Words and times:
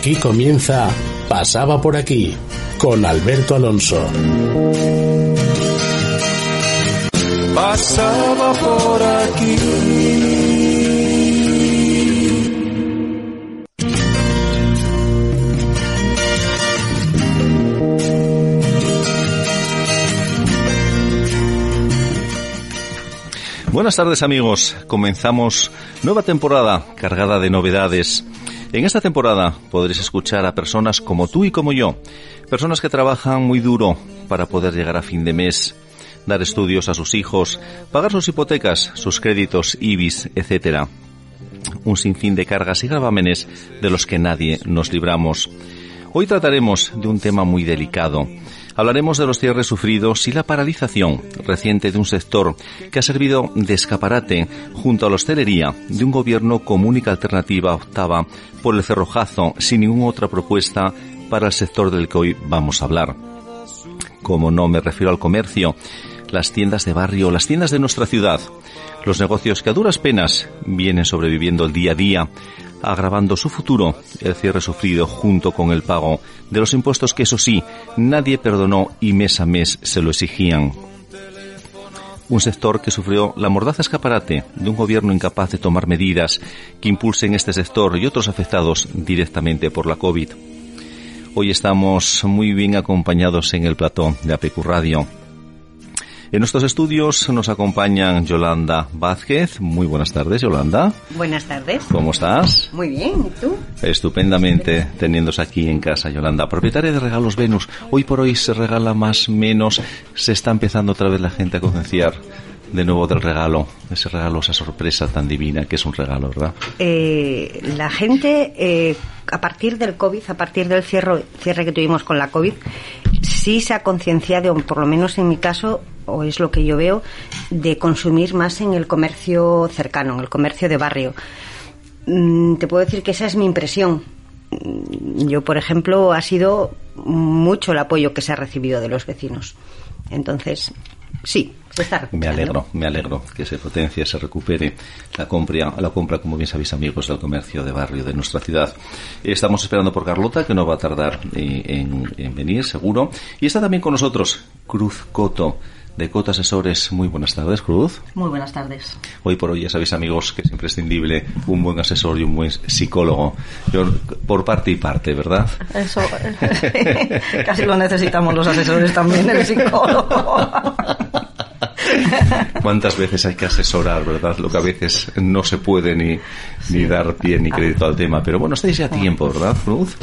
Aquí 0.00 0.14
comienza 0.16 0.88
Pasaba 1.28 1.78
por 1.78 1.94
aquí 1.94 2.34
con 2.78 3.04
Alberto 3.04 3.54
Alonso. 3.54 4.02
Pasaba 7.54 8.52
por 8.54 9.02
aquí. 9.02 9.56
Buenas 23.70 23.96
tardes 23.96 24.22
amigos, 24.22 24.76
comenzamos 24.86 25.70
nueva 26.02 26.22
temporada 26.22 26.86
cargada 26.96 27.38
de 27.38 27.50
novedades. 27.50 28.24
En 28.72 28.84
esta 28.84 29.00
temporada 29.00 29.52
podréis 29.68 29.98
escuchar 29.98 30.46
a 30.46 30.54
personas 30.54 31.00
como 31.00 31.26
tú 31.26 31.44
y 31.44 31.50
como 31.50 31.72
yo, 31.72 31.96
personas 32.48 32.80
que 32.80 32.88
trabajan 32.88 33.42
muy 33.42 33.58
duro 33.58 33.96
para 34.28 34.46
poder 34.46 34.74
llegar 34.74 34.96
a 34.96 35.02
fin 35.02 35.24
de 35.24 35.32
mes, 35.32 35.74
dar 36.24 36.40
estudios 36.40 36.88
a 36.88 36.94
sus 36.94 37.14
hijos, 37.14 37.58
pagar 37.90 38.12
sus 38.12 38.28
hipotecas, 38.28 38.92
sus 38.94 39.20
créditos, 39.20 39.76
IBIS, 39.80 40.30
etc. 40.36 40.86
Un 41.84 41.96
sinfín 41.96 42.36
de 42.36 42.46
cargas 42.46 42.84
y 42.84 42.88
gravámenes 42.88 43.48
de 43.82 43.90
los 43.90 44.06
que 44.06 44.20
nadie 44.20 44.60
nos 44.64 44.92
libramos. 44.92 45.50
Hoy 46.12 46.28
trataremos 46.28 46.92
de 46.94 47.08
un 47.08 47.18
tema 47.18 47.42
muy 47.42 47.64
delicado. 47.64 48.28
Hablaremos 48.80 49.18
de 49.18 49.26
los 49.26 49.38
cierres 49.38 49.66
sufridos 49.66 50.26
y 50.26 50.32
la 50.32 50.42
paralización 50.42 51.20
reciente 51.44 51.92
de 51.92 51.98
un 51.98 52.06
sector 52.06 52.56
que 52.90 52.98
ha 52.98 53.02
servido 53.02 53.52
de 53.54 53.74
escaparate 53.74 54.48
junto 54.72 55.04
a 55.04 55.10
la 55.10 55.16
hostelería 55.16 55.74
de 55.90 56.02
un 56.02 56.10
gobierno 56.10 56.60
con 56.60 56.86
única 56.86 57.10
alternativa 57.10 57.74
optaba 57.74 58.26
por 58.62 58.74
el 58.74 58.82
cerrojazo 58.82 59.52
sin 59.58 59.82
ninguna 59.82 60.06
otra 60.06 60.28
propuesta 60.28 60.94
para 61.28 61.48
el 61.48 61.52
sector 61.52 61.90
del 61.90 62.08
que 62.08 62.16
hoy 62.16 62.36
vamos 62.46 62.80
a 62.80 62.86
hablar. 62.86 63.14
Como 64.22 64.50
no 64.50 64.66
me 64.66 64.80
refiero 64.80 65.10
al 65.10 65.18
comercio, 65.18 65.76
las 66.30 66.50
tiendas 66.52 66.86
de 66.86 66.94
barrio, 66.94 67.30
las 67.30 67.46
tiendas 67.46 67.70
de 67.70 67.80
nuestra 67.80 68.06
ciudad, 68.06 68.40
los 69.04 69.20
negocios 69.20 69.62
que 69.62 69.68
a 69.68 69.74
duras 69.74 69.98
penas 69.98 70.48
vienen 70.64 71.04
sobreviviendo 71.04 71.66
el 71.66 71.74
día 71.74 71.92
a 71.92 71.96
día, 71.96 72.28
agravando 72.82 73.36
su 73.36 73.50
futuro, 73.50 73.96
el 74.22 74.34
cierre 74.34 74.62
sufrido 74.62 75.06
junto 75.06 75.52
con 75.52 75.70
el 75.70 75.82
pago 75.82 76.22
de 76.50 76.60
los 76.60 76.74
impuestos 76.74 77.14
que 77.14 77.22
eso 77.22 77.38
sí, 77.38 77.62
nadie 77.96 78.38
perdonó 78.38 78.88
y 79.00 79.12
mes 79.12 79.40
a 79.40 79.46
mes 79.46 79.78
se 79.82 80.02
lo 80.02 80.10
exigían. 80.10 80.72
Un 82.28 82.40
sector 82.40 82.80
que 82.80 82.92
sufrió 82.92 83.34
la 83.36 83.48
mordaza 83.48 83.82
escaparate 83.82 84.44
de 84.54 84.70
un 84.70 84.76
gobierno 84.76 85.12
incapaz 85.12 85.50
de 85.50 85.58
tomar 85.58 85.88
medidas 85.88 86.40
que 86.80 86.88
impulsen 86.88 87.34
este 87.34 87.52
sector 87.52 87.98
y 87.98 88.06
otros 88.06 88.28
afectados 88.28 88.88
directamente 88.94 89.70
por 89.70 89.86
la 89.86 89.96
COVID. 89.96 90.30
Hoy 91.34 91.50
estamos 91.50 92.22
muy 92.24 92.52
bien 92.52 92.76
acompañados 92.76 93.52
en 93.54 93.64
el 93.64 93.76
plató 93.76 94.16
de 94.22 94.34
APQ 94.34 94.58
Radio. 94.62 95.19
En 96.32 96.38
nuestros 96.38 96.62
estudios 96.62 97.28
nos 97.30 97.48
acompañan 97.48 98.24
Yolanda 98.24 98.86
Vázquez. 98.92 99.60
Muy 99.60 99.84
buenas 99.88 100.12
tardes, 100.12 100.40
Yolanda. 100.40 100.92
Buenas 101.16 101.44
tardes. 101.46 101.82
¿Cómo 101.90 102.12
estás? 102.12 102.70
Muy 102.72 102.90
bien, 102.90 103.26
¿y 103.26 103.40
tú? 103.40 103.56
Estupendamente, 103.82 104.86
teniéndose 104.96 105.42
aquí 105.42 105.68
en 105.68 105.80
casa, 105.80 106.08
Yolanda. 106.08 106.48
Propietaria 106.48 106.92
de 106.92 107.00
Regalos 107.00 107.34
Venus. 107.34 107.68
Hoy 107.90 108.04
por 108.04 108.20
hoy 108.20 108.36
se 108.36 108.54
regala 108.54 108.94
más, 108.94 109.28
menos. 109.28 109.82
Se 110.14 110.30
está 110.30 110.52
empezando 110.52 110.92
otra 110.92 111.08
vez 111.08 111.20
la 111.20 111.30
gente 111.30 111.56
a 111.56 111.60
concienciar 111.60 112.14
de 112.72 112.84
nuevo 112.84 113.06
del 113.06 113.20
regalo, 113.20 113.66
ese 113.90 114.08
regalo, 114.08 114.40
esa 114.40 114.52
sorpresa 114.52 115.08
tan 115.08 115.26
divina 115.26 115.64
que 115.64 115.76
es 115.76 115.84
un 115.84 115.92
regalo, 115.92 116.28
¿verdad? 116.28 116.54
Eh, 116.78 117.60
la 117.76 117.90
gente, 117.90 118.52
eh, 118.56 118.96
a 119.30 119.40
partir 119.40 119.78
del 119.78 119.96
COVID, 119.96 120.22
a 120.28 120.34
partir 120.34 120.68
del 120.68 120.82
cierre, 120.82 121.24
cierre 121.40 121.64
que 121.64 121.72
tuvimos 121.72 122.04
con 122.04 122.18
la 122.18 122.30
COVID, 122.30 122.54
sí 123.22 123.60
se 123.60 123.74
ha 123.74 123.82
concienciado, 123.82 124.54
por 124.54 124.78
lo 124.78 124.86
menos 124.86 125.18
en 125.18 125.28
mi 125.28 125.36
caso, 125.36 125.82
o 126.06 126.24
es 126.24 126.40
lo 126.40 126.50
que 126.50 126.64
yo 126.64 126.76
veo, 126.76 127.02
de 127.50 127.78
consumir 127.78 128.34
más 128.34 128.60
en 128.60 128.74
el 128.74 128.86
comercio 128.86 129.68
cercano, 129.72 130.14
en 130.14 130.20
el 130.20 130.28
comercio 130.28 130.68
de 130.68 130.76
barrio. 130.76 131.14
Mm, 132.06 132.56
te 132.56 132.66
puedo 132.66 132.84
decir 132.84 133.02
que 133.02 133.12
esa 133.12 133.26
es 133.26 133.36
mi 133.36 133.44
impresión. 133.44 134.02
Mm, 134.50 135.28
yo, 135.28 135.42
por 135.42 135.56
ejemplo, 135.56 136.12
ha 136.12 136.22
sido 136.22 136.72
mucho 136.96 137.72
el 137.72 137.78
apoyo 137.78 138.12
que 138.14 138.22
se 138.22 138.32
ha 138.32 138.36
recibido 138.36 138.80
de 138.80 138.88
los 138.88 139.06
vecinos. 139.06 139.54
Entonces, 140.10 140.72
sí, 141.24 141.54
se 141.70 141.82
está 141.82 142.08
Me 142.12 142.26
alegro, 142.26 142.66
me 142.72 142.86
alegro 142.86 143.22
que 143.34 143.44
se 143.44 143.58
potencie, 143.58 144.04
se 144.04 144.18
recupere 144.18 144.74
la 145.16 145.26
compra, 145.28 145.72
la 145.78 145.90
compra, 145.90 146.18
como 146.18 146.36
bien 146.36 146.46
sabéis 146.46 146.72
amigos, 146.72 147.08
del 147.08 147.18
comercio 147.18 147.62
de 147.62 147.72
barrio 147.72 148.04
de 148.04 148.12
nuestra 148.12 148.40
ciudad. 148.40 148.74
Estamos 149.22 149.62
esperando 149.62 149.92
por 149.92 150.04
Carlota, 150.04 150.44
que 150.44 150.54
no 150.54 150.66
va 150.66 150.74
a 150.74 150.78
tardar 150.78 151.20
eh, 151.34 151.62
en, 151.66 152.12
en 152.16 152.34
venir, 152.34 152.64
seguro. 152.64 153.10
Y 153.40 153.46
está 153.46 153.60
también 153.60 153.80
con 153.80 153.92
nosotros 153.92 154.40
Cruz 154.66 155.04
Coto 155.12 155.58
de 156.00 156.10
Cota 156.10 156.32
Asesores. 156.32 156.90
Muy 156.92 157.08
buenas 157.08 157.34
tardes, 157.34 157.60
Cruz. 157.60 158.00
Muy 158.14 158.30
buenas 158.30 158.52
tardes. 158.52 158.96
Hoy 159.22 159.36
por 159.36 159.50
hoy 159.50 159.62
ya 159.62 159.68
sabéis, 159.68 159.92
amigos, 159.92 160.32
que 160.32 160.42
es 160.42 160.50
imprescindible 160.50 161.26
un 161.46 161.62
buen 161.62 161.78
asesor 161.78 162.18
y 162.18 162.22
un 162.22 162.34
buen 162.34 162.50
psicólogo. 162.50 163.36
Yo, 163.70 163.92
por 164.26 164.44
parte 164.44 164.70
y 164.70 164.76
parte, 164.76 165.12
¿verdad? 165.12 165.46
Eso, 165.74 166.00
casi 167.44 167.66
lo 167.66 167.76
necesitamos 167.76 168.34
los 168.34 168.46
asesores 168.46 168.94
también, 168.94 169.28
el 169.28 169.44
psicólogo. 169.44 170.08
¿Cuántas 172.62 172.96
veces 172.96 173.26
hay 173.26 173.34
que 173.34 173.46
asesorar, 173.46 174.04
verdad? 174.04 174.38
Lo 174.38 174.48
que 174.48 174.56
a 174.56 174.60
veces 174.60 175.12
no 175.16 175.44
se 175.44 175.58
puede 175.58 175.94
ni, 175.94 176.18
ni 176.70 176.86
dar 176.86 177.14
pie 177.14 177.38
ni 177.38 177.50
crédito 177.50 177.84
al 177.84 177.94
tema. 177.94 178.22
Pero 178.22 178.38
bueno, 178.38 178.54
estáis 178.54 178.78
ya 178.78 178.86
a 178.86 178.90
tiempo, 178.90 179.28
¿verdad, 179.28 179.54
Cruz? 179.64 179.96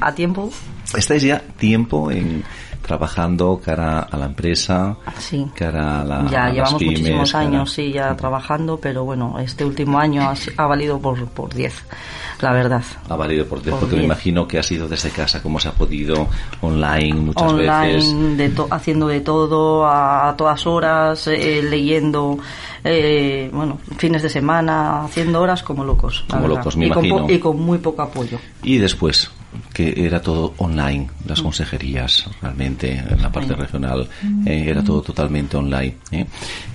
¿A 0.00 0.14
tiempo? 0.14 0.50
Estáis 0.94 1.22
ya 1.22 1.40
tiempo 1.40 2.10
en 2.10 2.44
trabajando 2.86 3.60
cara 3.64 4.00
a 4.00 4.16
la 4.16 4.26
empresa, 4.26 4.96
sí. 5.18 5.46
cara 5.54 6.02
a 6.02 6.04
la 6.04 6.26
Ya 6.30 6.44
a 6.46 6.50
llevamos 6.52 6.74
pymes, 6.78 6.98
muchísimos 6.98 7.32
cara- 7.32 7.44
años, 7.46 7.72
sí, 7.72 7.92
ya 7.92 8.14
trabajando, 8.16 8.78
pero 8.78 9.04
bueno, 9.04 9.36
este 9.38 9.64
último 9.64 9.98
año 9.98 10.22
ha, 10.22 10.34
ha 10.56 10.66
valido 10.66 10.98
por, 11.00 11.24
por 11.28 11.54
10, 11.54 11.74
la 12.42 12.52
verdad. 12.52 12.82
Ha 13.08 13.16
valido 13.16 13.46
por, 13.46 13.62
Por 13.62 13.70
porque 13.80 13.86
me 13.96 14.02
diez. 14.02 14.04
imagino 14.04 14.46
que 14.46 14.58
ha 14.58 14.62
sido 14.62 14.86
desde 14.86 15.10
casa 15.10 15.42
como 15.42 15.58
se 15.58 15.68
ha 15.68 15.72
podido, 15.72 16.28
online 16.60 17.14
muchas 17.14 17.42
Online, 17.52 17.94
veces. 17.94 18.36
de 18.36 18.52
haciendo 18.70 19.06
de 19.08 19.20
todo, 19.20 19.86
a, 19.86 20.28
a 20.28 20.36
todas 20.36 20.66
horas, 20.66 21.26
eh, 21.28 21.62
leyendo, 21.62 22.38
eh, 22.84 23.48
bueno, 23.52 23.78
fines 23.96 24.22
de 24.22 24.28
semana, 24.28 25.04
haciendo 25.04 25.40
horas 25.40 25.62
como 25.62 25.84
locos. 25.84 26.24
Como 26.28 26.48
locos, 26.48 26.76
me 26.76 26.86
y 26.86 26.90
con, 26.90 27.04
imagino. 27.04 27.32
y 27.32 27.38
con 27.38 27.60
muy 27.60 27.78
poco 27.78 28.02
apoyo. 28.02 28.38
Y 28.62 28.76
después, 28.78 29.30
que 29.72 30.04
era 30.06 30.20
todo 30.20 30.54
online, 30.58 31.08
las 31.26 31.40
Mm. 31.40 31.44
consejerías, 31.44 32.28
realmente, 32.42 32.92
en 33.08 33.20
la 33.22 33.30
parte 33.30 33.54
regional, 33.54 34.08
eh, 34.46 34.66
era 34.68 34.82
todo 34.82 35.02
totalmente 35.02 35.56
online. 35.56 35.96
¿eh? 36.12 36.26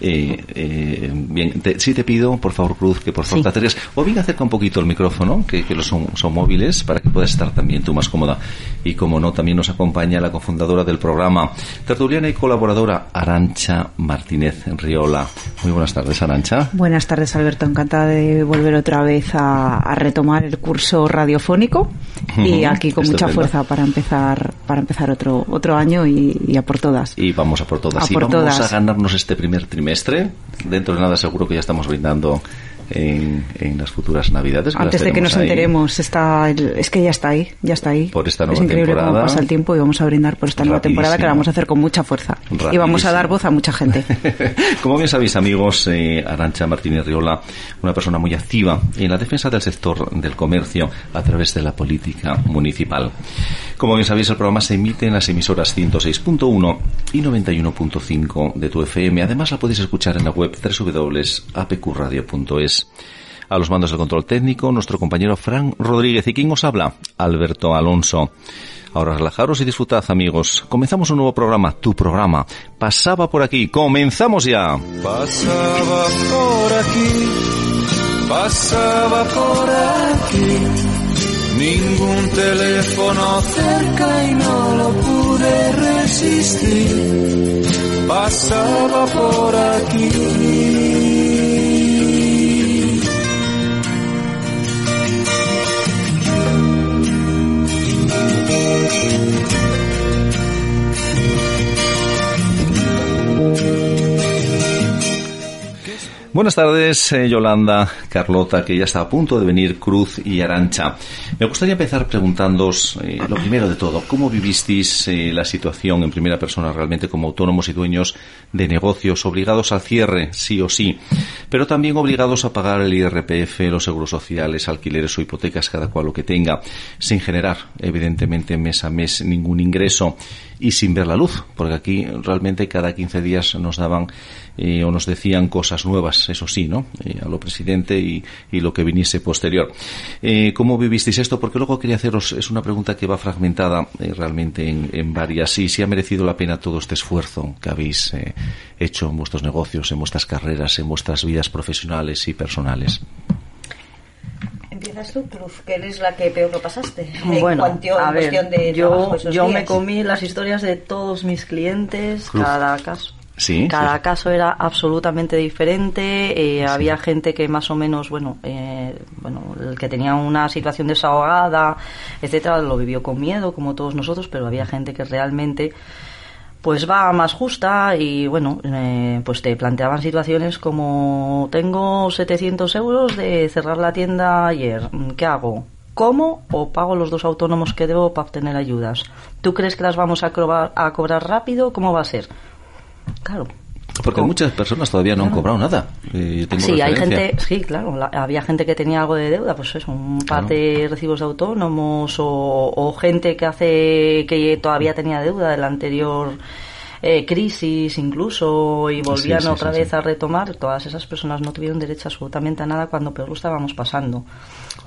Eh, 0.01 0.43
eh, 0.55 1.11
bien, 1.13 1.61
te, 1.61 1.79
sí 1.79 1.93
te 1.93 2.03
pido, 2.03 2.37
por 2.37 2.51
favor, 2.51 2.75
Cruz, 2.77 2.99
que 2.99 3.11
por 3.13 3.25
favor 3.25 3.39
Sí. 3.39 3.43
te 3.43 3.49
acerques, 3.49 3.77
o 3.95 4.03
bien 4.03 4.19
acerca 4.19 4.43
un 4.43 4.49
poquito 4.49 4.79
el 4.79 4.85
micrófono, 4.85 5.45
que, 5.47 5.63
que 5.63 5.75
los 5.75 5.85
son, 5.87 6.07
son 6.15 6.33
móviles, 6.33 6.83
para 6.83 6.99
que 6.99 7.09
puedas 7.09 7.31
estar 7.31 7.51
también 7.51 7.83
tú 7.83 7.93
más 7.93 8.09
cómoda. 8.09 8.37
Y 8.83 8.93
como 8.95 9.19
no, 9.19 9.31
también 9.33 9.57
nos 9.57 9.69
acompaña 9.69 10.19
la 10.19 10.31
cofundadora 10.31 10.83
del 10.83 10.97
programa, 10.99 11.51
tertuliana 11.85 12.29
y 12.29 12.33
colaboradora, 12.33 13.07
Arancha 13.13 13.87
Martínez 13.97 14.63
Riola. 14.77 15.27
Muy 15.63 15.71
buenas 15.71 15.93
tardes, 15.93 16.21
Arancha. 16.21 16.69
Buenas 16.73 17.07
tardes, 17.07 17.35
Alberto. 17.35 17.65
Encantada 17.65 18.07
de 18.07 18.43
volver 18.43 18.75
otra 18.75 19.01
vez 19.03 19.33
a, 19.35 19.77
a 19.77 19.95
retomar 19.95 20.43
el 20.43 20.57
curso 20.59 21.07
radiofónico 21.07 21.89
y 22.37 22.63
aquí 22.71 22.91
con 22.91 23.05
mucha 23.05 23.27
fuerza 23.27 23.63
para 23.63 23.83
empezar 23.83 24.53
para 24.65 24.81
empezar 24.81 25.11
otro 25.11 25.45
otro 25.49 25.75
año 25.75 26.05
y, 26.05 26.39
y 26.47 26.57
a 26.57 26.61
por 26.63 26.79
todas. 26.79 27.13
Y 27.17 27.31
vamos 27.31 27.61
a 27.61 27.65
por 27.65 27.79
todas. 27.79 28.03
A 28.03 28.07
y 28.09 28.13
por 28.13 28.23
vamos 28.23 28.35
todas. 28.35 28.59
a 28.59 28.67
ganarnos 28.67 29.13
este 29.13 29.35
primer 29.35 29.65
trimestre. 29.67 30.31
Dentro 30.65 30.93
de 30.93 31.01
nada 31.01 31.17
seguro 31.17 31.47
que 31.47 31.55
ya 31.55 31.59
estamos 31.59 31.87
brindando 31.87 32.41
en, 32.91 33.45
en 33.59 33.77
las 33.77 33.91
futuras 33.91 34.31
navidades. 34.31 34.75
Antes 34.75 35.01
de 35.01 35.11
que 35.11 35.21
nos 35.21 35.35
ahí. 35.37 35.43
enteremos, 35.43 35.99
está 35.99 36.49
el- 36.49 36.73
es 36.77 36.89
que 36.89 37.01
ya 37.03 37.09
está 37.11 37.29
ahí, 37.29 37.49
ya 37.61 37.73
está 37.73 37.91
ahí. 37.91 38.07
Por 38.07 38.27
esta 38.27 38.43
es 38.45 38.47
nueva 38.49 38.63
increíble 38.63 38.87
temporada. 38.93 39.11
cómo 39.11 39.21
pasa 39.27 39.39
el 39.39 39.47
tiempo 39.47 39.75
y 39.75 39.79
vamos 39.79 40.01
a 40.01 40.05
brindar 40.05 40.37
por 40.37 40.49
esta 40.49 40.63
nueva 40.65 40.81
temporada 40.81 41.17
que 41.17 41.23
la 41.23 41.29
vamos 41.29 41.47
a 41.47 41.51
hacer 41.51 41.65
con 41.65 41.79
mucha 41.79 42.03
fuerza. 42.03 42.37
Y 42.71 42.77
vamos 42.77 43.05
a 43.05 43.11
dar 43.11 43.27
voz 43.27 43.45
a 43.45 43.51
mucha 43.51 43.71
gente. 43.71 44.03
Como 44.83 44.97
bien 44.97 45.07
sabéis, 45.07 45.35
amigos, 45.35 45.87
eh, 45.87 46.23
Arancha 46.25 46.65
Martínez 46.67 47.05
Riola, 47.05 47.41
una 47.81 47.93
persona 47.93 48.17
muy 48.17 48.33
activa 48.33 48.79
en 48.97 49.09
la 49.11 49.17
defensa 49.17 49.49
del 49.49 49.61
sector 49.61 50.09
del 50.11 50.35
comercio 50.35 50.89
a 51.13 51.21
través 51.23 51.53
de 51.53 51.61
la 51.61 51.75
política 51.75 52.35
municipal. 52.45 53.11
Como 53.77 53.95
bien 53.95 54.05
sabéis, 54.05 54.29
el 54.29 54.35
programa 54.35 54.61
se 54.61 54.73
emite 54.75 55.05
en 55.07 55.13
las 55.13 55.27
emisoras 55.29 55.75
106.1 55.77 56.77
y 57.13 57.21
91.5 57.21 58.53
de 58.55 58.69
tu 58.69 58.81
FM. 58.81 59.21
Además, 59.23 59.51
la 59.51 59.57
podéis 59.59 59.79
escuchar 59.79 60.17
en 60.17 60.25
la 60.25 60.31
web 60.31 60.51
www.apqradio.es. 61.53 62.78
A 63.49 63.57
los 63.57 63.69
mandos 63.69 63.89
del 63.89 63.97
control 63.97 64.25
técnico, 64.25 64.71
nuestro 64.71 64.99
compañero 64.99 65.35
Fran 65.35 65.73
Rodríguez. 65.79 66.27
¿Y 66.27 66.33
quién 66.33 66.51
os 66.51 66.63
habla? 66.63 66.93
Alberto 67.17 67.73
Alonso. 67.73 68.31
Ahora 68.93 69.15
relajaros 69.15 69.61
y 69.61 69.65
disfrutad, 69.65 70.03
amigos. 70.07 70.65
Comenzamos 70.67 71.09
un 71.11 71.17
nuevo 71.17 71.33
programa, 71.33 71.71
tu 71.73 71.93
programa. 71.95 72.45
Pasaba 72.77 73.29
por 73.29 73.43
aquí. 73.43 73.67
¡Comenzamos 73.67 74.45
ya! 74.45 74.77
Pasaba 75.03 76.05
por 76.29 76.73
aquí, 76.73 77.27
pasaba 78.27 79.23
por 79.25 79.69
aquí, 79.69 80.57
Ningún 81.59 82.29
teléfono 82.29 83.41
cerca 83.41 84.23
y 84.23 84.33
no 84.33 84.75
lo 84.77 84.89
pude 84.93 85.71
resistir. 85.73 87.63
Pasaba 88.07 89.05
por 89.05 89.55
aquí. 89.55 91.38
Buenas 106.39 106.55
tardes, 106.55 107.11
eh, 107.11 107.27
Yolanda, 107.27 107.91
Carlota, 108.07 108.63
que 108.63 108.77
ya 108.77 108.85
está 108.85 109.01
a 109.01 109.09
punto 109.09 109.37
de 109.37 109.45
venir 109.45 109.77
Cruz 109.77 110.21
y 110.23 110.39
Arancha. 110.39 110.95
Me 111.37 111.45
gustaría 111.45 111.73
empezar 111.73 112.07
preguntándoos, 112.07 112.97
eh, 113.03 113.19
lo 113.27 113.35
primero 113.35 113.67
de 113.67 113.75
todo, 113.75 114.01
¿cómo 114.07 114.29
vivisteis 114.29 115.09
eh, 115.09 115.33
la 115.33 115.43
situación 115.43 116.01
en 116.01 116.11
primera 116.11 116.39
persona 116.39 116.71
realmente 116.71 117.09
como 117.09 117.27
autónomos 117.27 117.67
y 117.67 117.73
dueños 117.73 118.15
de 118.53 118.69
negocios 118.69 119.25
obligados 119.25 119.73
al 119.73 119.81
cierre, 119.81 120.29
sí 120.31 120.61
o 120.61 120.69
sí, 120.69 120.97
pero 121.49 121.67
también 121.67 121.97
obligados 121.97 122.45
a 122.45 122.53
pagar 122.53 122.79
el 122.79 122.93
IRPF, 122.93 123.59
los 123.69 123.83
seguros 123.83 124.09
sociales, 124.09 124.69
alquileres 124.69 125.17
o 125.17 125.21
hipotecas, 125.21 125.69
cada 125.69 125.89
cual 125.89 126.05
lo 126.05 126.13
que 126.13 126.23
tenga, 126.23 126.61
sin 126.99 127.19
generar, 127.19 127.57
evidentemente, 127.79 128.57
mes 128.57 128.85
a 128.85 128.89
mes 128.89 129.25
ningún 129.25 129.59
ingreso 129.59 130.15
y 130.57 130.71
sin 130.71 130.93
ver 130.93 131.07
la 131.07 131.17
luz, 131.17 131.43
porque 131.55 131.73
aquí 131.73 132.05
realmente 132.05 132.69
cada 132.69 132.95
15 132.95 133.21
días 133.21 133.55
nos 133.55 133.75
daban 133.75 134.07
eh, 134.61 134.83
o 134.83 134.91
nos 134.91 135.05
decían 135.05 135.47
cosas 135.47 135.85
nuevas, 135.85 136.29
eso 136.29 136.47
sí, 136.47 136.67
¿no? 136.67 136.87
Eh, 137.05 137.17
a 137.23 137.29
lo 137.29 137.39
presidente 137.39 137.97
y, 137.97 138.21
y, 138.51 138.59
lo 138.59 138.73
que 138.73 138.83
viniese 138.83 139.21
posterior. 139.21 139.71
Eh, 140.21 140.53
¿Cómo 140.53 140.77
vivisteis 140.77 141.17
esto? 141.17 141.39
Porque 141.39 141.59
luego 141.59 141.79
quería 141.79 141.95
haceros, 141.95 142.33
es 142.33 142.51
una 142.51 142.61
pregunta 142.61 142.97
que 142.97 143.07
va 143.07 143.17
fragmentada 143.17 143.87
eh, 143.99 144.13
realmente 144.13 144.67
en, 144.67 144.89
en, 144.91 145.13
varias, 145.13 145.57
y 145.59 145.69
si 145.69 145.81
ha 145.81 145.87
merecido 145.87 146.25
la 146.25 146.35
pena 146.35 146.59
todo 146.59 146.79
este 146.79 146.95
esfuerzo 146.95 147.55
que 147.61 147.69
habéis 147.69 148.13
eh, 148.13 148.33
hecho 148.77 149.09
en 149.09 149.15
vuestros 149.15 149.43
negocios, 149.43 149.91
en 149.93 149.99
vuestras 149.99 150.25
carreras, 150.25 150.77
en 150.79 150.89
vuestras 150.89 151.23
vidas 151.23 151.49
profesionales 151.49 152.27
y 152.27 152.33
personales. 152.33 152.99
Empiezas 154.71 155.13
tú, 155.13 155.23
Cruz, 155.27 155.61
que 155.65 155.75
eres 155.75 155.99
la 155.99 156.15
que 156.15 156.29
peor 156.31 156.51
lo 156.51 156.61
pasaste. 156.61 157.11
Bueno, 157.25 157.49
en 157.51 157.57
cuanto, 157.79 157.99
a 157.99 158.11
ver, 158.11 158.49
de 158.49 158.73
yo, 158.73 159.15
yo 159.17 159.31
días. 159.31 159.53
me 159.53 159.65
comí 159.65 160.03
las 160.03 160.21
historias 160.21 160.61
de 160.61 160.75
todos 160.75 161.23
mis 161.23 161.45
clientes, 161.45 162.29
Cruz. 162.29 162.43
cada 162.43 162.77
caso. 162.79 163.18
Sí, 163.39 163.69
Cada 163.69 163.95
sí. 163.95 164.01
caso 164.01 164.29
era 164.31 164.51
absolutamente 164.51 165.37
diferente. 165.37 166.59
eh, 166.59 166.67
Había 166.67 166.97
gente 166.97 167.33
que 167.33 167.47
más 167.47 167.71
o 167.71 167.75
menos, 167.75 168.09
bueno, 168.09 168.37
eh, 168.43 168.93
bueno, 169.21 169.55
el 169.61 169.79
que 169.79 169.87
tenía 169.87 170.13
una 170.13 170.49
situación 170.49 170.87
desahogada, 170.87 171.77
etcétera, 172.21 172.61
lo 172.61 172.75
vivió 172.75 173.01
con 173.01 173.19
miedo, 173.19 173.53
como 173.53 173.75
todos 173.75 173.95
nosotros, 173.95 174.27
pero 174.27 174.45
había 174.45 174.65
gente 174.65 174.93
que 174.93 175.05
realmente 175.05 175.71
pues 176.61 176.89
va 176.89 177.13
más 177.13 177.31
justa 177.33 177.95
y 177.95 178.27
bueno, 178.27 178.59
eh, 178.65 179.21
pues 179.23 179.41
te 179.41 179.55
planteaban 179.55 180.01
situaciones 180.01 180.59
como 180.59 181.47
tengo 181.49 182.11
700 182.11 182.75
euros 182.75 183.15
de 183.15 183.47
cerrar 183.47 183.77
la 183.77 183.93
tienda 183.93 184.45
ayer, 184.47 184.89
¿qué 185.15 185.25
hago? 185.25 185.63
¿Cómo 185.93 186.41
o 186.51 186.73
pago 186.73 186.95
los 186.97 187.09
dos 187.09 187.23
autónomos 187.23 187.73
que 187.73 187.87
debo 187.87 188.13
para 188.13 188.25
obtener 188.27 188.57
ayudas? 188.57 189.03
¿Tú 189.39 189.53
crees 189.53 189.77
que 189.77 189.83
las 189.83 189.95
vamos 189.95 190.23
a, 190.23 190.31
cobrar, 190.33 190.73
a 190.75 190.91
cobrar 190.91 191.25
rápido? 191.25 191.71
¿Cómo 191.71 191.93
va 191.93 192.01
a 192.01 192.05
ser? 192.05 192.27
Claro. 193.23 193.47
Porque 194.03 194.21
muchas 194.21 194.51
personas 194.53 194.89
todavía 194.89 195.15
no 195.15 195.25
han 195.25 195.31
cobrado 195.31 195.57
nada. 195.57 195.87
Eh, 196.13 196.45
tengo 196.49 196.63
Sí, 196.63 196.79
hay 196.79 196.95
gente, 196.95 197.35
sí, 197.39 197.59
claro, 197.61 197.95
la- 197.97 198.05
había 198.13 198.41
gente 198.41 198.65
que 198.65 198.73
tenía 198.75 199.01
algo 199.01 199.15
de 199.15 199.29
deuda, 199.29 199.55
pues 199.55 199.75
eso, 199.75 199.91
un 199.91 200.19
par 200.19 200.45
Claro. 200.45 200.47
de 200.55 200.87
recibos 200.89 201.19
de 201.19 201.25
autónomos 201.25 202.15
o, 202.19 202.25
o 202.75 202.93
gente 202.93 203.35
que 203.35 203.45
hace 203.45 204.25
que 204.27 204.57
todavía 204.61 204.93
tenía 204.93 205.19
deuda 205.21 205.49
de 205.49 205.57
la 205.57 205.67
anterior 205.67 206.29
eh, 207.01 207.25
crisis 207.25 207.97
incluso 207.97 208.89
y 208.89 209.01
volvían 209.01 209.39
Sí, 209.41 209.47
sí, 209.47 209.51
otra 209.53 209.73
sí, 209.73 209.79
vez 209.79 209.93
a 209.93 210.01
retomar, 210.01 210.53
todas 210.55 210.85
esas 210.85 211.05
personas 211.05 211.41
no 211.41 211.51
tuvieron 211.51 211.79
derecho 211.79 212.07
absolutamente 212.09 212.63
a 212.63 212.65
nada 212.65 212.87
cuando 212.87 213.13
peor 213.13 213.27
lo 213.29 213.33
estábamos 213.35 213.73
pasando. 213.73 214.23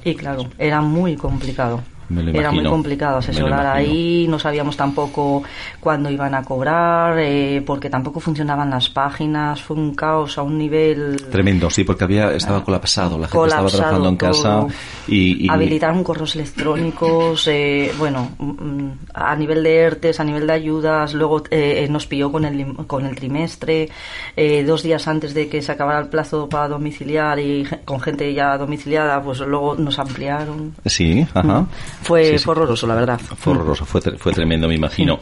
Y 0.05 0.15
claro, 0.15 0.45
era 0.59 0.81
muy 0.81 1.17
complicado. 1.17 1.81
Era 2.11 2.51
muy 2.53 2.65
complicado 2.65 3.19
asesorar 3.19 3.67
ahí, 3.67 4.27
no 4.29 4.39
sabíamos 4.39 4.77
tampoco 4.77 5.43
cuándo 5.81 6.11
iban 6.11 6.35
a 6.35 6.43
cobrar, 6.43 7.19
eh, 7.19 7.63
porque 7.65 7.89
tampoco 7.89 8.21
funcionaban 8.21 8.71
las 8.71 8.89
páginas, 8.91 9.63
fue 9.63 9.77
un 9.77 9.95
caos 9.95 10.37
a 10.39 10.43
un 10.43 10.59
nivel 10.59 11.17
Tremendo, 11.31 11.71
sí, 11.71 11.85
porque 11.85 12.05
había 12.05 12.33
estaba 12.35 12.63
colapsado, 12.65 13.19
la 13.19 13.29
gente 13.29 13.47
estaba 13.49 13.69
trabajando 13.69 14.09
en 14.09 14.17
casa 14.17 14.67
y, 15.09 15.47
y- 15.47 15.51
habilitaron 15.51 16.05
correos 16.05 16.35
electrónicos, 16.37 17.47
eh, 17.49 17.93
bueno, 17.99 18.31
mm, 18.39 18.89
a 19.15 19.35
nivel 19.37 19.63
de 19.63 19.77
ERTES, 19.79 20.21
a 20.21 20.25
nivel 20.25 20.47
de 20.47 20.53
ayudas, 20.53 21.15
luego 21.15 21.43
eh, 21.51 21.87
nos 21.91 22.07
pilló 22.07 22.31
con 22.31 22.45
el, 22.45 22.75
con 22.87 23.07
el 23.07 23.15
trimestre, 23.17 23.89
eh, 24.37 24.65
dos 24.65 24.83
días 24.83 25.07
antes 25.09 25.35
de 25.35 25.49
que 25.49 25.63
se 25.63 25.73
acabara 25.73 26.01
el 26.01 26.09
plazo 26.09 26.49
para 26.49 26.69
domiciliar 26.69 27.39
y 27.39 27.67
con 27.85 28.01
gente 28.01 28.33
ya 28.35 28.57
domiciliada, 28.59 29.23
pues 29.23 29.41
luego 29.41 29.75
nos 29.77 29.99
ampliaron. 29.99 30.75
sí, 30.85 31.27
ajá. 31.35 31.67
Fue, 32.03 32.25
Sí, 32.25 32.39
sí. 32.39 32.45
fue 32.45 32.53
horroroso, 32.53 32.87
la 32.87 32.95
verdad. 32.95 33.21
Fue 33.21 33.53
horroroso, 33.53 33.85
fue, 33.85 34.01
fue 34.01 34.33
tremendo, 34.33 34.69
me 34.69 34.75
imagino. 34.75 35.19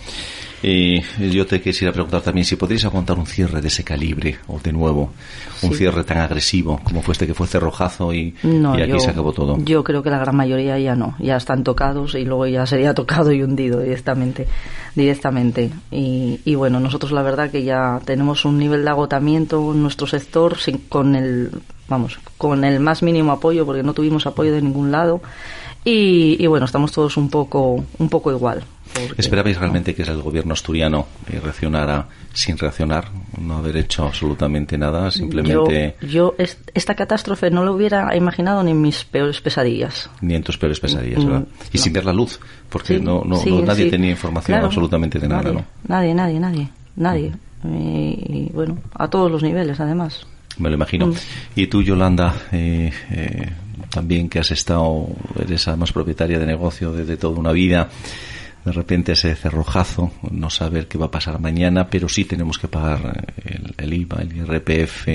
Y 0.63 1.01
yo 1.31 1.47
te 1.47 1.63
quisiera 1.63 1.91
preguntar 1.91 2.21
también 2.21 2.45
si 2.45 2.55
podrías 2.57 2.85
aguantar 2.85 3.19
un 3.19 3.25
cierre 3.27 3.63
de 3.63 3.69
ese 3.69 3.83
calibre, 3.83 4.39
o 4.47 4.59
de 4.61 4.73
nuevo, 4.73 5.11
un 5.63 5.71
Sí. 5.71 5.77
cierre 5.79 6.05
tan 6.05 6.19
agresivo 6.19 6.79
como 6.85 7.01
fue 7.01 7.13
este 7.13 7.27
que 7.27 7.33
fue 7.33 7.47
cerrojazo 7.47 8.13
y, 8.13 8.35
No, 8.43 8.79
y 8.79 8.83
aquí 8.83 8.93
yo, 8.93 8.99
se 9.01 9.09
acabó 9.11 9.33
todo. 9.33 9.57
Yo 9.65 9.83
creo 9.83 10.03
que 10.03 10.11
la 10.11 10.19
gran 10.19 10.37
mayoría 10.37 10.79
ya 10.79 10.95
no, 10.95 11.17
ya 11.19 11.37
están 11.39 11.65
tocados 11.65 12.15
y 12.15 12.27
luego 12.27 12.47
ya 12.47 12.67
sería 12.67 12.93
tocado 12.95 13.33
y 13.33 13.43
hundido 13.43 13.81
directamente, 13.81 14.47
directamente. 14.95 15.71
Y, 15.91 16.41
y 16.45 16.55
bueno, 16.57 16.79
nosotros 16.79 17.13
la 17.13 17.23
verdad 17.23 17.51
que 17.51 17.63
ya 17.65 17.99
tenemos 18.05 18.45
un 18.45 18.59
nivel 18.59 18.85
de 18.85 18.91
agotamiento 18.91 19.73
en 19.73 19.83
nuestro 19.83 20.07
sector 20.07 20.59
sin, 20.59 20.77
con 20.79 21.15
el, 21.17 21.51
vamos, 21.89 22.19
con 22.37 22.65
el 22.65 22.81
más 22.81 23.03
mínimo 23.03 23.33
apoyo 23.33 23.65
porque 23.65 23.83
no 23.83 23.95
tuvimos 23.95 24.27
apoyo 24.27 24.53
de 24.53 24.61
ningún 24.61 24.93
lado 24.93 25.23
y, 25.85 26.37
y 26.43 26.47
bueno, 26.47 26.67
estamos 26.67 26.93
todos 26.93 27.17
un 27.17 27.29
poco, 27.31 27.85
un 27.99 28.09
poco 28.09 28.31
igual. 28.31 28.63
porque- 28.93 29.15
¿Esperabais 29.23 29.57
realmente 29.59 29.95
que 29.95 30.03
el 30.03 30.21
gobierno 30.21 30.53
asturiano 30.53 31.07
eh, 31.31 31.39
reaccionara 31.43 32.07
sin 32.33 32.59
reaccionar, 32.59 33.07
no 33.41 33.57
haber 33.59 33.77
hecho 33.77 34.05
absolutamente 34.05 34.77
nada, 34.77 35.11
simplemente 35.11 35.95
Yo, 36.03 36.07
yo 36.09 36.35
est- 36.39 36.71
esta 36.75 36.95
catástrofe 36.95 37.51
no 37.51 37.65
lo 37.65 37.73
hubiera 37.75 38.15
imaginado 38.17 38.63
ni 38.65 38.73
en 38.73 38.81
mis 38.81 39.05
peores 39.05 39.41
pesadillas. 39.41 40.11
ni 40.21 40.35
en 40.35 40.43
tus 40.43 40.59
peores 40.59 40.81
pesadillas, 40.81 41.25
Mm, 41.25 41.27
¿verdad? 41.29 41.45
Y 41.73 41.77
no. 41.79 41.83
sin 41.85 41.93
ver 41.93 42.05
la 42.05 42.13
luz, 42.13 42.41
porque 42.69 42.99
Sí, 42.99 43.01
no, 43.05 43.23
no, 43.25 43.37
sí, 43.37 43.51
no- 43.51 43.63
nadie 43.63 43.85
sí. 43.85 43.91
tenía 43.91 44.11
información 44.11 44.55
Claro, 44.57 44.67
absolutamente 44.67 45.19
de 45.19 45.29
nada, 45.29 45.43
nadie, 45.43 45.55
¿no? 45.57 45.65
Nadie, 45.89 46.15
nadie, 46.15 46.41
nadie, 46.41 46.69
nadie. 46.97 47.33
Y, 47.65 47.69
y, 47.69 48.51
bueno, 48.53 48.79
a 48.95 49.09
todos 49.09 49.31
los 49.31 49.43
niveles, 49.43 49.79
además. 49.81 50.27
Me 50.59 50.69
lo 50.69 50.75
imagino. 50.75 51.07
Mm. 51.09 51.15
Y 51.57 51.67
tú, 51.69 51.83
Yolanda, 51.83 52.35
eh, 52.53 52.91
eh, 53.11 53.51
también 53.91 54.29
que 54.29 54.39
has 54.39 54.51
estado, 54.51 55.07
eres 55.43 55.67
además 55.69 55.93
propietaria 55.93 56.39
de 56.39 56.47
negocio 56.47 56.93
desde 56.93 57.17
toda 57.17 57.39
una 57.39 57.53
vida, 57.53 57.89
de 58.65 58.73
repente 58.73 59.13
ese 59.13 59.35
cerrojazo, 59.35 60.13
no 60.31 60.51
saber 60.51 60.87
qué 60.87 60.99
va 60.99 61.07
a 61.07 61.11
pasar 61.11 61.41
mañana, 61.41 61.89
pero 61.89 62.09
sí 62.09 62.25
tenemos 62.25 62.59
que 62.59 62.69
pagar 62.69 63.33
el, 63.45 63.75
el 63.79 63.93
IVA, 63.95 64.19
el 64.23 64.37
IRPF, 64.37 65.09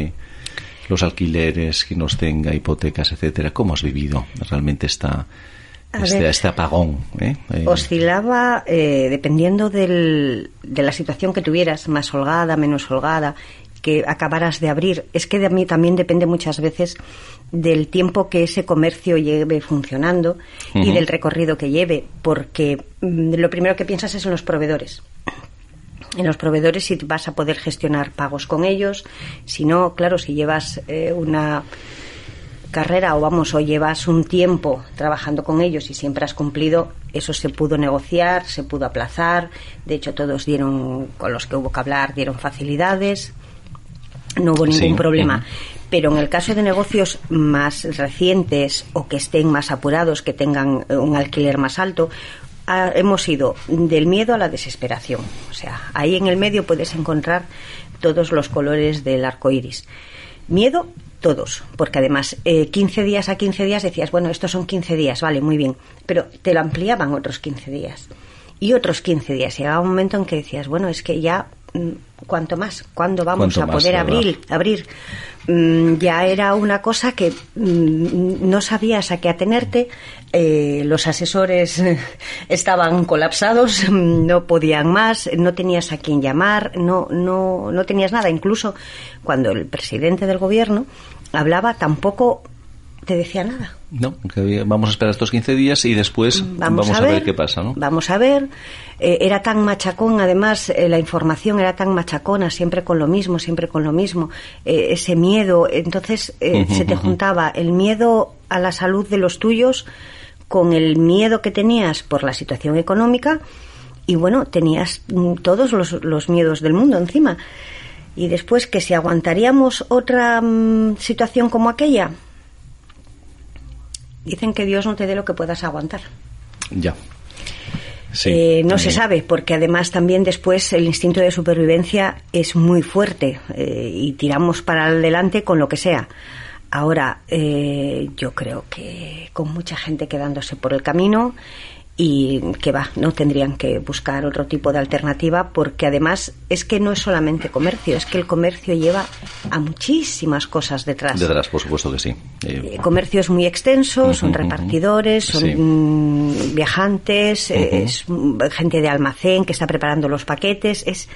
los 0.89 1.03
alquileres, 1.03 1.85
que 1.85 1.95
nos 1.95 2.17
tenga, 2.17 2.53
hipotecas, 2.53 3.11
etcétera. 3.11 3.51
¿Cómo 3.51 3.73
has 3.73 3.83
vivido 3.83 4.25
realmente 4.49 4.85
esta, 4.87 5.25
este, 5.93 6.19
ver. 6.19 6.29
este 6.29 6.47
apagón? 6.47 6.97
eh? 7.19 7.35
Eh, 7.53 7.63
Oscilaba 7.67 8.63
eh, 8.67 9.07
dependiendo 9.09 9.69
del- 9.69 10.51
de 10.63 10.81
la 10.83 10.91
situación 10.91 11.33
que 11.33 11.41
tuvieras, 11.41 11.87
más 11.87 12.13
holgada, 12.13 12.55
menos 12.57 12.89
holgada, 12.91 13.35
que 13.85 14.03
acabaras 14.07 14.59
de 14.59 14.69
abrir. 14.69 15.05
Es 15.13 15.27
que 15.27 15.37
de 15.37 15.51
mí 15.51 15.67
también 15.67 15.95
depende 15.95 16.25
muchas 16.25 16.59
veces 16.59 16.97
del 17.51 17.87
tiempo 17.87 18.29
que 18.29 18.41
ese 18.41 18.65
comercio 18.65 19.15
lleve 19.15 19.61
funcionando 19.61 20.39
y 20.73 20.91
del 20.91 21.05
recorrido 21.05 21.55
que 21.55 21.69
lleve, 21.69 22.03
porque 22.23 22.83
mm, 23.01 23.35
lo 23.35 23.47
primero 23.51 23.75
que 23.75 23.85
piensas 23.85 24.15
es 24.15 24.25
en 24.25 24.31
los 24.31 24.41
proveedores. 24.41 25.03
En 26.17 26.25
los 26.25 26.35
proveedores 26.35 26.85
si 26.85 26.95
vas 26.95 27.27
a 27.27 27.35
poder 27.35 27.57
gestionar 27.57 28.09
pagos 28.09 28.47
con 28.47 28.65
ellos, 28.65 29.05
si 29.45 29.65
no, 29.65 29.93
claro, 29.93 30.17
si 30.17 30.33
llevas 30.33 30.81
eh, 30.87 31.13
una 31.13 31.61
carrera 32.71 33.15
o 33.15 33.21
vamos 33.21 33.53
o 33.53 33.59
llevas 33.59 34.07
un 34.07 34.23
tiempo 34.23 34.83
trabajando 34.95 35.43
con 35.43 35.61
ellos 35.61 35.91
y 35.91 35.93
siempre 35.93 36.25
has 36.25 36.33
cumplido, 36.33 36.91
eso 37.13 37.33
se 37.33 37.49
pudo 37.49 37.77
negociar, 37.77 38.47
se 38.47 38.63
pudo 38.63 38.87
aplazar, 38.87 39.51
de 39.85 39.93
hecho 39.93 40.15
todos 40.15 40.43
dieron, 40.47 41.09
con 41.19 41.31
los 41.31 41.45
que 41.45 41.55
hubo 41.55 41.71
que 41.71 41.79
hablar, 41.79 42.15
dieron 42.15 42.39
facilidades, 42.39 43.31
no 44.41 44.53
hubo 44.53 44.65
ningún 44.65 44.89
Sí, 44.89 44.93
problema. 44.93 45.45
Pero 45.89 46.11
en 46.11 46.17
el 46.17 46.29
caso 46.29 46.55
de 46.55 46.63
negocios 46.63 47.19
más 47.29 47.83
recientes 47.97 48.85
o 48.93 49.07
que 49.07 49.17
estén 49.17 49.47
más 49.47 49.71
apurados, 49.71 50.21
que 50.21 50.33
tengan 50.33 50.85
eh, 50.89 50.97
un 50.97 51.15
alquiler 51.15 51.57
más 51.57 51.79
alto, 51.79 52.09
ah, 52.67 52.91
hemos 52.95 53.27
ido 53.29 53.55
del 53.67 54.07
miedo 54.07 54.33
a 54.33 54.37
la 54.37 54.49
desesperación. 54.49 55.21
O 55.49 55.53
sea, 55.53 55.81
ahí 55.93 56.15
en 56.15 56.27
el 56.27 56.37
medio 56.37 56.65
puedes 56.65 56.95
encontrar 56.95 57.45
todos 58.01 58.31
los 58.31 58.49
colores 58.49 59.03
del 59.03 59.23
arco 59.25 59.51
iris. 59.51 59.87
Miedo 60.47 60.87
todos, 61.21 61.63
porque 61.75 61.99
además 61.99 62.37
eh, 62.45 62.67
15 62.67 63.03
días 63.03 63.29
a 63.29 63.35
15 63.35 63.65
días 63.65 63.81
decías, 63.81 64.11
bueno, 64.11 64.29
estos 64.29 64.51
son 64.51 64.67
15 64.67 64.95
días, 64.95 65.21
vale, 65.21 65.41
muy 65.41 65.57
bien, 65.57 65.75
pero 66.05 66.25
te 66.41 66.53
lo 66.53 66.59
ampliaban 66.59 67.13
otros 67.13 67.39
15 67.39 67.71
días 67.71 68.09
y 68.59 68.73
otros 68.73 69.01
15 69.01 69.33
días. 69.33 69.57
Llegaba 69.57 69.79
un 69.79 69.87
momento 69.87 70.17
en 70.17 70.25
que 70.25 70.35
decías, 70.35 70.67
bueno, 70.67 70.87
es 70.87 71.01
que 71.01 71.21
ya, 71.21 71.47
mm, 71.75 72.25
¿cuánto 72.27 72.57
más? 72.57 72.83
¿Cuándo 72.93 73.23
vamos 73.23 73.53
¿Cuánto 73.53 73.71
a 73.71 73.75
poder 73.75 73.95
abrir? 73.95 74.39
abrir? 74.49 74.87
Mm, 75.47 75.97
ya 75.97 76.25
era 76.25 76.55
una 76.55 76.81
cosa 76.81 77.11
que 77.11 77.31
mm, 77.55 78.49
no 78.49 78.61
sabías 78.61 79.11
a 79.11 79.17
qué 79.21 79.29
atenerte. 79.29 79.89
eh, 80.33 80.81
los 80.85 81.07
asesores 81.07 81.81
estaban 82.49 83.05
colapsados, 83.05 83.89
no 83.89 84.45
podían 84.45 84.87
más, 84.91 85.29
no 85.37 85.53
tenías 85.53 85.91
a 85.91 85.97
quién 85.97 86.21
llamar, 86.21 86.71
no, 86.77 87.07
no, 87.11 87.71
no 87.71 87.85
tenías 87.85 88.11
nada. 88.11 88.29
Incluso 88.29 88.75
cuando 89.23 89.51
el 89.51 89.65
presidente 89.65 90.25
del 90.25 90.37
gobierno 90.39 90.85
hablaba, 91.31 91.75
tampoco 91.75 92.41
te 93.05 93.15
decía 93.15 93.43
nada. 93.43 93.77
No, 93.91 94.15
que 94.33 94.63
vamos 94.63 94.89
a 94.89 94.91
esperar 94.91 95.11
estos 95.11 95.31
15 95.31 95.55
días 95.55 95.85
y 95.85 95.93
después 95.93 96.43
vamos, 96.57 96.89
a, 96.89 96.99
ver, 97.01 97.23
qué 97.23 97.33
pasa, 97.33 97.63
¿no? 97.63 97.73
Vamos 97.75 98.09
a 98.09 98.17
ver. 98.17 98.49
Eh, 98.99 99.19
era 99.21 99.41
tan 99.41 99.63
machacón, 99.63 100.19
además, 100.19 100.69
eh, 100.69 100.89
la 100.89 100.99
información 100.99 101.59
era 101.59 101.75
tan 101.75 101.93
machacona, 101.93 102.49
siempre 102.49 102.83
con 102.83 102.99
lo 102.99 103.07
mismo, 103.07 103.39
siempre 103.39 103.67
con 103.67 103.83
lo 103.83 103.91
mismo. 103.91 104.29
Eh, 104.65 104.87
ese 104.89 105.15
miedo. 105.15 105.67
Entonces, 105.71 106.33
se 106.39 106.85
te 106.85 106.95
juntaba 106.95 107.49
el 107.49 107.71
miedo 107.71 108.33
a 108.49 108.59
la 108.59 108.71
salud 108.71 109.07
de 109.07 109.17
los 109.17 109.39
tuyos 109.39 109.85
con 110.47 110.73
el 110.73 110.97
miedo 110.97 111.41
que 111.41 111.51
tenías 111.51 112.03
por 112.03 112.23
la 112.23 112.33
situación 112.33 112.77
económica. 112.77 113.39
Y 114.07 114.15
bueno, 114.15 114.45
tenías 114.45 115.01
mm, 115.07 115.35
todos 115.35 115.71
los, 115.71 116.03
los 116.03 116.29
miedos 116.29 116.61
del 116.61 116.73
mundo 116.73 116.97
encima. 116.97 117.37
Y 118.15 118.29
después, 118.29 118.65
que 118.65 118.81
si 118.81 118.93
aguantaríamos 118.93 119.85
otra 119.89 120.41
mm, 120.41 120.97
situación 120.97 121.49
como 121.49 121.69
aquella, 121.69 122.11
dicen 124.25 124.53
que 124.53 124.65
Dios 124.65 124.85
no 124.85 124.95
te 124.95 125.05
dé 125.07 125.15
lo 125.15 125.23
que 125.25 125.33
puedas 125.33 125.63
aguantar. 125.63 126.01
Ya. 126.71 126.93
Sí, 128.11 128.29
Eh, 128.31 128.61
no 128.63 128.69
también. 128.69 128.79
se 128.79 128.91
sabe, 128.91 129.23
porque 129.23 129.53
además 129.55 129.91
también 129.91 130.23
después 130.23 130.71
el 130.73 130.85
instinto 130.85 131.19
de 131.19 131.31
supervivencia 131.31 132.21
es 132.31 132.55
muy 132.55 132.81
fuerte 132.81 133.39
eh, 133.53 133.91
y 133.93 134.13
tiramos 134.13 134.61
para 134.61 134.85
adelante 134.85 135.43
con 135.43 135.59
lo 135.59 135.67
que 135.67 135.77
sea. 135.77 136.07
Ahora, 136.71 137.19
eh, 137.27 138.09
yo 138.17 138.31
creo 138.33 138.65
que 138.69 139.29
con 139.33 139.53
mucha 139.53 139.75
gente 139.75 140.07
quedándose 140.07 140.55
por 140.55 140.73
el 140.73 140.81
camino 140.81 141.35
y 141.97 142.41
que 142.61 142.73
va, 142.73 142.89
no 142.97 143.13
tendrían 143.13 143.55
que 143.55 143.79
buscar 143.79 144.25
otro 144.25 144.45
tipo 144.47 144.73
de 144.73 144.79
alternativa 144.79 145.49
porque 145.53 145.85
además 145.87 146.33
es 146.49 146.65
que 146.65 146.79
no 146.81 146.91
es 146.91 146.99
solamente 146.99 147.49
comercio, 147.49 147.95
es 147.95 148.05
que 148.05 148.17
el 148.17 148.27
comercio 148.27 148.73
lleva 148.73 149.05
a 149.49 149.59
muchísimas 149.59 150.45
cosas 150.45 150.83
detrás. 150.83 151.17
Detrás, 151.17 151.47
por 151.47 151.61
supuesto 151.61 151.89
que 151.93 151.99
sí. 151.99 152.09
Eh, 152.45 152.71
El 152.73 152.81
comercio 152.81 153.21
es 153.21 153.29
muy 153.29 153.45
extenso, 153.45 154.13
son 154.13 154.33
repartidores, 154.33 155.23
son 155.23 155.41
Sí. 155.41 155.55
mm, 155.55 156.53
viajantes, 156.55 157.51
eh, 157.51 157.83
es 157.83 158.03
mm, 158.07 158.39
gente 158.51 158.81
de 158.81 158.89
almacén 158.89 159.45
que 159.45 159.53
está 159.53 159.65
preparando 159.65 160.09
los 160.09 160.25
paquetes, 160.25 160.83
es, 160.85 161.07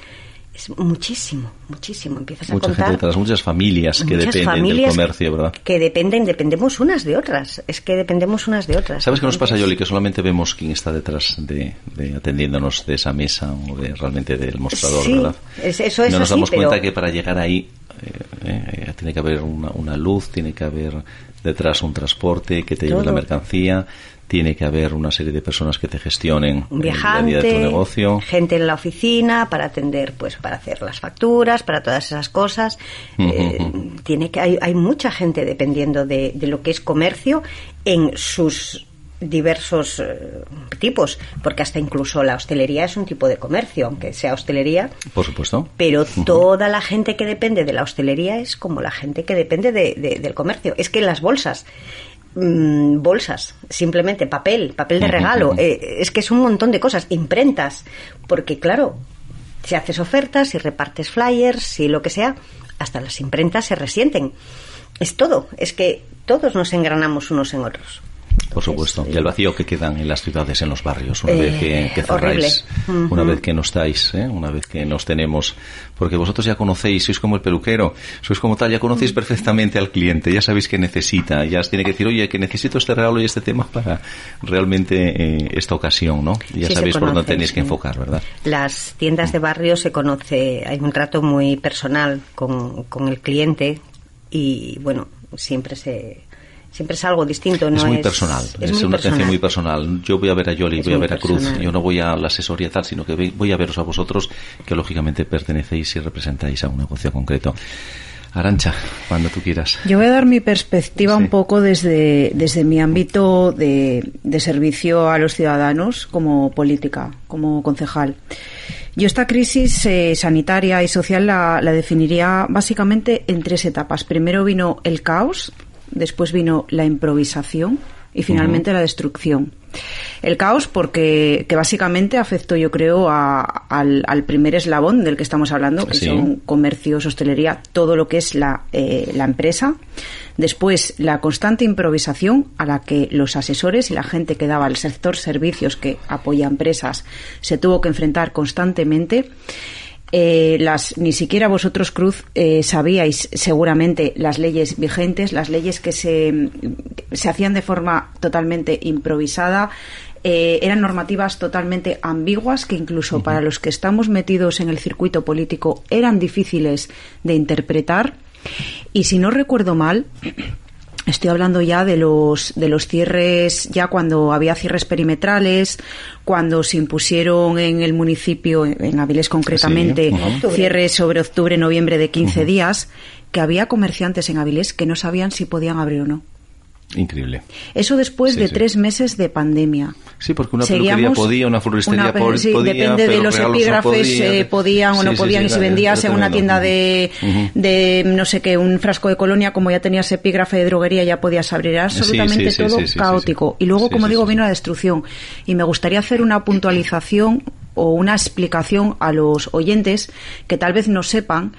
es 0.54 0.70
muchísimo, 0.78 1.52
muchísimo. 1.70 2.18
Empiezas 2.20 2.50
a 2.50 2.54
mucha 2.54 2.68
gente 2.68 2.78
contar 2.82 2.92
detrás, 2.96 3.16
muchas 3.18 3.42
familias 3.42 4.04
que 4.04 4.16
muchas 4.18 4.34
dependen 4.34 4.76
del 4.78 4.86
comercio, 4.90 5.32
¿verdad? 5.32 5.54
que 5.64 5.80
dependen, 5.80 6.26
dependemos 6.26 6.80
unas 6.80 7.04
de 7.06 7.16
otras, 7.18 7.64
es 7.68 7.80
que 7.82 7.96
dependemos 7.96 8.48
unas 8.48 8.68
de 8.68 8.76
otras. 8.78 9.04
¿Sabes 9.04 9.20
qué 9.20 9.26
nos 9.26 9.38
pasa, 9.38 9.56
Yoli? 9.56 9.78
Que 9.78 9.86
solamente 9.86 10.22
vemos 10.22 10.56
quién 10.56 10.72
está 10.72 10.92
detrás 10.92 11.36
de, 11.38 11.76
de 11.96 12.16
atendiéndonos 12.16 12.86
de 12.86 12.96
esa 12.96 13.14
mesa 13.14 13.54
o 13.54 13.76
de 13.78 13.96
realmente 13.96 14.38
del 14.38 14.60
mostrador, 14.60 15.04
Sí, 15.06 15.14
¿verdad? 15.14 15.36
es- 15.64 15.80
eso- 15.80 16.10
no 16.10 16.20
nos 16.20 16.30
damos 16.30 16.50
pero- 16.50 16.64
cuenta 16.68 16.82
que 16.82 16.92
para 16.92 17.10
llegar 17.10 17.38
ahí 17.38 17.70
eh, 18.02 18.12
eh, 18.46 18.94
tiene 18.98 19.14
que 19.14 19.20
haber 19.20 19.42
una, 19.42 19.70
una 19.72 19.96
luz, 19.98 20.30
tiene 20.30 20.54
que 20.54 20.64
haber 20.64 20.96
detrás 21.44 21.82
un 21.84 21.94
transporte 21.94 22.64
que 22.64 22.76
te 22.76 22.88
lleve 22.88 23.04
la 23.06 23.12
mercancía, 23.12 23.86
tiene 24.30 24.56
que 24.56 24.64
haber 24.64 24.94
una 24.94 25.12
serie 25.12 25.34
de 25.34 25.42
personas 25.42 25.78
que 25.78 25.90
te 25.90 26.00
gestionen 26.00 26.66
un 26.70 26.78
el 26.86 26.94
día 26.94 26.94
a 27.16 27.22
día 27.24 27.38
de 27.38 27.42
tu 27.42 27.48
viajante, 27.48 27.60
negocio. 27.68 28.22
gente 28.22 28.56
en 28.56 28.68
la 28.68 28.76
oficina 28.76 29.50
para 29.50 29.66
atender, 29.66 30.14
pues 30.14 30.38
para 30.38 30.56
hacer 30.56 30.82
las 30.82 31.02
facturas, 31.02 31.64
para 31.64 31.84
todas 31.84 32.06
esas 32.06 32.30
cosas. 32.30 32.78
Eh, 33.18 33.58
tiene 34.04 34.32
que 34.32 34.40
hay, 34.40 34.58
hay 34.62 34.74
mucha 34.76 35.12
gente 35.12 35.44
dependiendo 35.44 36.06
de, 36.06 36.32
de 36.36 36.48
lo 36.48 36.62
que 36.62 36.72
es 36.72 36.80
comercio 36.80 37.44
en 37.84 38.12
sus 38.16 38.86
diversos 39.22 40.00
eh, 40.00 40.44
tipos, 40.80 41.20
porque 41.44 41.62
hasta 41.64 41.78
incluso 41.78 42.24
la 42.24 42.36
hostelería 42.36 42.86
es 42.86 42.96
un 42.96 43.06
tipo 43.06 43.28
de 43.28 43.36
comercio, 43.36 43.88
aunque 43.88 44.14
sea 44.14 44.34
hostelería, 44.34 44.92
Por 45.14 45.26
supuesto. 45.26 45.68
pero 45.76 46.06
toda 46.06 46.70
la 46.70 46.80
gente 46.80 47.18
que 47.18 47.26
depende 47.26 47.66
de 47.66 47.74
la 47.74 47.84
hostelería 47.84 48.38
es 48.40 48.56
como 48.56 48.80
la 48.80 48.92
gente 48.92 49.26
que 49.26 49.36
depende 49.36 49.74
de- 49.74 49.96
de- 49.98 50.20
del 50.20 50.34
comercio. 50.34 50.74
Es 50.78 50.90
que 50.90 51.02
las 51.02 51.20
bolsas, 51.20 51.66
mm, 52.40 53.02
bolsas, 53.02 53.56
simplemente 53.70 54.28
papel, 54.28 54.74
papel 54.76 55.00
de 55.00 55.08
regalo, 55.08 55.54
eh, 55.58 55.98
es 56.00 56.12
que 56.12 56.20
es 56.22 56.32
un 56.32 56.40
montón 56.40 56.72
de 56.72 56.80
cosas, 56.80 57.08
imprentas, 57.10 57.86
porque 58.28 58.60
claro, 58.60 58.98
si 59.64 59.76
haces 59.76 60.00
ofertas, 60.00 60.50
si 60.50 60.58
repartes 60.58 61.12
flyers, 61.12 61.64
si 61.64 61.88
lo 61.88 62.02
que 62.02 62.10
sea, 62.10 62.36
hasta 62.78 63.02
las 63.02 63.20
imprentas 63.20 63.66
se 63.66 63.76
resienten. 63.76 64.34
Es 65.00 65.16
todo, 65.16 65.48
es 65.58 65.74
que 65.74 66.04
todos 66.26 66.56
nos 66.56 66.74
engranamos 66.74 67.32
unos 67.32 67.54
en 67.54 67.62
otros. 67.64 68.02
Por 68.54 68.64
supuesto. 68.64 69.06
Y 69.12 69.16
el 69.16 69.24
vacío 69.24 69.54
que 69.56 69.66
quedan 69.66 69.98
en 69.98 70.08
las 70.08 70.22
ciudades, 70.22 70.62
en 70.62 70.70
los 70.70 70.84
barrios, 70.84 71.24
una 71.24 71.34
Eh, 71.34 71.42
vez 71.42 71.60
que, 71.60 71.92
que 71.94 72.04
cerráis, 72.04 72.66
una 72.88 73.24
vez 73.24 73.42
que 73.42 73.54
no 73.54 73.62
estáis, 73.62 74.14
¿eh? 74.16 74.28
una 74.28 74.50
vez 74.52 74.66
que 74.68 74.86
nos 74.86 75.06
tenemos. 75.06 75.56
Porque 75.98 76.16
vosotros 76.16 76.46
ya 76.46 76.56
conocéis, 76.56 77.04
sois 77.04 77.20
como 77.20 77.36
el 77.36 77.42
peluquero, 77.42 77.94
sois 78.22 78.40
como 78.40 78.56
tal, 78.56 78.72
ya 78.72 78.80
conocéis 78.80 79.12
perfectamente 79.14 79.78
al 79.78 79.92
cliente, 79.92 80.32
ya 80.34 80.42
sabéis 80.42 80.68
que 80.68 80.78
necesita, 80.78 81.44
ya 81.46 81.60
os 81.60 81.70
tiene 81.70 81.84
que 81.84 81.92
decir, 81.92 82.08
oye, 82.08 82.28
que 82.30 82.40
necesito 82.40 82.78
este 82.78 82.96
regalo 82.96 83.20
y 83.22 83.26
este 83.26 83.42
tema 83.42 83.68
para 83.68 84.02
realmente 84.42 84.96
eh, 85.44 85.50
esta 85.54 85.76
ocasión, 85.76 86.24
¿no? 86.24 86.40
Ya 86.54 86.68
Sí, 86.68 86.74
sabéis 86.74 86.98
por 86.98 87.10
dónde 87.14 87.24
tenéis 87.24 87.52
que 87.52 87.60
enfocar, 87.60 88.00
¿verdad? 88.00 88.22
Las 88.46 88.94
tiendas 88.98 89.32
de 89.32 89.40
barrio 89.40 89.76
se 89.78 89.92
conoce, 89.92 90.64
hay 90.66 90.80
un 90.80 90.92
trato 90.92 91.22
muy 91.22 91.58
personal 91.58 92.22
con, 92.36 92.84
con 92.86 93.08
el 93.10 93.20
cliente 93.20 93.80
y 94.32 94.80
bueno, 94.80 95.08
siempre 95.36 95.76
se 95.76 96.22
siempre 96.72 96.96
es 96.96 97.04
algo 97.06 97.26
distinto. 97.26 97.70
No 97.70 97.78
es 97.78 97.84
muy 97.86 97.98
personal, 97.98 98.44
es, 98.60 98.72
muy 98.72 98.84
una 98.84 98.98
atención 98.98 99.14
personal. 99.14 99.28
muy 99.28 99.38
personal. 99.38 100.02
Yo 100.04 100.20
voy 100.20 100.30
a 100.30 100.34
ver 100.34 100.50
a 100.50 100.54
Yoli, 100.54 100.80
Es 100.80 100.86
voy 100.86 100.94
a 100.96 100.98
ver 100.98 101.14
a 101.14 101.18
Cruz, 101.18 101.40
personal. 101.42 101.62
yo 101.62 101.72
no 101.72 101.82
voy 101.82 102.00
a 102.00 102.16
la 102.16 102.28
asesoría 102.28 102.70
tal, 102.70 102.86
sino 102.86 103.06
que 103.06 103.16
voy- 103.16 103.34
voy 103.36 103.52
a 103.52 103.58
veros 103.58 103.78
a 103.78 103.82
vosotros, 103.84 104.30
que 104.66 104.76
lógicamente 104.76 105.26
pertenecéis 105.26 105.96
y 105.96 106.00
representáis 106.00 106.64
a 106.64 106.70
un 106.70 106.78
negocio 106.78 107.12
concreto. 107.12 107.54
Arancha, 108.32 108.76
cuando 109.08 109.28
tú 109.30 109.42
quieras. 109.42 109.80
Yo 109.86 109.98
voy 109.98 110.06
a 110.06 110.12
dar 110.12 110.28
mi 110.28 110.40
perspectiva 110.40 111.18
Sí. 111.18 111.24
un 111.24 111.30
poco 111.30 111.62
desde, 111.62 112.32
desde 112.36 112.64
mi 112.64 112.80
ámbito 112.80 113.52
de, 113.52 114.12
de 114.22 114.40
servicio 114.40 115.10
a 115.10 115.18
los 115.18 115.34
ciudadanos 115.34 116.06
como 116.06 116.52
política, 116.52 117.10
como 117.28 117.64
concejal. 117.64 118.18
Yo 118.96 119.08
esta 119.08 119.26
crisis 119.26 119.84
eh, 119.88 120.14
sanitaria 120.16 120.84
y 120.84 120.88
social 120.88 121.26
la, 121.26 121.60
la 121.64 121.72
definiría 121.72 122.46
básicamente 122.50 123.24
en 123.28 123.42
tres 123.42 123.66
etapas. 123.66 124.04
Primero 124.04 124.44
vino 124.44 124.78
el 124.84 125.02
caos, 125.02 125.52
después 125.92 126.32
vino 126.32 126.66
la 126.70 126.86
improvisación 126.86 127.80
y 128.14 128.24
finalmente 128.24 128.74
la 128.74 128.82
destrucción. 128.82 129.52
El 130.24 130.36
caos 130.36 130.68
porque 130.68 131.46
que 131.48 131.56
básicamente 131.56 132.18
afectó 132.18 132.56
yo 132.56 132.72
creo 132.72 133.08
a- 133.08 133.42
al, 133.70 134.04
al 134.08 134.24
primer 134.24 134.56
eslabón 134.56 135.04
del 135.04 135.16
que 135.16 135.22
estamos 135.22 135.52
hablando, 135.52 135.86
que 135.86 135.94
Sí. 135.94 136.06
son 136.08 136.38
comercios, 136.38 137.06
hostelería, 137.06 137.62
todo 137.72 137.96
lo 137.96 138.08
que 138.08 138.18
es 138.18 138.34
la, 138.34 138.62
eh, 138.74 139.12
la 139.14 139.26
empresa. 139.26 139.76
Después, 140.38 140.96
la 140.98 141.22
constante 141.22 141.66
improvisación 141.66 142.48
a 142.58 142.66
la 142.66 142.80
que 142.82 143.10
los 143.12 143.36
asesores 143.36 143.92
y 143.92 143.94
la 143.94 144.02
gente 144.04 144.36
que 144.38 144.48
daba 144.48 144.66
al 144.66 144.76
sector 144.78 145.16
servicios 145.16 145.76
que 145.76 145.98
apoya 146.08 146.48
empresas 146.48 147.06
se 147.42 147.60
tuvo 147.60 147.80
que 147.80 147.90
enfrentar 147.90 148.32
constantemente. 148.32 149.30
Eh, 150.12 150.58
las, 150.60 150.98
ni 150.98 151.12
siquiera 151.12 151.48
vosotros, 151.48 151.92
Cruz, 151.92 152.24
eh, 152.34 152.64
sabíais 152.64 153.30
seguramente 153.32 154.14
las 154.16 154.40
leyes 154.40 154.78
vigentes, 154.78 155.32
las 155.34 155.50
leyes 155.50 155.80
que 155.80 155.92
se, 155.92 156.50
se 157.12 157.30
hacían 157.30 157.54
de 157.54 157.62
forma 157.62 158.12
totalmente 158.20 158.80
improvisada. 158.82 159.70
eh, 160.24 160.60
eran 160.62 160.82
normativas 160.82 161.40
totalmente 161.40 162.00
ambiguas 162.02 162.66
que 162.66 162.76
incluso 162.76 163.24
para 163.24 163.42
los 163.42 163.60
que 163.60 163.70
estamos 163.70 164.10
metidos 164.10 164.60
en 164.60 164.70
el 164.70 164.78
circuito 164.78 165.24
político 165.24 165.84
eran 165.90 166.20
difíciles 166.20 166.90
de 167.24 167.36
interpretar. 167.36 168.16
Y 168.94 169.06
si 169.06 169.20
no 169.20 169.32
recuerdo 169.32 169.76
mal, 169.76 170.06
Estoy 171.10 171.32
hablando 171.32 171.60
ya 171.62 171.86
de 171.86 171.98
los 171.98 172.54
de 172.56 172.70
los 172.70 172.88
cierres, 172.88 173.68
ya 173.72 173.88
cuando 173.88 174.32
había 174.32 174.54
cierres 174.54 174.86
perimetrales, 174.86 175.80
cuando 176.24 176.62
se 176.62 176.78
impusieron 176.78 177.58
en 177.58 177.82
el 177.82 177.94
municipio, 177.94 178.64
en 178.66 179.00
Avilés 179.00 179.28
concretamente, 179.28 180.12
Sí, 180.12 180.48
cierres 180.54 180.92
sobre 180.94 181.20
octubre, 181.20 181.58
noviembre 181.58 181.98
de 181.98 182.12
15 182.12 182.46
días, 182.46 182.90
que 183.32 183.40
había 183.42 183.66
comerciantes 183.66 184.30
en 184.30 184.38
Avilés 184.38 184.72
que 184.72 184.86
no 184.86 184.96
sabían 184.96 185.32
si 185.32 185.46
podían 185.46 185.80
abrir 185.80 186.02
o 186.02 186.06
no. 186.06 186.22
Increíble. 186.96 187.44
Eso 187.76 187.98
después 187.98 188.34
Sí, 188.34 188.40
de 188.40 188.48
sí. 188.48 188.54
tres 188.54 188.76
meses 188.76 189.16
de 189.16 189.30
pandemia. 189.30 189.94
Sí, 190.18 190.34
porque 190.34 190.56
una 190.56 190.66
Seguíamos 190.66 190.90
peluquería 190.96 191.12
podía, 191.14 191.48
una 191.48 191.62
floristería 191.62 192.12
una 192.12 192.38
sí, 192.38 192.50
podía, 192.52 192.74
depende 192.74 193.08
de 193.08 193.22
los 193.22 193.36
regalos 193.36 193.52
no 193.52 193.56
epígrafes, 193.56 194.08
podía. 194.08 194.34
eh, 194.34 194.46
podían 194.46 194.96
o 194.96 195.04
no 195.04 195.14
podían, 195.14 195.46
y 195.46 195.50
si 195.50 195.60
vendías 195.60 196.04
en 196.04 196.12
una 196.14 196.32
tienda 196.32 196.60
de, 196.60 197.12
de, 197.54 198.04
no 198.06 198.26
sé 198.26 198.42
qué, 198.42 198.58
un 198.58 198.80
frasco 198.80 199.08
de 199.08 199.16
colonia, 199.18 199.54
como 199.54 199.70
ya 199.70 199.80
tenías 199.80 200.12
epígrafe 200.12 200.58
de 200.58 200.66
droguería, 200.66 201.04
ya 201.04 201.22
podías 201.22 201.54
abrir. 201.54 201.74
Era 201.74 201.84
absolutamente 201.86 202.52
todo 202.54 202.78
caótico. 202.98 203.56
Y 203.60 203.66
luego, 203.66 203.90
como 203.92 204.08
digo, 204.08 204.26
vino 204.26 204.42
la 204.42 204.50
destrucción. 204.50 205.04
Y 205.46 205.54
me 205.56 205.64
gustaría 205.64 206.00
hacer 206.00 206.22
una 206.24 206.44
puntualización 206.44 207.44
o 207.76 207.94
una 207.94 208.14
explicación 208.14 208.96
a 209.00 209.14
los 209.14 209.50
oyentes 209.54 210.12
que 210.48 210.58
tal 210.58 210.74
vez 210.74 210.88
no 210.88 211.04
sepan 211.04 211.54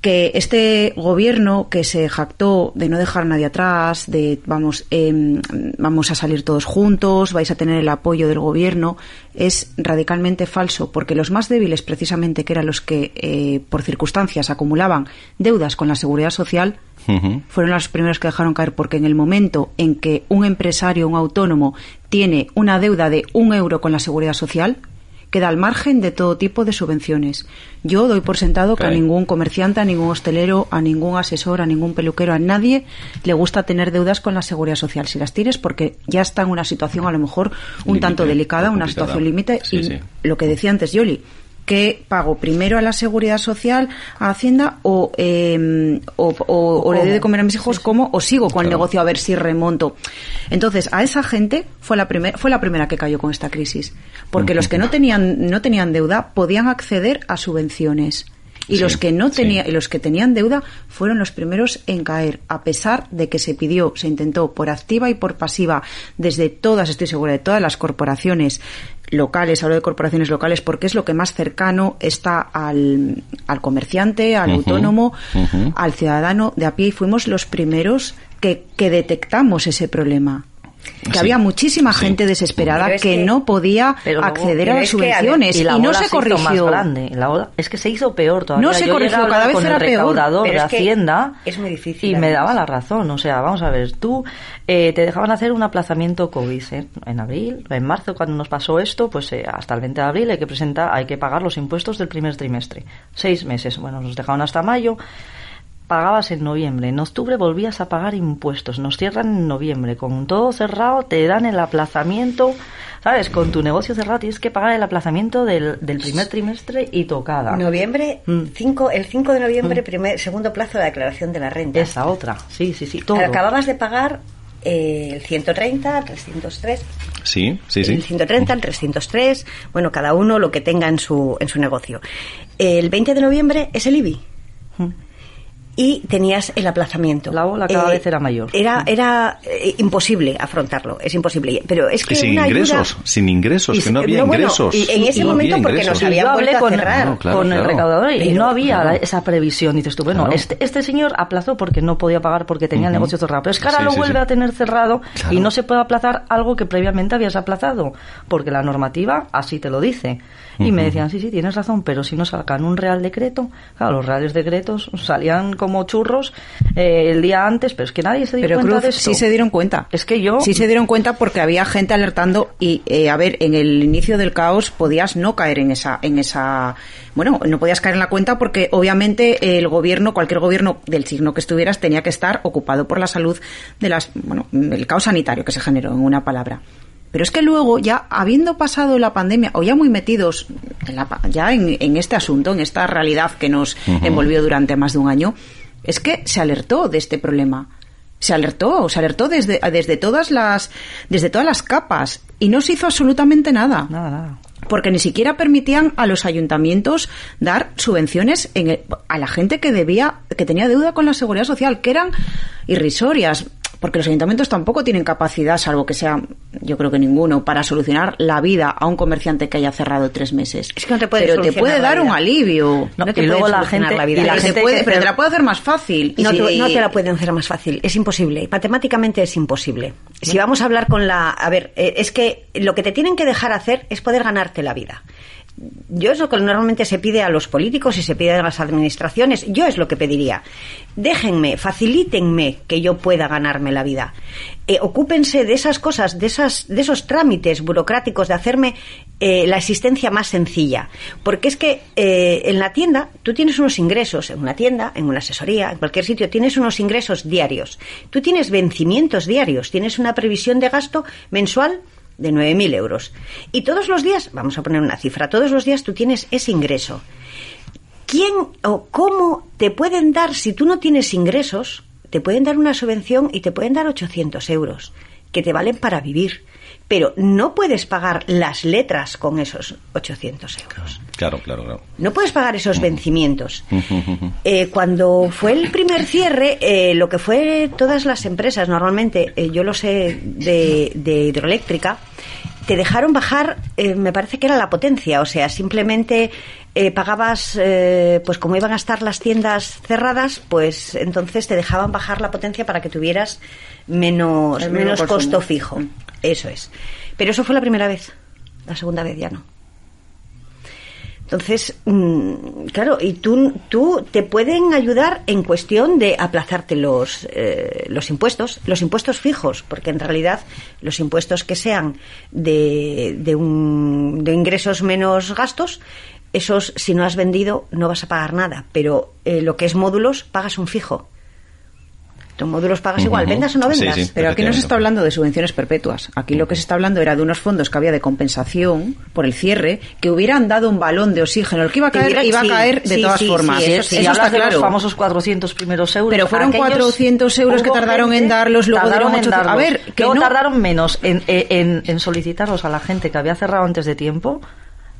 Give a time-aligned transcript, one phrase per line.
[0.00, 5.42] que este gobierno que se jactó de no dejar a nadie atrás, de vamos, em,
[5.76, 8.96] vamos a salir todos juntos, vais a tener el apoyo del gobierno,
[9.34, 14.48] es radicalmente falso, porque los más débiles, precisamente, que eran los que eh, por circunstancias
[14.48, 15.06] acumulaban
[15.38, 16.78] deudas con la seguridad social,
[17.48, 21.16] fueron los primeros que dejaron caer, porque en el momento en que un empresario, un
[21.16, 21.74] autónomo,
[22.08, 24.76] tiene una deuda de un euro con la seguridad social,
[25.30, 27.46] queda al margen de todo tipo de subvenciones.
[27.82, 31.66] Yo doy por sentado que a ningún comerciante, a ningún hostelero, a ningún asesor, a
[31.66, 32.84] ningún peluquero, a nadie
[33.24, 35.06] le gusta tener deudas con la seguridad social.
[35.06, 37.52] Si las tienes, porque ya está en una situación a lo mejor
[37.86, 39.60] un tanto delicada, una situación límite.
[39.62, 39.98] Sí, y sí.
[40.22, 41.22] lo que decía antes Yoli,
[41.70, 46.98] ¿qué pago primero a la seguridad social, a Hacienda o, eh, o, o- o le
[46.98, 49.36] doy de comer a mis hijos como o sigo con el negocio a ver si
[49.36, 49.94] remonto?
[50.50, 53.94] Entonces, a esa gente fue la, primer- fue la primera que cayó con esta crisis.
[54.32, 58.26] Porque los que no tenían, no tenían deuda podían acceder a subvenciones.
[58.68, 59.36] Y Sí, los que no sí.
[59.36, 63.38] tenían, y los que tenían deuda fueron los primeros en caer, a pesar de que
[63.38, 65.82] se pidió, se intentó por activa y por pasiva
[66.18, 68.60] desde todas, estoy segura, de todas las corporaciones
[69.10, 74.36] locales, hablo de corporaciones locales porque es lo que más cercano está al, al comerciante,
[74.36, 75.12] al autónomo,
[75.74, 80.44] al ciudadano de a pie y fuimos los primeros que, que detectamos ese problema.
[81.02, 82.00] Que Sí, había muchísima sí.
[82.00, 85.80] gente desesperada que, que- no podía luego- acceder a las que, subvenciones y, la y
[85.80, 86.66] no se hizo más corrigió.
[86.66, 87.10] grande.
[87.14, 88.68] La ola- es que se hizo peor todavía.
[88.68, 90.14] No se Yo corrigió, cada vez con era el peor.
[90.14, 93.10] Pero de es que Hacienda es muy difícil, y me daba la razón.
[93.10, 94.24] O sea, vamos a ver, tú
[94.66, 96.86] eh, te dejaban hacer un aplazamiento COVID ¿eh?
[97.06, 100.30] en abril, en marzo cuando nos pasó esto, pues eh, hasta el 20 de abril
[100.30, 102.84] hay que presentar, hay que pagar los impuestos del primer trimestre.
[103.14, 103.78] Seis meses.
[103.78, 104.96] Bueno, nos dejaban hasta mayo.
[105.90, 110.52] Pagabas en noviembre, en octubre volvías a pagar impuestos, nos cierran en noviembre, con todo
[110.52, 112.54] cerrado te dan el aplazamiento,
[113.02, 113.28] ¿sabes?
[113.28, 117.56] Con tu negocio cerrado tienes que pagar el aplazamiento del, del primer trimestre y tocada.
[117.56, 118.42] Noviembre, Mm.
[118.54, 121.80] cinco, el 5 de noviembre, primer, segundo plazo de declaración de la renta.
[121.80, 123.18] Esa otra, sí, sí, sí, todo.
[123.18, 124.20] Acababas de pagar
[124.62, 126.84] eh, el 130, el 303,
[127.24, 128.00] Sí, sí, el sí.
[128.02, 132.00] 130, el 303, bueno, cada uno lo que tenga en su, en su negocio.
[132.58, 134.20] El 20 de noviembre es el IBI.
[134.78, 134.88] Mm.
[135.82, 137.32] Y tenías el aplazamiento.
[137.32, 138.50] La ola cada vez era mayor.
[138.52, 141.62] Era, era eh, imposible afrontarlo, es imposible.
[141.66, 144.42] Pero es que Y sin una ayuda- ingresos, sin ingresos, que no había no, bueno,
[144.44, 144.74] ingresos.
[144.74, 147.06] y en ese momento porque nos habían vuelto a con, cerrar.
[147.06, 148.90] No, claro, con el recaudador y Pero, no había claro.
[148.90, 149.74] la- esa previsión.
[149.76, 150.36] Dices tú, bueno, Claro.
[150.36, 153.42] este, este señor aplazó porque no podía pagar porque tenía el negocio cerrado.
[153.42, 154.20] Pero es que ahora Sí, lo sí, vuelve sí.
[154.22, 155.34] a tener cerrado Claro.
[155.34, 157.94] y no se puede aplazar algo que previamente habías aplazado.
[158.28, 160.18] Porque la normativa así te lo dice.
[160.58, 163.92] Y me decían, sí, sí, tienes razón, pero si no sacan un real decreto, claro,
[163.94, 166.32] los reales decretos salían como churros
[166.76, 169.10] eh, el día antes, pero es que nadie se dio Pero cuenta Cruz de esto.
[169.10, 169.86] sí se dieron cuenta.
[169.90, 170.40] Es que yo...
[170.40, 174.18] Sí se dieron cuenta porque había gente alertando y, eh, a ver, en el inicio
[174.18, 176.74] del caos podías no caer en esa, en esa,
[177.14, 181.32] bueno, no podías caer en la cuenta porque obviamente el gobierno, cualquier gobierno del signo
[181.34, 183.38] que estuvieras tenía que estar ocupado por la salud
[183.78, 186.60] de las, bueno, el caos sanitario que se generó en una palabra.
[187.12, 190.46] Pero es que luego, ya habiendo pasado la pandemia, o ya muy metidos
[190.86, 194.76] en la pa- ya en, en este asunto, en esta realidad que nos envolvió durante
[194.76, 195.34] más de un año,
[195.84, 197.68] es que se alertó de este problema.
[198.18, 200.70] Se alertó, se alertó desde, desde todas las,
[201.08, 203.86] desde todas las capas y no se hizo absolutamente nada.
[203.88, 204.38] Nada, nada.
[204.68, 207.08] Porque ni siquiera permitían a los ayuntamientos
[207.40, 211.44] dar subvenciones en el- a la gente que debía, que tenía deuda con la seguridad
[211.44, 212.10] social, que eran
[212.66, 213.46] irrisorias.
[213.80, 216.20] Porque los ayuntamientos tampoco tienen capacidad, salvo que sea,
[216.60, 220.34] yo creo que ninguno, para solucionar la vida a un comerciante que haya cerrado tres
[220.34, 220.68] meses.
[220.76, 222.90] Es que no te puede Pero te puede dar un alivio.
[222.98, 224.20] No, No te y luego la gente, la vida.
[224.20, 226.14] y la Pero te gente puede- pero te la puede hacer más fácil.
[226.18, 228.46] No, te, no te la pueden hacer más fácil, es imposible.
[228.50, 229.94] Matemáticamente es imposible.
[230.20, 231.30] Si vamos a hablar con la...
[231.30, 234.62] A ver, eh, es que lo que te tienen que dejar hacer es poder ganarte
[234.62, 235.02] la vida.
[235.88, 238.60] Yo es lo que normalmente se pide a los políticos y se pide a las
[238.60, 239.44] administraciones.
[239.48, 240.42] Yo es lo que pediría.
[240.96, 244.14] Déjenme, facilítenme que yo pueda ganarme la vida.
[244.66, 248.74] Eh, ocúpense de esas cosas, de, esas, de esos trámites burocráticos, de hacerme
[249.18, 250.88] eh, la existencia más sencilla.
[251.22, 255.04] Porque es que eh, en la tienda tú tienes unos ingresos, en una tienda, en
[255.04, 257.78] una asesoría, en cualquier sitio, tienes unos ingresos diarios.
[258.08, 261.80] Tú tienes vencimientos diarios, tienes una previsión de gasto mensual
[262.20, 263.12] de 9.000 euros.
[263.50, 266.52] Y todos los días, vamos a poner una cifra, todos los días tú tienes ese
[266.52, 267.00] ingreso.
[268.06, 271.84] ¿Quién o cómo te pueden dar si tú no tienes ingresos?
[272.10, 274.92] te pueden dar una subvención y te pueden dar 800 euros,
[275.32, 276.44] que te valen para vivir
[276.90, 281.00] pero no puedes pagar las letras con esos 800 euros.
[281.16, 281.82] Claro, claro, claro.
[281.98, 283.64] No puedes pagar esos vencimientos.
[284.42, 289.50] Eh, cuando fue el primer cierre, eh, lo que fue todas las empresas, normalmente, eh,
[289.50, 291.98] yo lo sé de, de hidroeléctrica,
[292.66, 293.56] te dejaron bajar,
[293.96, 296.30] me parece que era la potencia, o sea, simplemente
[296.94, 297.58] pagabas,
[298.24, 302.64] pues como iban a estar las tiendas cerradas, pues entonces te dejaban bajar la potencia
[302.64, 303.40] para que tuvieras
[303.86, 305.82] menos, menos costo fijo.
[306.22, 306.70] Eso es.
[307.16, 308.12] Pero eso fue la primera vez.
[308.66, 309.42] La segunda vez ya no.
[311.30, 317.84] Entonces, mm, claro, y tú, tú te pueden ayudar en cuestión de aplazarte los, eh,
[317.88, 320.40] los impuestos, los impuestos fijos, porque en realidad
[320.80, 321.98] los impuestos que sean
[322.32, 325.80] de, de, un, de ingresos menos gastos,
[326.32, 329.76] esos, si no has vendido, no vas a pagar nada, pero eh, lo que es
[329.76, 331.08] módulos, pagas un fijo
[332.48, 334.10] módulos pagas igual, vendas o no vendas.
[334.14, 336.10] Pero aquí no se está hablando de subvenciones perpetuas.
[336.14, 339.24] Aquí lo que se está hablando era de unos fondos que había de compensación por
[339.24, 341.62] el cierre que hubieran dado un balón de oxígeno.
[341.62, 343.62] El que iba a caer, iba a caer de todas formas.
[343.62, 344.52] eso, está claro.
[344.52, 346.10] los famosos 400 primeros euros.
[346.10, 349.46] Pero fueron 400 euros que tardaron en darlos, luego dieron 800.
[349.46, 350.14] A ver, que no...
[350.14, 354.40] tardaron menos en, en, en solicitarlos a la gente que había cerrado antes de tiempo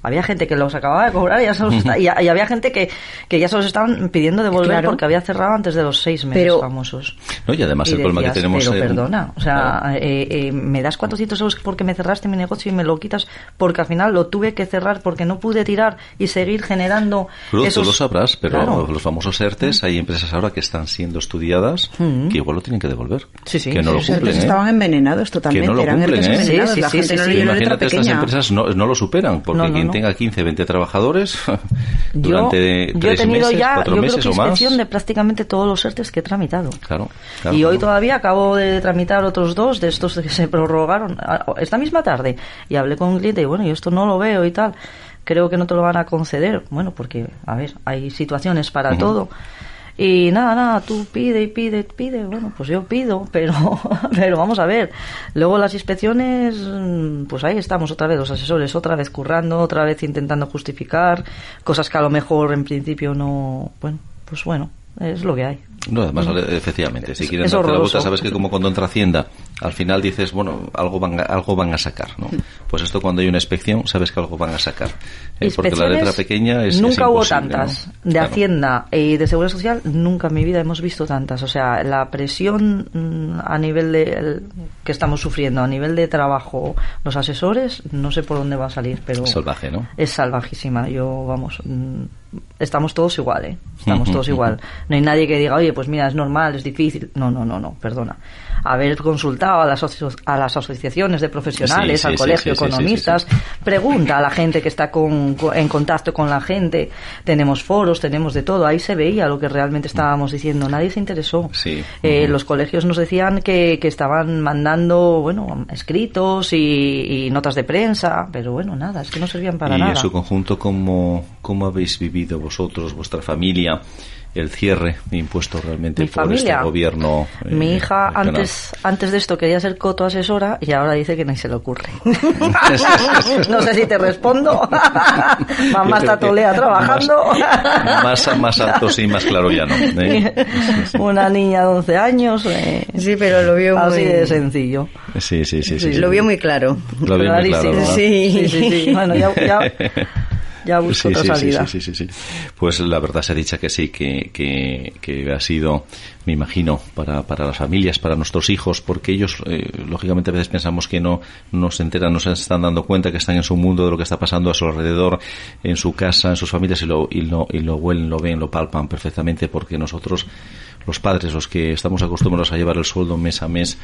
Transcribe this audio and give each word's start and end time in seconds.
había 0.03 0.23
gente 0.23 0.47
que 0.47 0.57
los 0.57 0.75
acababa 0.75 1.07
de 1.07 1.13
cobrar 1.13 1.41
y, 1.41 1.45
ya 1.45 1.99
y, 2.23 2.29
había 2.29 2.47
gente 2.47 2.73
que, 2.73 2.91
que 3.29 3.39
ya 3.39 3.49
se 3.49 3.57
los 3.57 3.67
estaban 3.67 4.09
pidiendo 4.09 4.43
devolver 4.43 4.85
porque 4.85 5.05
había 5.05 5.21
cerrado 5.21 5.55
antes 5.55 5.75
de 5.75 5.83
los 5.83 6.01
seis 6.01 6.25
meses 6.25 6.55
famosos. 6.61 7.17
No, 7.47 7.55
y 7.55 7.63
además 7.63 7.91
el 7.91 7.99
problema 7.99 8.23
que 8.23 8.31
tenemos... 8.31 8.69
Pero 8.69 8.87
perdona, 8.87 9.33
o 9.37 9.41
sea, 9.41 9.95
eh, 9.97 10.27
eh, 10.31 10.53
me 10.53 10.83
das 10.83 10.97
400 10.97 11.41
euros 11.41 11.57
porque 11.63 11.85
me 11.85 11.95
cerraste 11.95 12.29
mi 12.29 12.37
negocio 12.37 12.71
y 12.71 12.75
me 12.75 12.85
lo 12.85 12.99
quitas 12.99 13.27
porque 13.57 13.81
al 13.81 13.87
final 13.87 14.13
lo 14.13 14.27
tuve 14.27 14.55
que 14.55 14.67
cerrar 14.67 15.01
porque 15.03 15.25
no 15.25 15.39
pude 15.39 15.65
tirar 15.65 15.97
y 16.19 16.27
seguir 16.27 16.63
generando 16.63 17.29
Tú 17.51 17.85
lo 17.85 17.93
sabrás, 17.93 18.37
pero 18.37 18.87
los 18.87 19.03
famosos 19.03 19.41
ERTES, 19.41 19.85
hay 19.85 19.99
empresas 19.99 20.33
ahora 20.33 20.51
que 20.51 20.61
están 20.61 20.87
siendo 20.87 21.19
estudiadas 21.19 21.91
mm. 21.99 22.29
que 22.29 22.39
igual 22.39 22.57
lo 22.57 22.63
tienen 22.63 22.81
que 22.81 22.89
devolver. 22.89 23.27
Sí, 23.45 23.59
sí. 23.59 23.71
Que 23.71 23.83
no 23.83 23.93
lo 23.93 24.01
cumplen, 24.05 24.35
¿eh? 24.35 24.39
estaban 24.39 24.69
envenenados 24.69 25.31
totalmente. 25.31 25.67
Que 25.67 25.73
no 25.73 25.75
lo 25.75 25.83
Eran 25.83 25.97
cumplen, 25.99 26.25
¿eh? 26.25 26.57
la 26.77 26.91
gente 26.91 27.17
no 27.17 27.31
Imagínate, 27.31 27.87
estas 27.87 28.07
empresas 28.07 28.53
no, 28.53 28.67
no 28.69 28.87
lo 28.87 28.95
superan 28.95 29.41
porque 29.43 29.69
tenga 29.91 30.15
15, 30.15 30.43
20 30.43 30.65
trabajadores 30.65 31.39
durante 32.13 32.93
yo, 32.93 33.01
tres 33.01 33.21
he 33.21 33.23
tenido 33.25 33.47
meses, 33.47 33.59
ya, 33.59 33.75
cuatro 33.75 33.97
yo 33.97 34.03
meses 34.03 34.21
creo 34.21 34.33
que 34.33 34.41
o 34.41 34.43
más. 34.43 34.77
de 34.77 34.87
prácticamente 34.87 35.45
todos 35.45 35.67
los 35.67 35.85
ERTES 35.85 36.11
que 36.11 36.21
he 36.21 36.23
tramitado. 36.23 36.71
Claro, 36.87 37.09
y 37.53 37.65
hoy 37.65 37.79
todavía 37.79 38.17
acabo 38.17 38.57
de 38.57 38.81
tramitar 38.81 39.25
otros 39.25 39.55
dos 39.55 39.81
de 39.81 39.89
estos 39.89 40.19
que 40.19 40.29
se 40.29 40.49
prorrogaron 40.49 41.19
esta 41.57 41.79
misma 41.79 42.03
tarde. 42.03 42.37
Y 42.69 42.77
hablé 42.77 42.97
con 42.97 43.09
un 43.09 43.19
cliente 43.19 43.43
y 43.43 43.45
bueno, 43.45 43.65
yo 43.65 43.73
esto 43.73 43.91
no 43.91 44.07
lo 44.07 44.19
veo 44.19 44.45
y 44.45 44.51
tal. 44.51 44.75
Creo 45.25 45.49
que 45.49 45.57
no 45.57 45.67
te 45.67 45.75
lo 45.75 45.83
van 45.83 45.97
a 45.97 46.07
conceder. 46.07 46.65
Bueno, 46.71 46.93
porque, 46.93 47.29
a 47.47 47.55
ver, 47.55 47.75
hay 47.85 48.11
situaciones 48.11 48.71
para 48.71 48.97
todo. 48.97 49.29
Y 49.97 50.31
nada, 50.33 50.55
nada, 50.55 50.81
tú 50.81 51.07
pide 51.13 51.43
y 51.43 51.47
pide, 51.49 51.85
pide. 51.85 52.25
Bueno, 52.25 52.53
pues 52.57 52.69
yo 52.69 52.85
pido, 52.85 53.27
pero, 53.33 53.53
pero 54.15 54.37
vamos 54.37 54.59
a 54.59 54.67
ver. 54.67 54.91
Luego 55.35 55.59
las 55.59 55.75
inspecciones, 55.75 56.57
pues 57.29 57.45
ahí 57.45 57.59
estamos 57.59 57.91
otra 57.91 58.07
vez, 58.07 58.19
los 58.19 58.31
asesores, 58.31 58.75
otra 58.75 58.97
vez 58.97 59.11
currando, 59.11 59.59
otra 59.59 59.85
vez 59.85 60.03
intentando 60.03 60.47
justificar 60.47 61.25
cosas 61.65 61.89
que 61.89 61.99
a 61.99 62.03
lo 62.03 62.11
mejor 62.11 62.53
en 62.53 62.65
principio 62.65 63.15
no. 63.15 63.73
Bueno, 63.81 63.99
pues 64.25 64.45
bueno, 64.45 64.71
es 64.99 65.25
lo 65.25 65.35
que 65.35 65.45
hay. 65.45 65.59
No, 65.91 66.03
además, 66.03 66.27
efectivamente, 66.49 67.15
si 67.15 67.27
quieren 67.27 67.49
darte 67.51 67.73
la 67.73 67.79
vuelta, 67.79 68.01
sabes 68.03 68.21
que 68.21 68.31
como 68.31 68.51
cuando 68.51 68.69
entra 68.69 68.85
Hacienda, 68.85 69.29
al 69.63 69.73
final 69.73 70.03
dices, 70.03 70.31
bueno, 70.31 70.71
algo 70.75 71.01
van, 71.01 71.19
a, 71.19 71.23
algo 71.23 71.57
van 71.57 71.73
a 71.73 71.79
sacar, 71.79 72.11
¿no? 72.19 72.29
Pues 72.69 72.83
esto 72.83 73.01
cuando 73.01 73.23
hay 73.23 73.29
una 73.29 73.39
inspección, 73.39 73.87
sabes 73.87 74.13
que 74.13 74.21
algo 74.21 74.37
van 74.37 74.51
a 74.53 74.59
sacar. 74.59 74.91
¿Eh? 75.41 75.51
porque 75.55 75.75
la 75.77 75.89
letra 75.89 76.13
pequeña 76.13 76.65
es. 76.65 76.81
Nunca 76.81 77.09
hubo 77.09 77.25
tantas. 77.25 77.89
De 78.05 78.19
Hacienda 78.19 78.87
y 78.91 79.17
de 79.17 79.27
Seguridad 79.27 79.53
Social, 79.53 79.81
nunca 79.85 80.29
en 80.29 80.35
mi 80.35 80.45
vida 80.45 80.61
hemos 80.61 80.81
visto 80.81 81.07
tantas. 81.07 81.43
O 81.43 81.49
sea, 81.49 81.83
la 81.83 82.11
presión 82.11 82.89
mm, 82.93 83.41
a 83.45 83.59
nivel 83.59 83.93
de. 83.93 84.43
que 84.85 84.93
estamos 84.93 85.21
sufriendo, 85.21 85.63
a 85.63 85.67
nivel 85.67 85.97
de 85.97 86.09
trabajo, 86.09 86.77
los 87.05 87.17
asesores, 87.17 87.83
no 87.93 88.11
sé 88.11 88.23
por 88.23 88.39
dónde 88.39 88.57
va 88.57 88.67
a 88.67 88.71
salir, 88.71 89.01
pero. 89.05 89.27
salvaje, 89.27 89.71
¿no? 89.71 89.89
Es 89.97 90.11
salvajísima. 90.11 90.89
Yo, 90.89 91.25
vamos. 91.27 91.61
Mm, 91.65 92.05
estamos 92.59 92.95
todos 92.95 93.19
igual, 93.19 93.45
¿eh? 93.45 93.57
Estamos 93.79 94.11
todos 94.11 94.29
igual. 94.29 94.61
No 94.89 94.97
hay 94.97 95.03
nadie 95.03 95.27
que 95.27 95.39
diga, 95.39 95.57
oye, 95.57 95.73
pues 95.73 95.89
mira, 95.89 96.07
es 96.07 96.15
normal, 96.15 96.55
es 96.55 96.65
difícil. 96.65 97.11
No, 97.15 97.31
no, 97.31 97.45
no, 97.45 97.59
no, 97.59 97.75
perdona. 97.81 98.17
Haber 98.65 98.97
consultado 98.97 99.63
a 99.63 99.67
las, 99.67 99.83
a 100.27 100.37
las 100.37 100.57
asociaciones 100.57 101.21
de 101.21 101.29
profesionales, 101.29 102.05
al 102.05 102.17
colegio 102.17 102.53
de 102.53 102.57
economistas, 102.57 103.27
pregunta 103.65 104.19
a 104.19 104.21
la 104.21 104.31
gente 104.31 104.61
que 104.63 104.69
está 104.69 104.91
con, 104.91 105.37
en 105.55 105.69
contacto 105.69 106.13
con 106.13 106.29
la 106.29 106.41
gente. 106.41 106.91
Tenemos 107.25 107.63
foros, 107.63 108.01
tenemos 108.01 108.35
de 108.35 108.43
todo. 108.43 108.67
Ahí 108.67 108.79
se 108.79 108.95
veía 108.95 109.27
lo 109.27 109.39
que 109.39 109.49
realmente 109.49 109.89
estábamos 109.89 110.33
diciendo. 110.33 110.69
Nadie 110.69 110.91
se 110.91 111.01
interesó. 111.01 111.51
Eh, 112.03 112.27
los 112.29 112.45
colegios 112.45 112.85
nos 112.85 112.97
decían 112.97 113.41
que, 113.43 113.79
que 113.81 113.89
estaban 113.89 114.41
mandando, 114.41 115.21
bueno, 115.21 115.67
escritos 115.71 116.53
y, 116.53 117.29
notas 117.31 117.55
de 117.55 117.65
prensa, 117.65 118.29
pero 118.33 118.53
bueno, 118.53 118.75
nada, 118.75 119.03
es 119.03 119.11
que 119.11 119.21
no 119.21 119.27
servían 119.27 119.59
para 119.59 119.79
nada. 119.79 119.93
Y 119.93 119.95
en 119.95 119.97
su 119.97 120.11
conjunto, 120.11 120.59
¿cómo, 120.59 121.25
cómo 121.41 121.67
habéis 121.67 121.99
vivido 121.99 122.39
vosotros, 122.39 122.93
vuestra 122.93 123.23
familia? 123.23 123.81
El 124.35 124.49
cierre 124.51 124.97
impuesto 125.11 125.61
realmente 125.61 126.07
por 126.07 126.33
este 126.33 126.55
gobierno. 126.63 127.27
Eh, 127.45 127.55
mi 127.55 127.75
hija 127.75 128.09
antes 128.15 128.73
antes 128.83 129.11
de 129.11 129.19
esto 129.19 129.37
quería 129.37 129.59
ser 129.59 129.77
coto 129.77 130.05
asesora 130.05 130.59
y 130.61 130.73
ahora 130.73 130.93
dice 130.93 131.17
que 131.17 131.25
ni 131.25 131.37
se 131.37 131.49
le 131.49 131.55
ocurre. 131.55 131.91
no 133.49 133.63
sé 133.63 133.75
si 133.75 133.87
te 133.87 133.99
respondo. 133.99 134.69
Mamá 135.73 135.99
está 135.99 136.19
tolea 136.19 136.53
trabajando. 136.55 137.33
Más, 138.03 138.39
más, 138.39 138.61
alto 138.61 138.89
sí, 138.89 139.07
más 139.07 139.25
claro 139.25 139.51
ya 139.51 139.67
no. 139.67 139.75
¿eh? 139.75 140.47
Una 140.99 141.29
niña 141.29 141.63
de 141.63 141.67
11 141.67 141.97
años. 141.97 142.47
Eh, 142.47 142.87
sí, 142.97 143.17
pero 143.17 143.43
lo 143.43 143.57
vio 143.57 143.79
así 143.79 144.05
de 144.05 144.27
sencillo. 144.27 144.89
Sí, 145.19 145.45
sí, 145.45 145.63
sí. 145.63 145.81
sí, 145.81 145.95
lo 145.95 146.09
vio 146.09 146.23
muy 146.23 146.39
claro. 146.39 146.77
Lo 147.01 147.19
vio 147.19 147.33
muy 147.33 147.49
claro. 147.49 147.85
Sí. 147.87 148.49
sí, 148.49 148.71
sí, 148.71 148.93
Bueno, 148.93 149.15
ya, 149.17 149.35
ya 149.35 149.61
ya 150.71 150.81
busco 150.81 151.09
otra 151.09 151.25
salida. 151.25 151.67
Sí, 151.67 151.81
sí, 151.81 151.95
sí, 151.95 152.07
Pues 152.57 152.81
la 152.81 152.99
verdad 153.01 153.23
se 153.23 153.33
ha 153.33 153.35
dicho 153.35 153.59
que 153.59 153.69
sí, 153.69 153.89
que, 153.89 154.31
que, 154.33 155.33
ha 155.33 155.41
sido, 155.41 155.87
me 156.27 156.33
imagino, 156.33 156.81
para, 156.95 157.23
para 157.23 157.47
las 157.47 157.57
familias, 157.57 157.99
para 157.99 158.15
nuestros 158.15 158.51
hijos, 158.51 158.81
porque 158.81 159.13
ellos, 159.13 159.37
eh, 159.47 159.69
lógicamente, 159.89 160.31
a 160.31 160.33
veces 160.33 160.49
pensamos 160.49 160.87
que 160.87 161.01
no, 161.01 161.21
no 161.51 161.71
se 161.71 161.83
enteran, 161.83 162.13
no 162.13 162.21
se 162.21 162.33
están 162.33 162.63
dando 162.63 162.85
cuenta 162.85 163.11
que 163.11 163.19
están 163.19 163.37
en 163.37 163.43
su 163.43 163.57
mundo 163.57 163.85
de 163.85 163.91
lo 163.91 163.97
que 163.97 164.05
está 164.05 164.19
pasando 164.19 164.51
a 164.51 164.55
su 164.55 164.65
alrededor, 164.65 165.19
en 165.63 165.77
su 165.77 165.93
casa, 165.93 166.31
en 166.31 166.37
sus 166.37 166.51
familias, 166.51 166.83
y 166.83 166.87
lo, 166.87 167.09
y 167.11 167.23
lo, 167.23 167.49
y 167.51 167.59
lo 167.59 167.77
huelen, 167.77 168.09
lo 168.09 168.19
ven, 168.19 168.39
lo 168.39 168.51
palpan 168.51 168.87
perfectamente, 168.87 169.49
porque 169.49 169.77
nosotros, 169.77 170.27
los 170.87 171.01
padres, 171.01 171.35
los 171.35 171.49
que 171.49 171.73
estamos 171.73 172.03
acostumbrados 172.03 172.53
a 172.53 172.57
llevar 172.57 172.77
el 172.77 172.85
sueldo 172.85 173.17
mes 173.17 173.43
a 173.43 173.49
mes, 173.49 173.77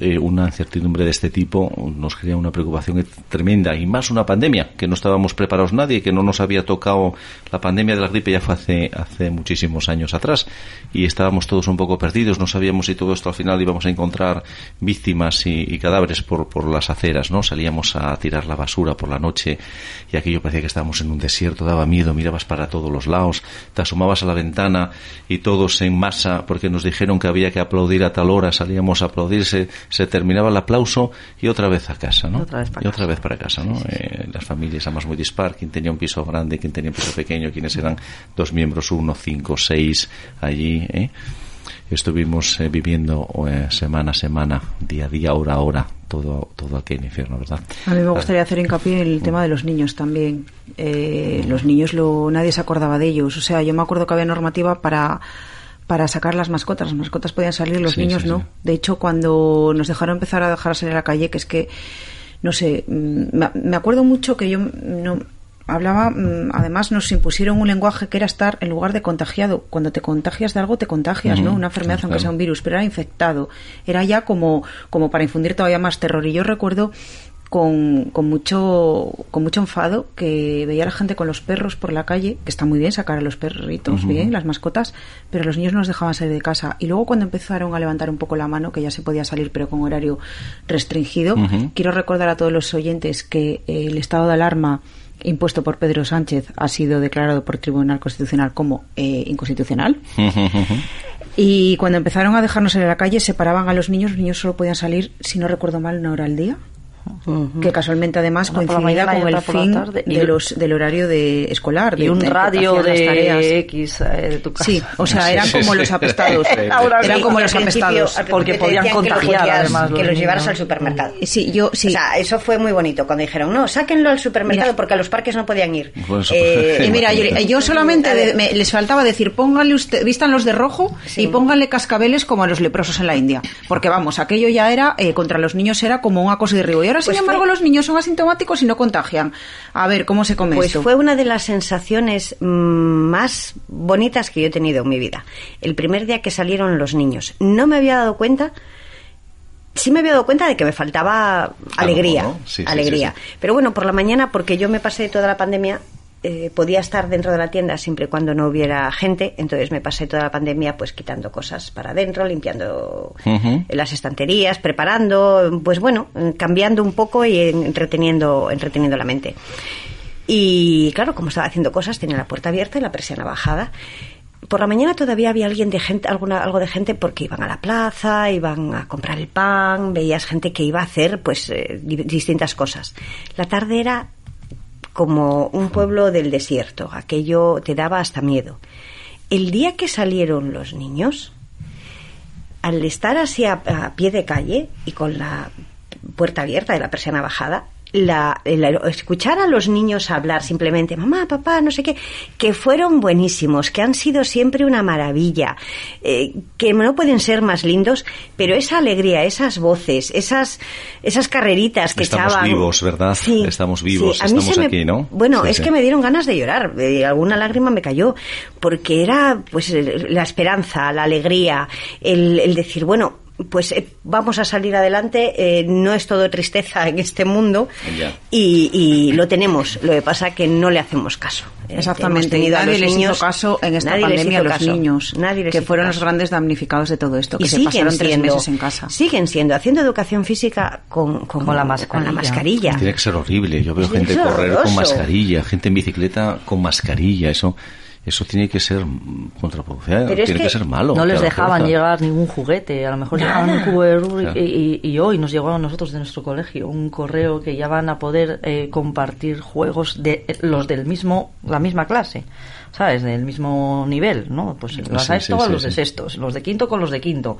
eh, 0.00 0.16
una 0.16 0.46
incertidumbre 0.46 1.04
de 1.04 1.10
este 1.10 1.28
tipo 1.28 1.72
nos 1.96 2.14
crea 2.14 2.36
una 2.36 2.52
preocupación 2.52 3.04
tremenda 3.28 3.74
y 3.74 3.84
más 3.84 4.12
una 4.12 4.24
pandemia 4.24 4.70
que 4.76 4.86
no 4.86 4.94
estábamos 4.94 5.34
preparados 5.34 5.72
nadie, 5.72 6.02
que 6.02 6.12
no 6.12 6.22
nos 6.22 6.40
había 6.40 6.64
tocado 6.64 7.14
la 7.50 7.60
pandemia 7.60 7.96
de 7.96 8.02
la 8.02 8.08
gripe 8.08 8.30
ya 8.30 8.40
fue 8.40 8.54
hace, 8.54 8.90
hace 8.94 9.30
muchísimos 9.30 9.88
años 9.88 10.14
atrás 10.14 10.46
y 10.92 11.04
estábamos 11.04 11.48
todos 11.48 11.66
un 11.66 11.76
poco 11.76 11.98
perdidos, 11.98 12.38
no 12.38 12.46
sabíamos 12.46 12.86
si 12.86 12.94
todo 12.94 13.12
esto 13.12 13.28
al 13.28 13.34
final 13.34 13.60
íbamos 13.60 13.86
a 13.86 13.90
encontrar 13.90 14.44
víctimas 14.78 15.44
y, 15.46 15.78
cadáveres 15.78 16.22
por, 16.22 16.48
por 16.48 16.68
las 16.68 16.90
aceras, 16.90 17.30
¿no? 17.30 17.42
Salíamos 17.42 17.96
a 17.96 18.16
tirar 18.18 18.46
la 18.46 18.56
basura 18.56 18.96
por 18.96 19.08
la 19.08 19.18
noche 19.18 19.58
y 20.12 20.16
aquello 20.16 20.40
parecía 20.40 20.60
que 20.60 20.66
estábamos 20.68 21.00
en 21.00 21.10
un 21.10 21.18
desierto, 21.18 21.64
daba 21.64 21.86
miedo, 21.86 22.14
mirabas 22.14 22.44
para 22.44 22.68
todos 22.68 22.90
los 22.90 23.06
lados, 23.06 23.42
te 23.74 23.82
asomabas 23.82 24.22
a 24.22 24.26
la 24.26 24.34
ventana 24.34 24.90
y 25.28 25.38
todos 25.38 25.80
en 25.82 25.98
masa 25.98 26.46
porque 26.46 26.70
nos 26.70 26.84
dijeron 26.84 27.18
que 27.18 27.26
había 27.26 27.50
que 27.50 27.58
aplaudir 27.58 28.04
a 28.04 28.12
tal 28.12 28.30
hora, 28.30 28.52
salíamos 28.52 29.02
a 29.02 29.06
aplaudirse 29.06 29.68
se 29.88 30.06
terminaba 30.06 30.48
el 30.48 30.56
aplauso 30.56 31.10
y 31.40 31.48
otra 31.48 31.68
vez 31.68 31.90
a 31.90 31.94
casa, 31.94 32.28
¿no? 32.28 32.46
y 32.80 32.86
otra 32.86 33.06
vez 33.06 33.20
para 33.20 33.36
casa, 33.36 33.64
¿no? 33.64 33.78
Eh, 33.88 34.28
las 34.32 34.44
familias 34.44 34.86
además 34.86 35.06
muy 35.06 35.16
dispar, 35.16 35.56
quien 35.56 35.70
tenía 35.70 35.90
un 35.90 35.98
piso 35.98 36.24
grande, 36.24 36.58
quien 36.58 36.72
tenía 36.72 36.90
un 36.90 36.94
piso 36.96 37.12
pequeño, 37.12 37.50
quienes 37.52 37.76
eran 37.76 37.96
dos 38.36 38.52
miembros, 38.52 38.90
uno, 38.90 39.14
cinco, 39.14 39.56
seis 39.56 40.08
allí, 40.40 40.86
¿eh? 40.88 41.10
estuvimos 41.90 42.60
eh, 42.60 42.68
viviendo 42.68 43.28
eh, 43.48 43.66
semana 43.70 44.10
a 44.10 44.14
semana, 44.14 44.60
día 44.80 45.06
a 45.06 45.08
día, 45.08 45.34
hora 45.34 45.54
a 45.54 45.60
hora, 45.60 45.86
todo, 46.06 46.48
todo 46.54 46.76
aquel 46.76 47.04
infierno, 47.04 47.38
¿verdad? 47.38 47.60
A 47.86 47.94
mí 47.94 48.00
me 48.00 48.10
gustaría 48.10 48.42
hacer 48.42 48.58
hincapié 48.58 49.00
en 49.00 49.08
el 49.08 49.22
tema 49.22 49.42
de 49.42 49.48
los 49.48 49.64
niños 49.64 49.94
también. 49.94 50.46
Eh, 50.76 51.44
los 51.48 51.64
niños 51.64 51.92
lo, 51.94 52.30
nadie 52.30 52.52
se 52.52 52.60
acordaba 52.60 52.98
de 52.98 53.06
ellos. 53.06 53.36
O 53.36 53.40
sea, 53.40 53.62
yo 53.62 53.72
me 53.74 53.82
acuerdo 53.82 54.06
que 54.06 54.14
había 54.14 54.26
normativa 54.26 54.80
para 54.80 55.20
para 55.88 56.06
sacar 56.06 56.36
las 56.36 56.48
mascotas. 56.50 56.86
Las 56.88 56.96
mascotas 56.96 57.32
podían 57.32 57.52
salir, 57.52 57.80
los 57.80 57.94
Sí, 57.94 58.02
niños 58.02 58.22
sí, 58.22 58.28
no. 58.28 58.38
sí. 58.38 58.44
De 58.62 58.72
hecho, 58.74 59.00
cuando 59.00 59.72
nos 59.74 59.88
dejaron 59.88 60.16
empezar 60.18 60.44
a 60.44 60.50
dejar 60.50 60.76
salir 60.76 60.92
a 60.92 60.98
la 60.98 61.02
calle, 61.02 61.30
que 61.30 61.38
es 61.38 61.46
que, 61.46 61.68
no 62.42 62.52
sé, 62.52 62.84
mm, 62.86 63.38
me 63.54 63.76
acuerdo 63.76 64.04
mucho 64.04 64.36
que 64.36 64.48
yo 64.48 64.60
no 64.60 65.18
hablaba, 65.66 66.08
mm, 66.10 66.50
además 66.54 66.92
nos 66.92 67.10
impusieron 67.12 67.58
un 67.60 67.66
lenguaje 67.68 68.08
que 68.08 68.16
era 68.18 68.26
estar 68.26 68.56
en 68.60 68.68
lugar 68.70 68.92
de 68.92 69.02
contagiado. 69.02 69.64
Cuando 69.68 69.90
te 69.92 70.00
contagias 70.00 70.54
de 70.54 70.60
algo, 70.60 70.78
te 70.78 70.86
contagias, 70.86 71.40
¿no? 71.40 71.52
Una 71.52 71.66
enfermedad, 71.66 71.96
claro, 71.96 72.08
aunque 72.08 72.20
sea 72.20 72.30
un 72.30 72.38
virus, 72.38 72.62
pero 72.62 72.76
era 72.76 72.84
infectado. 72.84 73.48
Era 73.86 74.02
ya 74.04 74.22
como, 74.22 74.62
como 74.90 75.10
para 75.10 75.24
infundir 75.24 75.54
todavía 75.54 75.78
más 75.78 75.98
terror. 75.98 76.24
Y 76.26 76.32
yo 76.32 76.42
recuerdo 76.42 76.90
con, 77.48 78.06
con 78.12 78.28
mucho 78.28 79.12
con 79.30 79.42
mucho 79.42 79.60
enfado 79.60 80.06
que 80.14 80.64
veía 80.66 80.82
a 80.82 80.86
la 80.86 80.92
gente 80.92 81.16
con 81.16 81.26
los 81.26 81.40
perros 81.40 81.76
por 81.76 81.92
la 81.92 82.04
calle, 82.04 82.38
que 82.44 82.50
está 82.50 82.64
muy 82.64 82.78
bien 82.78 82.92
sacar 82.92 83.18
a 83.18 83.20
los 83.20 83.36
perritos, 83.36 84.06
bien, 84.06 84.32
las 84.32 84.44
mascotas, 84.44 84.94
pero 85.30 85.44
los 85.44 85.56
niños 85.56 85.72
no 85.72 85.78
los 85.78 85.88
dejaban 85.88 86.14
salir 86.14 86.34
de 86.34 86.40
casa. 86.40 86.76
Y 86.78 86.86
luego 86.86 87.06
cuando 87.06 87.24
empezaron 87.24 87.74
a 87.74 87.80
levantar 87.80 88.10
un 88.10 88.18
poco 88.18 88.36
la 88.36 88.48
mano, 88.48 88.72
que 88.72 88.82
ya 88.82 88.90
se 88.90 89.02
podía 89.02 89.24
salir 89.24 89.50
pero 89.50 89.68
con 89.68 89.82
horario 89.82 90.18
restringido, 90.66 91.36
quiero 91.74 91.92
recordar 91.92 92.28
a 92.28 92.36
todos 92.36 92.52
los 92.52 92.72
oyentes 92.74 93.22
que 93.22 93.62
eh, 93.66 93.86
el 93.86 93.96
estado 93.96 94.26
de 94.26 94.34
alarma 94.34 94.82
impuesto 95.24 95.64
por 95.64 95.78
Pedro 95.78 96.04
Sánchez 96.04 96.52
ha 96.56 96.68
sido 96.68 97.00
declarado 97.00 97.44
por 97.44 97.58
Tribunal 97.58 97.98
Constitucional 97.98 98.52
como 98.54 98.84
eh, 98.96 99.24
inconstitucional. 99.26 99.98
Y 101.40 101.76
cuando 101.76 101.98
empezaron 101.98 102.34
a 102.34 102.42
dejarnos 102.42 102.72
salir 102.72 102.86
a 102.86 102.88
la 102.88 102.96
calle, 102.96 103.20
separaban 103.20 103.68
a 103.68 103.72
los 103.72 103.90
niños. 103.90 104.10
Los 104.10 104.18
niños 104.18 104.40
solo 104.40 104.56
podían 104.56 104.74
salir, 104.74 105.12
si 105.20 105.38
no 105.38 105.46
recuerdo 105.46 105.78
mal, 105.78 105.98
una 105.98 106.10
hora 106.10 106.24
al 106.24 106.34
día. 106.34 106.56
Que 107.60 107.72
casualmente 107.72 108.18
además 108.18 108.50
Una 108.50 108.66
coincidía 108.66 109.06
con 109.06 109.28
el 109.28 109.40
fin 109.42 109.84
de 110.06 110.24
los, 110.24 110.54
del 110.58 110.72
horario 110.72 111.08
de 111.08 111.44
escolar. 111.44 111.98
Y 111.98 112.02
de- 112.04 112.10
un 112.10 112.18
de 112.18 112.26
que 112.26 112.32
radio 112.32 112.76
las 112.76 112.84
tareas. 112.84 113.38
de 113.38 113.58
X 113.60 114.00
eh, 114.00 114.04
de 114.30 114.38
tu 114.38 114.52
casa. 114.52 114.64
Sí, 114.70 114.82
o 114.96 115.06
sea, 115.06 115.32
eran 115.32 115.50
como 115.50 115.74
los 115.74 115.90
apestados. 115.92 116.46
Ahora 116.70 117.00
eran 117.02 117.16
sí, 117.18 117.22
como 117.22 117.40
los 117.40 117.54
apestados. 117.54 118.20
porque 118.30 118.54
podían 118.54 118.84
que 118.84 118.90
contagiar, 118.90 119.48
además, 119.50 119.90
los 119.90 120.00
que 120.00 120.06
los 120.06 120.18
llevaras 120.18 120.46
al 120.48 120.56
supermercado. 120.56 121.14
Sí, 121.22 121.50
yo 121.52 121.70
sí. 121.72 121.88
O 121.88 121.90
sea, 121.90 122.18
eso 122.18 122.38
fue 122.38 122.58
muy 122.58 122.72
bonito 122.72 123.06
cuando 123.06 123.22
dijeron, 123.22 123.52
no, 123.52 123.66
sáquenlo 123.68 124.10
al 124.10 124.18
supermercado 124.18 124.68
Mira. 124.68 124.76
porque 124.76 124.94
a 124.94 124.96
los 124.96 125.08
parques 125.08 125.36
no 125.36 125.44
podían 125.46 125.74
ir. 125.74 125.92
Pues 126.06 126.30
Eh, 126.32 126.84
Y 126.86 126.90
mira, 126.90 127.12
yo, 127.12 127.24
yo 127.46 127.60
solamente 127.60 128.14
de- 128.14 128.34
me- 128.34 128.52
les 128.52 128.70
faltaba 128.70 129.04
decir, 129.04 129.32
pónganle 129.34 129.74
usted, 129.74 130.04
vístanlos 130.04 130.44
de 130.44 130.52
rojo 130.52 130.96
Sí. 131.06 131.22
y 131.22 131.26
pónganle 131.28 131.68
cascabeles 131.68 132.24
como 132.24 132.44
a 132.44 132.46
los 132.46 132.60
leprosos 132.60 133.00
en 133.00 133.06
la 133.06 133.16
India. 133.16 133.42
Porque 133.68 133.88
vamos, 133.88 134.18
aquello 134.18 134.48
ya 134.48 134.72
era, 134.72 134.94
eh, 134.98 135.14
contra 135.14 135.38
los 135.38 135.54
niños 135.54 135.82
era 135.82 136.00
como 136.00 136.22
un 136.22 136.32
acoso 136.32 136.54
y 136.54 136.58
derribo. 136.58 136.82
Ahora, 136.98 137.02
sin 137.04 137.12
Pues 137.12 137.20
embargo, 137.20 137.42
fue- 137.42 137.48
los 137.48 137.62
niños 137.62 137.86
son 137.86 137.96
asintomáticos 137.96 138.62
y 138.62 138.66
no 138.66 138.76
contagian. 138.76 139.32
A 139.72 139.86
ver, 139.86 140.04
¿cómo 140.04 140.24
se 140.24 140.36
come 140.36 140.56
Pues 140.56 140.68
esto? 140.68 140.82
fue 140.82 140.94
una 140.94 141.16
de 141.16 141.24
las 141.24 141.42
sensaciones 141.44 142.36
mm, 142.40 142.44
más 142.46 143.54
bonitas 143.68 144.30
que 144.30 144.40
yo 144.42 144.46
he 144.48 144.50
tenido 144.50 144.82
en 144.82 144.88
mi 144.88 144.98
vida. 144.98 145.24
El 145.60 145.74
primer 145.74 146.06
día 146.06 146.20
que 146.22 146.30
salieron 146.30 146.78
los 146.78 146.94
niños. 146.94 147.34
No 147.40 147.66
me 147.66 147.76
había 147.76 147.96
dado 147.96 148.16
cuenta. 148.16 148.52
Sí 149.74 149.90
me 149.92 150.00
había 150.00 150.12
dado 150.12 150.26
cuenta 150.26 150.48
de 150.48 150.56
que 150.56 150.64
me 150.64 150.72
faltaba 150.72 151.54
alegría, 151.76 152.24
¿no? 152.24 152.40
Sí, 152.46 152.62
sí, 152.62 152.64
alegría. 152.66 153.14
sí, 153.16 153.36
Pero 153.40 153.52
bueno, 153.54 153.72
por 153.72 153.86
la 153.86 153.92
mañana, 153.92 154.32
porque 154.32 154.58
yo 154.58 154.68
me 154.68 154.80
pasé 154.80 155.08
toda 155.08 155.28
la 155.28 155.36
pandemia, 155.36 155.80
eh, 156.22 156.50
podía 156.54 156.80
estar 156.80 157.08
dentro 157.08 157.30
de 157.30 157.38
la 157.38 157.50
tienda 157.50 157.76
siempre 157.78 158.06
y 158.06 158.08
cuando 158.08 158.34
no 158.34 158.48
hubiera 158.48 158.90
gente, 158.90 159.34
entonces 159.36 159.70
me 159.70 159.80
pasé 159.80 160.06
toda 160.06 160.24
la 160.24 160.30
pandemia 160.30 160.76
pues 160.76 160.92
quitando 160.92 161.30
cosas 161.30 161.70
para 161.70 161.90
adentro, 161.90 162.24
limpiando 162.26 163.14
Ujú. 163.24 163.64
las 163.68 163.92
estanterías, 163.92 164.58
preparando, 164.58 165.60
pues 165.62 165.78
bueno, 165.80 166.08
cambiando 166.36 166.82
un 166.82 166.92
poco 166.92 167.24
y 167.24 167.38
entreteniendo, 167.38 168.50
entreteniendo 168.50 168.96
la 168.96 169.04
mente. 169.04 169.34
Y 170.26 170.92
claro, 170.92 171.14
como 171.14 171.28
estaba 171.28 171.46
haciendo 171.46 171.72
cosas, 171.72 171.98
tenía 171.98 172.16
la 172.16 172.26
puerta 172.26 172.50
abierta 172.50 172.78
y 172.78 172.82
la 172.82 172.92
persiana 172.92 173.24
bajada. 173.24 173.72
Por 174.46 174.60
la 174.60 174.66
mañana 174.66 174.94
todavía 174.94 175.30
había 175.30 175.46
alguien 175.46 175.68
de 175.68 175.80
gente, 175.80 176.06
alguna, 176.08 176.42
algo 176.42 176.60
de 176.60 176.68
gente 176.68 176.94
porque 176.94 177.24
iban 177.24 177.42
a 177.42 177.48
la 177.48 177.60
plaza, 177.60 178.30
iban 178.30 178.72
a 178.74 178.86
comprar 178.86 179.18
el 179.18 179.26
pan, 179.26 179.92
veías 179.92 180.26
gente 180.26 180.52
que 180.52 180.62
iba 180.62 180.80
a 180.80 180.84
hacer 180.84 181.22
pues 181.22 181.50
eh, 181.50 181.80
di- 181.82 181.96
distintas 182.04 182.54
cosas. 182.54 182.94
La 183.36 183.46
tarde 183.46 183.80
era 183.80 184.08
como 184.98 185.46
un 185.52 185.70
pueblo 185.70 186.10
del 186.10 186.32
desierto, 186.32 186.90
aquello 186.90 187.60
te 187.64 187.76
daba 187.76 188.00
hasta 188.00 188.20
miedo. 188.20 188.58
El 189.30 189.52
día 189.52 189.76
que 189.76 189.86
salieron 189.86 190.52
los 190.52 190.74
niños, 190.74 191.32
al 192.62 192.84
estar 192.84 193.16
así 193.16 193.44
a, 193.44 193.62
a 193.64 193.94
pie 193.94 194.10
de 194.10 194.24
calle 194.24 194.68
y 194.86 194.90
con 194.90 195.16
la 195.16 195.52
puerta 196.16 196.42
abierta 196.42 196.72
de 196.72 196.80
la 196.80 196.90
persiana 196.90 197.22
bajada, 197.22 197.66
la, 197.92 198.40
el- 198.44 198.78
escuchar 198.88 199.38
a 199.38 199.46
los 199.46 199.68
niños 199.68 200.10
hablar 200.10 200.42
simplemente, 200.42 200.96
mamá, 200.96 201.26
papá, 201.26 201.60
no 201.60 201.70
sé 201.70 201.82
qué, 201.82 201.96
que 202.36 202.52
fueron 202.52 203.00
buenísimos, 203.00 203.70
que 203.70 203.82
han 203.82 203.94
sido 203.94 204.24
siempre 204.24 204.64
una 204.64 204.82
maravilla, 204.82 205.56
eh, 206.02 206.34
que 206.56 206.72
no 206.74 206.94
pueden 206.94 207.18
ser 207.20 207.40
más 207.42 207.64
lindos, 207.64 208.04
pero 208.36 208.54
esa 208.54 208.78
alegría, 208.78 209.24
esas 209.24 209.58
voces, 209.58 210.10
esas, 210.14 210.60
esas 211.02 211.28
carreritas 211.28 211.94
que 211.94 212.02
Estamos 212.02 212.32
echaban. 212.32 212.48
vivos, 212.48 212.82
¿verdad? 212.82 213.16
Estamos 213.46 213.82
vivos, 213.82 214.20
a 214.20 214.24
mí 214.24 214.38
estamos 214.38 214.54
se 214.54 214.60
me- 214.60 214.66
aquí, 214.66 214.84
¿no? 214.84 215.06
Bueno, 215.10 215.42
Sí, 215.44 215.50
es 215.50 215.56
sí. 215.56 215.62
que 215.62 215.70
me 215.70 215.80
dieron 215.80 216.00
ganas 216.00 216.26
de 216.26 216.36
llorar, 216.36 216.74
eh, 216.78 217.04
alguna 217.06 217.36
lágrima 217.36 217.70
me 217.70 217.80
cayó, 217.82 218.14
porque 218.60 219.02
era 219.02 219.42
pues 219.50 219.70
la 219.72 220.22
esperanza, 220.22 220.92
la 220.92 221.04
alegría, 221.04 221.68
el, 222.00 222.38
el 222.40 222.54
decir, 222.54 222.84
bueno, 222.84 223.18
pues 223.50 223.72
eh, 223.72 223.86
vamos 224.04 224.38
a 224.38 224.44
salir 224.44 224.74
adelante, 224.74 225.32
eh, 225.60 225.64
no 225.64 225.94
es 225.94 226.06
todo 226.06 226.28
tristeza 226.28 226.88
en 226.88 226.98
este 226.98 227.24
mundo 227.24 227.68
y, 228.30 228.70
y 228.72 229.12
lo 229.12 229.28
tenemos, 229.28 229.78
lo 229.82 229.92
que 229.92 230.02
pasa 230.02 230.34
que 230.34 230.46
no 230.48 230.70
le 230.70 230.78
hacemos 230.80 231.16
caso. 231.16 231.44
Eh, 231.68 231.76
Exactamente, 231.78 232.30
tenido 232.30 232.56
a 232.56 232.60
nadie 232.60 232.72
los 232.72 232.80
les 232.80 232.90
niños- 232.96 233.16
hizo 233.16 233.26
caso 233.26 233.58
en 233.62 233.74
esta 233.76 233.90
nadie 233.90 234.02
pandemia 234.02 234.38
a 234.38 234.42
los 234.42 234.52
caso, 234.54 234.72
niños, 234.72 235.14
nadie 235.18 235.44
les 235.44 235.52
que 235.52 235.62
fueron 235.62 235.86
los 235.86 235.98
grandes 236.00 236.30
damnificados 236.30 236.88
de 236.88 236.96
todo 236.96 237.16
esto, 237.18 237.38
que 237.38 237.44
y 237.44 237.48
se 237.48 237.56
siguen 237.56 237.66
pasaron 237.66 237.98
tres 237.98 238.08
siendo, 238.08 238.34
meses 238.34 238.48
en 238.48 238.56
casa. 238.58 238.88
Siguen 238.88 239.26
siendo, 239.28 239.54
haciendo 239.54 239.80
educación 239.82 240.24
física 240.24 240.80
con, 240.88 241.26
con, 241.26 241.44
Con 241.44 241.54
la 241.56 241.62
Con 241.62 241.68
la 242.04 242.12
mascarilla. 242.12 242.12
mascarilla. 242.12 242.76
Tiene 242.76 242.92
que 242.94 242.98
ser 242.98 243.14
horrible. 243.14 243.62
Yo 243.62 243.74
veo 243.74 243.84
Es 243.86 243.92
gente 243.92 244.16
correr 244.16 244.54
con 244.54 244.74
mascarilla, 244.74 245.42
gente 245.44 245.68
en 245.68 245.74
bicicleta 245.74 246.38
con 246.44 246.60
mascarilla. 246.62 247.30
Eso, 247.30 247.54
eso 248.08 248.24
tiene 248.24 248.48
que 248.48 248.58
ser 248.60 248.84
mm, 248.84 249.32
contraproducente. 249.40 250.06
Pero 250.08 250.22
es 250.22 250.26
Tiene 250.26 250.40
que, 250.40 250.44
que 250.46 250.50
ser 250.50 250.64
malo. 250.64 250.94
No 250.94 251.04
les 251.06 251.20
dejaban 251.20 251.60
fuerza. 251.60 251.66
llegar 251.66 252.00
ningún 252.00 252.26
juguete, 252.26 252.86
a 252.86 252.90
lo 252.90 252.96
mejor 252.96 253.20
Nada. 253.20 253.42
llegaban 253.42 253.58
un 253.58 253.64
cubo 253.64 253.82
de 253.82 253.96
Rubik 253.96 254.32
Claro. 254.32 254.40
y, 254.40 254.98
hoy 254.98 255.18
nos 255.18 255.30
llegó 255.30 255.50
a 255.50 255.58
nosotros 255.58 255.92
de 255.92 255.98
nuestro 255.98 256.22
colegio 256.22 256.68
un 256.68 256.90
correo 256.90 257.40
que 257.40 257.56
ya 257.56 257.68
van 257.68 257.88
a 257.88 257.98
poder 257.98 258.40
eh, 258.42 258.68
compartir 258.70 259.40
juegos 259.40 260.02
de 260.02 260.24
eh, 260.26 260.36
los 260.42 260.66
del 260.66 260.86
mismo, 260.86 261.32
la 261.44 261.58
misma 261.58 261.86
clase, 261.86 262.24
¿sabes? 262.72 263.02
Del 263.02 263.24
mismo 263.24 263.84
nivel, 263.88 264.26
¿no? 264.28 264.56
Pues 264.58 264.76
los 264.78 264.88
Sí, 265.04 265.12
a 265.12 265.20
sí, 265.20 265.32
esto 265.32 265.40
sí, 265.46 265.52
los 265.52 265.62
de 265.62 265.70
sí. 265.70 265.74
sextos, 265.76 266.16
los 266.16 266.34
de 266.34 266.42
quinto 266.42 266.68
con 266.68 266.80
los 266.80 266.90
de 266.90 267.00
quinto. 267.00 267.38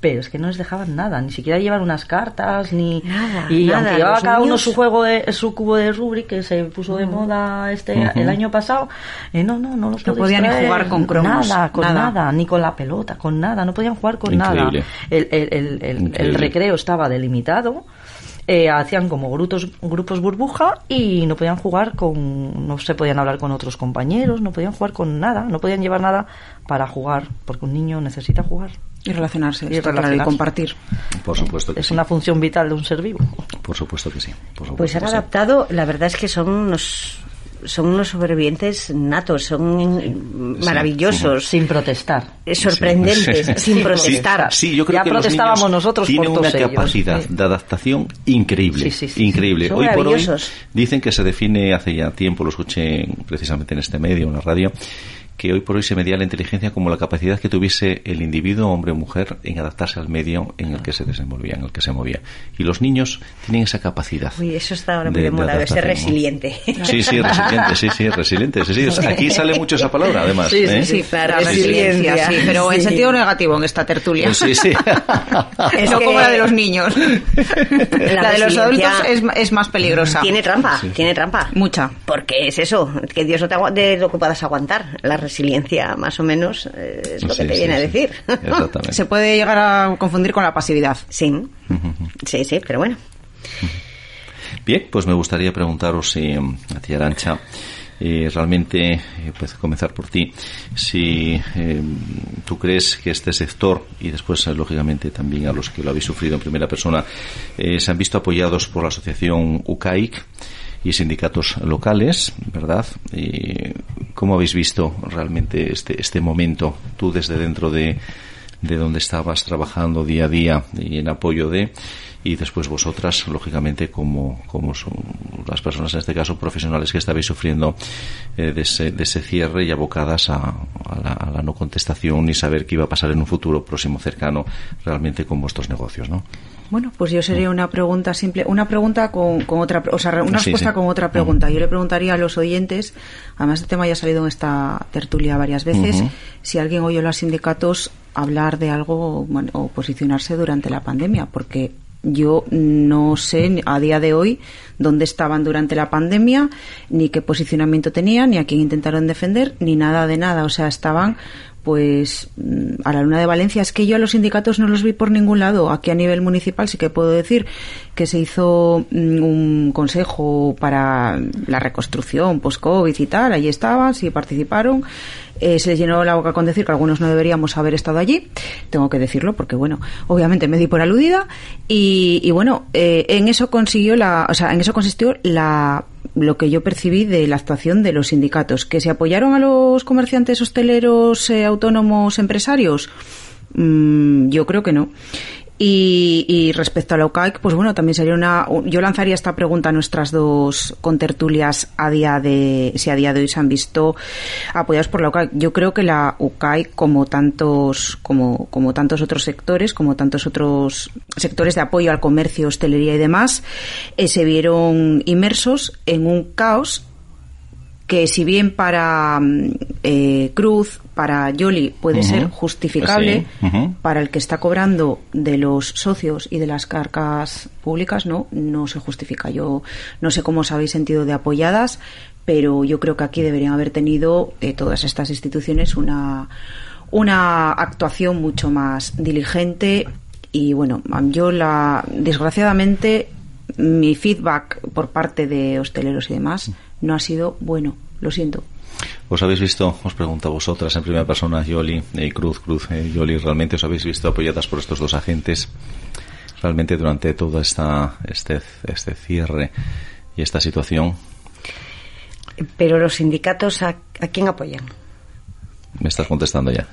Pero 0.00 0.20
es 0.20 0.28
que 0.30 0.38
no 0.38 0.46
les 0.46 0.56
dejaban 0.58 0.94
nada, 0.94 1.20
ni 1.20 1.32
siquiera 1.32 1.58
llevar 1.58 1.80
unas 1.82 2.04
cartas, 2.04 2.72
ni... 2.72 3.00
Nada, 3.04 3.50
y 3.50 3.66
nada, 3.66 3.78
aunque 3.78 3.96
llevaba 3.96 4.20
cada 4.20 4.36
uno 4.36 4.44
niños- 4.46 4.60
su 4.62 4.72
juego, 4.74 5.02
de, 5.02 5.32
su 5.32 5.54
cubo 5.56 5.74
de 5.74 5.90
Rubik, 5.90 6.28
que 6.28 6.42
se 6.44 6.64
puso 6.66 6.96
de 6.96 7.06
moda 7.06 7.72
este 7.72 7.98
Ujú. 7.98 8.20
el 8.20 8.28
año 8.28 8.48
pasado, 8.48 8.88
eh, 9.32 9.42
no, 9.42 9.58
no, 9.58 9.76
no 9.76 9.90
los 9.90 10.06
No 10.06 10.14
podían 10.14 10.42
ni 10.42 10.48
traer, 10.50 10.66
jugar 10.66 10.88
con 10.88 11.04
cromos, 11.04 11.48
Nada, 11.48 11.72
con 11.72 11.82
nada. 11.82 11.94
nada, 12.12 12.32
ni 12.32 12.46
con 12.46 12.60
la 12.62 12.76
pelota, 12.76 13.16
con 13.18 13.40
nada, 13.40 13.64
no 13.64 13.74
podían 13.74 13.96
jugar 13.96 14.18
con 14.18 14.32
Increíble. 14.34 14.80
nada. 14.80 14.86
El, 15.10 15.28
el- 15.32 15.82
el- 15.82 16.12
el 16.16 16.34
recreo 16.34 16.76
estaba 16.76 17.08
delimitado, 17.08 17.84
eh, 18.46 18.70
hacían 18.70 19.08
como 19.08 19.30
grupos, 19.30 19.68
grupos 19.82 20.20
burbuja 20.20 20.78
y 20.88 21.26
no 21.26 21.34
podían 21.36 21.56
jugar 21.56 21.94
con, 21.96 22.66
no 22.68 22.78
se 22.78 22.94
podían 22.94 23.18
hablar 23.18 23.38
con 23.38 23.50
otros 23.50 23.76
compañeros, 23.76 24.40
no 24.40 24.52
podían 24.52 24.72
jugar 24.72 24.92
con 24.92 25.18
nada, 25.20 25.42
no 25.42 25.58
podían 25.58 25.82
llevar 25.82 26.00
nada 26.00 26.26
para 26.66 26.86
jugar, 26.86 27.24
porque 27.44 27.64
un 27.66 27.72
niño 27.74 28.00
necesita 28.00 28.42
jugar. 28.44 28.70
Y 29.08 29.12
relacionarse, 29.12 29.66
Y 29.66 29.68
claro, 29.68 29.78
y 29.78 29.90
relacionarse. 29.92 30.24
compartir. 30.24 30.74
Por 31.24 31.36
supuesto 31.36 31.74
que 31.74 31.80
Es 31.80 31.86
sí. 31.86 31.94
una 31.94 32.04
función 32.04 32.38
vital 32.40 32.68
de 32.68 32.74
un 32.74 32.84
ser 32.84 33.00
vivo. 33.02 33.18
Por 33.62 33.76
supuesto 33.76 34.10
que 34.10 34.20
sí. 34.20 34.30
Por 34.54 34.66
supuesto 34.66 34.76
Pues 34.76 34.94
han 34.94 35.00
que 35.02 35.06
sí. 35.08 35.12
adaptado, 35.14 35.66
la 35.70 35.84
verdad 35.84 36.06
es 36.08 36.16
que 36.16 36.28
son 36.28 36.48
unos 36.48 37.18
son 37.64 37.86
unos 37.86 38.06
sobrevivientes 38.10 38.90
natos, 38.94 39.42
son 39.46 40.56
maravillosos, 40.60 41.44
Sin 41.44 41.66
protestar. 41.66 42.22
sorprendentes, 42.54 43.46
Sí. 43.46 43.52
sin 43.56 43.82
protestar. 43.82 44.52
Sí, 44.52 44.76
yo 44.76 44.84
creo 44.86 45.00
Ya 45.00 45.02
que 45.04 45.10
los 45.10 45.22
protestábamos 45.22 45.60
niños 45.62 45.72
nosotros 45.72 46.06
por 46.06 46.12
tienen 46.12 46.30
una 46.30 46.38
todos 46.40 46.54
ellos. 46.54 46.70
capacidad 46.70 47.20
Sí. 47.20 47.26
de 47.30 47.42
adaptación 47.42 48.08
increíble, 48.26 48.84
Sí, 48.84 48.90
sí, 48.92 49.08
sí, 49.08 49.24
increíble. 49.24 49.68
Son 49.68 49.78
Hoy 49.78 49.88
por 49.92 50.06
hoy 50.06 50.24
dicen 50.72 51.00
que 51.00 51.10
se 51.10 51.24
define 51.24 51.74
hace 51.74 51.94
ya 51.96 52.10
tiempo, 52.12 52.44
lo 52.44 52.50
escuché 52.50 53.06
precisamente 53.26 53.74
en 53.74 53.80
este 53.80 53.98
medio, 53.98 54.28
en 54.28 54.34
la 54.34 54.40
radio, 54.40 54.72
que 55.38 55.52
hoy 55.52 55.60
por 55.60 55.76
hoy 55.76 55.84
se 55.84 55.94
medía 55.94 56.16
la 56.16 56.24
inteligencia 56.24 56.72
como 56.72 56.90
la 56.90 56.98
capacidad 56.98 57.38
que 57.38 57.48
tuviese 57.48 58.02
el 58.04 58.20
individuo, 58.22 58.68
hombre 58.70 58.90
o 58.90 58.96
mujer, 58.96 59.36
en 59.44 59.58
adaptarse 59.60 60.00
al 60.00 60.08
medio 60.08 60.52
en 60.58 60.74
el 60.74 60.82
que 60.82 60.92
se 60.92 61.04
desenvolvía, 61.04 61.54
en 61.54 61.62
el 61.62 61.70
que 61.70 61.80
se 61.80 61.92
movía. 61.92 62.20
Y 62.58 62.64
los 62.64 62.82
niños 62.82 63.20
tienen 63.46 63.62
esa 63.62 63.78
capacidad. 63.78 64.32
Uy, 64.38 64.56
eso 64.56 64.74
está 64.74 64.96
ahora 64.96 65.12
muy 65.12 65.22
de, 65.22 65.30
moda, 65.30 65.56
de 65.56 65.66
ser 65.68 65.84
resiliente. 65.84 66.60
Sí, 66.82 67.02
sí, 67.04 67.22
resiliente, 67.22 67.76
sí, 67.76 67.88
sí, 67.90 68.08
resiliente. 68.08 68.64
Sí, 68.64 68.90
sí. 68.90 69.06
Aquí 69.06 69.30
sale 69.30 69.56
mucho 69.56 69.76
esa 69.76 69.90
palabra, 69.90 70.22
además. 70.22 70.50
Sí, 70.50 70.64
¿eh? 70.64 70.84
sí, 70.84 71.04
la 71.12 71.38
resiliencia, 71.38 72.28
sí, 72.28 72.36
pero 72.44 72.72
en 72.72 72.82
sentido 72.82 73.12
negativo 73.12 73.56
en 73.56 73.64
esta 73.64 73.86
tertulia. 73.86 74.34
Sí, 74.34 74.56
sí. 74.56 74.72
es 75.78 75.90
no 75.90 76.00
como 76.00 76.18
la 76.18 76.30
de 76.30 76.38
los 76.38 76.52
niños. 76.52 76.94
La, 77.98 78.22
la 78.22 78.32
de 78.32 78.38
los 78.38 78.56
adultos 78.56 78.92
es, 79.06 79.22
es, 79.36 79.52
más 79.52 79.68
peligrosa. 79.68 80.20
Tiene 80.20 80.42
trampa, 80.42 80.80
tiene 80.94 81.14
trampa. 81.14 81.50
Mucha. 81.54 81.90
Porque 82.04 82.48
es 82.48 82.58
eso, 82.58 82.90
que 83.12 83.24
Dios 83.24 83.40
no 83.40 83.48
te 83.48 83.56
de 83.80 83.96
lo 83.96 84.10
que 84.10 84.18
puedas 84.18 84.42
aguantar. 84.42 84.98
La 85.02 85.16
resiliencia, 85.28 85.94
más 85.96 86.18
o 86.18 86.22
menos, 86.22 86.66
es 86.66 87.22
lo 87.22 87.34
que 87.34 87.44
te 87.44 87.54
viene 87.54 87.74
a 87.74 87.78
decir. 87.78 88.10
Exactamente. 88.26 88.92
Se 88.92 89.06
puede 89.06 89.36
llegar 89.36 89.58
a 89.58 89.96
confundir 89.96 90.32
con 90.32 90.42
la 90.42 90.52
pasividad. 90.52 90.96
Sí, 91.08 91.32
sí, 92.26 92.44
sí, 92.44 92.60
pero 92.66 92.80
bueno. 92.80 92.96
Bien, 94.64 94.86
pues 94.90 95.06
me 95.06 95.14
gustaría 95.14 95.52
preguntaros 95.52 96.10
si 96.10 96.34
a 96.34 96.80
ti, 96.80 96.94
Arancha, 96.94 97.38
eh, 98.00 98.30
realmente, 98.32 98.92
eh, 98.92 99.32
pues 99.38 99.54
comenzar 99.54 99.92
por 99.92 100.08
ti, 100.08 100.32
si 100.74 101.40
eh, 101.56 101.82
tú 102.44 102.58
crees 102.58 102.96
que 102.96 103.10
este 103.10 103.32
sector, 103.32 103.86
y 104.00 104.10
después, 104.10 104.46
eh, 104.46 104.54
lógicamente, 104.54 105.10
también 105.10 105.46
a 105.48 105.52
los 105.52 105.70
que 105.70 105.82
lo 105.82 105.90
habéis 105.90 106.04
sufrido 106.04 106.34
en 106.34 106.40
primera 106.40 106.68
persona, 106.68 107.04
eh, 107.56 107.80
se 107.80 107.90
han 107.90 107.98
visto 107.98 108.18
apoyados 108.18 108.68
por 108.68 108.82
la 108.82 108.88
asociación 108.88 109.62
UCAIC, 109.66 110.22
y 110.88 110.92
sindicatos 110.92 111.58
locales, 111.58 112.32
¿verdad? 112.52 112.86
Y 113.12 113.74
¿Cómo 114.14 114.34
habéis 114.34 114.54
visto 114.54 114.96
realmente 115.02 115.72
este, 115.72 116.00
este 116.00 116.20
momento, 116.20 116.76
tú 116.96 117.12
desde 117.12 117.38
dentro 117.38 117.70
de, 117.70 117.98
de 118.62 118.76
donde 118.76 118.98
estabas 118.98 119.44
trabajando 119.44 120.04
día 120.04 120.24
a 120.24 120.28
día 120.28 120.64
y 120.76 120.98
en 120.98 121.08
apoyo 121.08 121.48
de, 121.48 121.72
y 122.24 122.34
después 122.34 122.66
vosotras, 122.66 123.28
lógicamente, 123.28 123.90
como, 123.90 124.42
como 124.48 124.72
las 125.46 125.62
personas, 125.62 125.94
en 125.94 126.00
este 126.00 126.14
caso 126.14 126.36
profesionales, 126.36 126.90
que 126.90 126.98
estabais 126.98 127.26
sufriendo 127.26 127.76
eh, 128.36 128.52
de, 128.52 128.62
ese, 128.62 128.90
de 128.90 129.04
ese 129.04 129.20
cierre 129.20 129.64
y 129.64 129.70
abocadas 129.70 130.30
a, 130.30 130.36
a, 130.36 131.00
la, 131.00 131.12
a, 131.12 131.30
la, 131.30 131.42
no 131.42 131.54
contestación 131.54 132.28
y 132.28 132.34
saber 132.34 132.66
qué 132.66 132.74
iba 132.74 132.84
a 132.84 132.88
pasar 132.88 133.12
en 133.12 133.20
un 133.20 133.26
futuro 133.26 133.64
próximo 133.64 134.00
cercano 134.00 134.44
realmente 134.84 135.24
con 135.26 135.40
vuestros 135.40 135.68
negocios, 135.68 136.08
¿no? 136.08 136.24
Bueno, 136.70 136.92
pues 136.96 137.10
yo 137.10 137.22
sería 137.22 137.50
una 137.50 137.70
pregunta 137.70 138.12
simple, 138.14 138.44
una 138.46 138.68
pregunta 138.68 139.10
con, 139.10 139.42
con 139.42 139.60
otra, 139.60 139.82
o 139.90 139.98
sea, 139.98 140.22
una 140.22 140.38
sí, 140.38 140.50
respuesta 140.50 140.70
sí. 140.70 140.74
con 140.74 140.86
otra 140.86 141.10
pregunta. 141.10 141.48
Yo 141.50 141.60
le 141.60 141.68
preguntaría 141.68 142.14
a 142.14 142.18
los 142.18 142.36
oyentes, 142.36 142.94
además 143.36 143.60
este 143.60 143.70
tema 143.70 143.86
ya 143.86 143.94
ha 143.94 143.96
salido 143.96 144.22
en 144.22 144.28
esta 144.28 144.86
tertulia 144.90 145.36
varias 145.36 145.64
veces, 145.64 145.96
uh 145.96 146.04
-huh. 146.04 146.10
si 146.42 146.58
alguien 146.58 146.82
oyó 146.82 147.00
a 147.00 147.02
los 147.02 147.16
sindicatos 147.16 147.90
hablar 148.14 148.58
de 148.58 148.70
algo 148.70 149.24
bueno, 149.26 149.50
o 149.52 149.68
posicionarse 149.68 150.36
durante 150.36 150.68
la 150.70 150.80
pandemia, 150.80 151.26
porque 151.26 151.72
yo 152.02 152.44
no 152.50 153.16
sé 153.16 153.62
a 153.64 153.80
día 153.80 153.98
de 154.00 154.14
hoy 154.14 154.40
dónde 154.78 155.04
estaban 155.04 155.44
durante 155.44 155.74
la 155.74 155.90
pandemia, 155.90 156.48
ni 156.90 157.08
qué 157.08 157.22
posicionamiento 157.22 157.92
tenían, 157.92 158.30
ni 158.30 158.38
a 158.38 158.44
quién 158.44 158.60
intentaron 158.60 159.06
defender, 159.06 159.54
ni 159.58 159.74
nada 159.74 160.06
de 160.06 160.16
nada. 160.16 160.44
O 160.44 160.48
sea, 160.48 160.68
estaban 160.68 161.16
pues 161.68 162.30
a 162.82 162.94
la 162.94 163.02
Luna 163.02 163.18
de 163.18 163.26
Valencia 163.26 163.60
es 163.60 163.74
que 163.74 163.86
yo 163.86 163.96
a 163.96 163.98
los 163.98 164.12
sindicatos 164.12 164.58
no 164.58 164.68
los 164.68 164.82
vi 164.82 164.94
por 164.94 165.10
ningún 165.10 165.38
lado. 165.38 165.68
Aquí 165.68 165.90
a 165.90 165.94
nivel 165.94 166.22
municipal 166.22 166.66
sí 166.66 166.78
que 166.78 166.88
puedo 166.88 167.10
decir 167.10 167.44
que 167.94 168.06
se 168.06 168.18
hizo 168.18 168.86
un 168.90 169.72
consejo 169.74 170.56
para 170.58 171.20
la 171.46 171.60
reconstrucción 171.60 172.40
post-COVID 172.40 172.98
y 172.98 173.06
tal. 173.06 173.34
Allí 173.34 173.48
estaban, 173.48 173.92
sí 173.92 174.08
participaron. 174.08 174.82
Eh, 175.42 175.58
se 175.58 175.68
les 175.68 175.78
llenó 175.78 176.02
la 176.04 176.14
boca 176.14 176.32
con 176.32 176.46
decir 176.46 176.64
que 176.64 176.72
algunos 176.72 177.02
no 177.02 177.06
deberíamos 177.06 177.58
haber 177.58 177.74
estado 177.74 177.98
allí. 177.98 178.28
Tengo 178.70 178.88
que 178.88 178.98
decirlo 178.98 179.34
porque, 179.34 179.54
bueno, 179.54 179.78
obviamente 180.06 180.48
me 180.48 180.56
di 180.56 180.68
por 180.68 180.80
aludida. 180.80 181.28
Y, 181.68 182.22
y 182.24 182.30
bueno, 182.30 182.64
eh, 182.72 183.04
en 183.10 183.28
eso 183.28 183.50
consiguió 183.50 183.94
la, 183.94 184.26
o 184.26 184.32
sea, 184.32 184.54
en 184.54 184.62
eso 184.62 184.72
consistió 184.72 185.18
la 185.22 185.84
lo 186.14 186.36
que 186.36 186.50
yo 186.50 186.62
percibí 186.62 187.04
de 187.04 187.26
la 187.26 187.36
actuación 187.36 187.82
de 187.82 187.92
los 187.92 188.08
sindicatos, 188.08 188.64
que 188.64 188.80
se 188.80 188.90
apoyaron 188.90 189.34
a 189.34 189.38
los 189.38 189.84
comerciantes 189.84 190.40
hosteleros, 190.40 191.30
eh, 191.30 191.44
autónomos, 191.44 192.18
empresarios. 192.18 192.90
Mm, 193.54 194.28
yo 194.30 194.46
creo 194.46 194.62
que 194.62 194.72
no. 194.72 194.90
Y, 195.58 196.24
y, 196.28 196.52
respecto 196.52 196.94
a 196.94 196.98
la 196.98 197.06
UCAIC, 197.06 197.40
pues 197.40 197.54
bueno, 197.54 197.74
también 197.74 197.94
sería 197.94 198.14
una. 198.14 198.46
Yo 198.66 198.80
lanzaría 198.80 199.14
esta 199.14 199.34
pregunta 199.34 199.70
a 199.70 199.72
nuestras 199.72 200.12
dos 200.12 200.76
contertulias 200.80 201.72
a 201.76 201.90
día 201.90 202.20
de. 202.20 202.72
Si 202.76 202.90
a 202.90 202.94
día 202.94 203.12
de 203.12 203.20
hoy 203.20 203.28
se 203.28 203.40
han 203.40 203.48
visto 203.48 203.96
apoyados 204.54 204.86
por 204.86 205.00
la 205.00 205.08
UCAIC. 205.08 205.30
Yo 205.32 205.52
creo 205.52 205.74
que 205.74 205.82
la 205.82 206.14
UCAIC, 206.18 206.74
como 206.74 207.06
tantos, 207.06 207.98
como, 208.02 208.46
como 208.50 208.72
tantos 208.72 209.02
otros 209.02 209.24
sectores, 209.24 209.74
como 209.74 209.96
tantos 209.96 210.26
otros 210.26 210.90
sectores 211.16 211.56
de 211.56 211.62
apoyo 211.62 211.90
al 211.90 211.98
comercio, 211.98 212.48
hostelería 212.48 212.94
y 212.94 212.98
demás, 212.98 213.42
eh, 213.96 214.06
se 214.06 214.24
vieron 214.24 215.02
inmersos 215.06 215.72
en 215.86 216.06
un 216.06 216.32
caos 216.34 216.84
que 217.88 218.06
si 218.06 218.22
bien 218.22 218.54
para 218.54 219.18
eh, 219.82 220.30
Cruz, 220.34 220.78
para 220.94 221.30
Yoli 221.30 221.70
puede 221.70 222.00
uh 222.00 222.02
-huh. 222.02 222.08
ser 222.08 222.28
justificable, 222.28 223.20
sí. 223.40 223.46
uh 223.46 223.50
-huh. 223.50 223.74
para 223.80 224.00
el 224.02 224.10
que 224.10 224.18
está 224.18 224.38
cobrando 224.38 225.00
de 225.14 225.38
los 225.38 225.68
socios 225.68 226.28
y 226.30 226.38
de 226.38 226.46
las 226.46 226.66
carcas 226.66 227.48
públicas, 227.64 228.04
no, 228.04 228.26
no 228.30 228.66
se 228.66 228.78
justifica. 228.78 229.30
Yo 229.30 229.62
no 230.02 230.10
sé 230.10 230.22
cómo 230.22 230.40
os 230.40 230.52
habéis 230.52 230.70
sentido 230.70 231.06
de 231.06 231.14
apoyadas, 231.14 231.80
pero 232.26 232.62
yo 232.62 232.78
creo 232.78 232.94
que 232.94 233.04
aquí 233.04 233.22
deberían 233.22 233.54
haber 233.54 233.70
tenido 233.70 234.34
eh, 234.42 234.52
todas 234.52 234.84
estas 234.84 235.08
instituciones 235.08 235.74
una, 235.74 236.28
una 236.90 237.52
actuación 237.52 238.20
mucho 238.20 238.50
más 238.50 239.02
diligente 239.02 239.88
y 240.30 240.52
bueno, 240.52 240.82
yo 241.10 241.32
la 241.32 241.82
desgraciadamente 241.90 243.08
mi 243.56 243.94
feedback 243.94 244.60
por 244.74 244.90
parte 244.90 245.26
de 245.26 245.58
hosteleros 245.58 246.10
y 246.10 246.14
demás 246.14 246.52
no 246.80 246.94
ha 246.94 247.00
sido 247.00 247.36
bueno, 247.40 247.76
lo 248.00 248.10
siento. 248.10 248.44
¿Os 249.08 249.22
habéis 249.22 249.40
visto, 249.40 249.78
os 249.82 249.94
pregunto 249.94 250.28
a 250.28 250.30
vosotras 250.30 250.74
en 250.76 250.82
primera 250.82 251.04
persona, 251.04 251.42
Yoli 251.42 251.82
y 251.94 252.04
eh, 252.04 252.12
Cruz, 252.12 252.40
Cruz, 252.40 252.70
eh, 252.70 252.90
Yoli, 252.94 253.16
realmente 253.18 253.56
os 253.56 253.64
habéis 253.64 253.84
visto 253.84 254.08
apoyadas 254.08 254.46
por 254.46 254.58
estos 254.58 254.78
dos 254.78 254.94
agentes 254.94 255.48
realmente 256.42 256.76
durante 256.76 257.14
todo 257.14 257.40
esta, 257.40 257.98
este, 258.04 258.40
este 258.64 258.94
cierre 258.94 259.50
y 260.16 260.22
esta 260.22 260.40
situación? 260.40 260.94
Pero 262.56 262.78
los 262.78 262.94
sindicatos, 262.94 263.62
¿a, 263.62 263.76
a 264.00 264.08
quién 264.08 264.28
apoyan? 264.28 264.64
Me 265.80 265.88
estás 265.88 266.06
contestando 266.06 266.50
ya. 266.50 266.66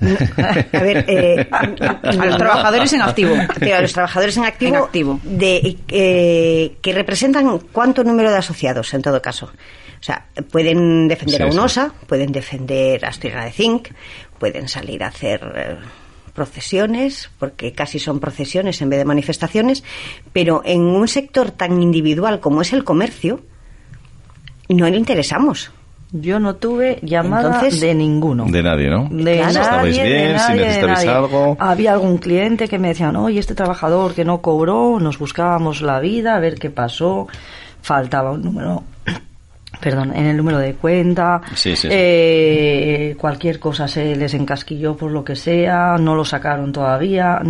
A 0.72 0.80
ver, 0.80 1.06
eh, 1.08 1.48
a, 1.52 1.58
a, 2.04 2.26
los 2.26 2.38
trabajadores 2.38 2.91
en 2.94 3.02
activo. 3.02 3.36
A 3.36 3.82
los 3.82 3.94
trabajadores 3.94 4.38
en 4.38 4.46
activo, 4.46 4.76
en 4.76 4.84
activo. 4.84 5.20
De, 5.24 5.78
eh, 5.89 6.78
que 6.82 6.94
representan 6.94 7.60
cuánto 7.72 8.04
número 8.04 8.32
de 8.32 8.38
asociados, 8.38 8.94
en 8.94 9.02
todo 9.02 9.22
caso. 9.22 9.52
O 9.99 10.03
sea, 10.03 10.27
pueden 10.51 11.08
defender 11.08 11.38
sí, 11.38 11.43
a 11.43 11.47
UNOSA, 11.47 11.89
sí. 11.89 12.05
pueden 12.08 12.31
defender 12.31 13.05
a 13.05 13.10
Asturiana 13.10 13.45
de 13.45 13.51
Zinc, 13.51 13.89
pueden 14.38 14.67
salir 14.67 15.03
a 15.03 15.08
hacer 15.08 15.41
eh, 15.55 15.75
procesiones, 16.34 17.31
porque 17.39 17.71
casi 17.71 17.97
son 17.97 18.19
procesiones 18.19 18.81
en 18.81 18.89
vez 18.89 18.99
de 18.99 19.05
manifestaciones, 19.05 19.84
pero 20.34 20.62
en 20.65 20.81
un 20.81 21.08
sector 21.08 21.51
tan 21.51 21.81
individual 21.81 22.39
como 22.39 22.62
es 22.62 22.73
el 22.73 22.84
comercio, 22.84 23.41
no 24.69 24.88
le 24.88 24.97
interesamos. 24.97 25.71
Yo 26.12 26.39
no 26.39 26.55
tuve 26.55 26.99
llamada 27.01 27.55
Entonces, 27.55 27.81
de 27.81 27.93
ninguno. 27.93 28.45
De 28.45 28.63
nadie, 28.63 28.89
¿no? 28.89 29.10
De 29.10 29.38
claro. 29.38 29.53
nadie, 29.53 29.62
¿Estabais 29.62 29.97
bien? 29.97 30.08
De 30.08 30.34
nadie, 30.34 30.55
si 30.55 30.62
necesitabais 30.62 31.08
algo. 31.08 31.58
Había 31.60 31.93
algún 31.93 32.17
cliente 32.19 32.67
que 32.67 32.79
me 32.79 32.89
decía, 32.89 33.12
no, 33.12 33.29
y 33.29 33.38
este 33.38 33.55
trabajador 33.55 34.13
que 34.13 34.23
no 34.23 34.41
cobró, 34.41 34.99
nos 34.99 35.17
buscábamos 35.17 35.81
la 35.81 35.99
vida, 35.99 36.36
a 36.36 36.39
ver 36.39 36.55
qué 36.55 36.69
pasó. 36.69 37.27
Faltaba 37.81 38.31
un 38.31 38.43
número 38.43 38.84
perdón, 39.79 40.15
en 40.15 40.25
el 40.25 40.38
número 40.38 40.57
de 40.57 40.73
cuenta, 40.73 41.41
sí, 41.53 41.75
sí, 41.75 41.83
sí. 41.83 41.88
Eh, 41.91 43.15
cualquier 43.19 43.59
cosa 43.59 43.88
se 43.88 44.15
les 44.15 44.33
encasquilló 44.33 44.95
por 44.95 45.11
lo 45.11 45.23
que 45.23 45.35
sea, 45.35 45.97
no 45.97 46.15
lo 46.15 46.25
sacaron 46.25 46.71
todavía, 46.71 47.41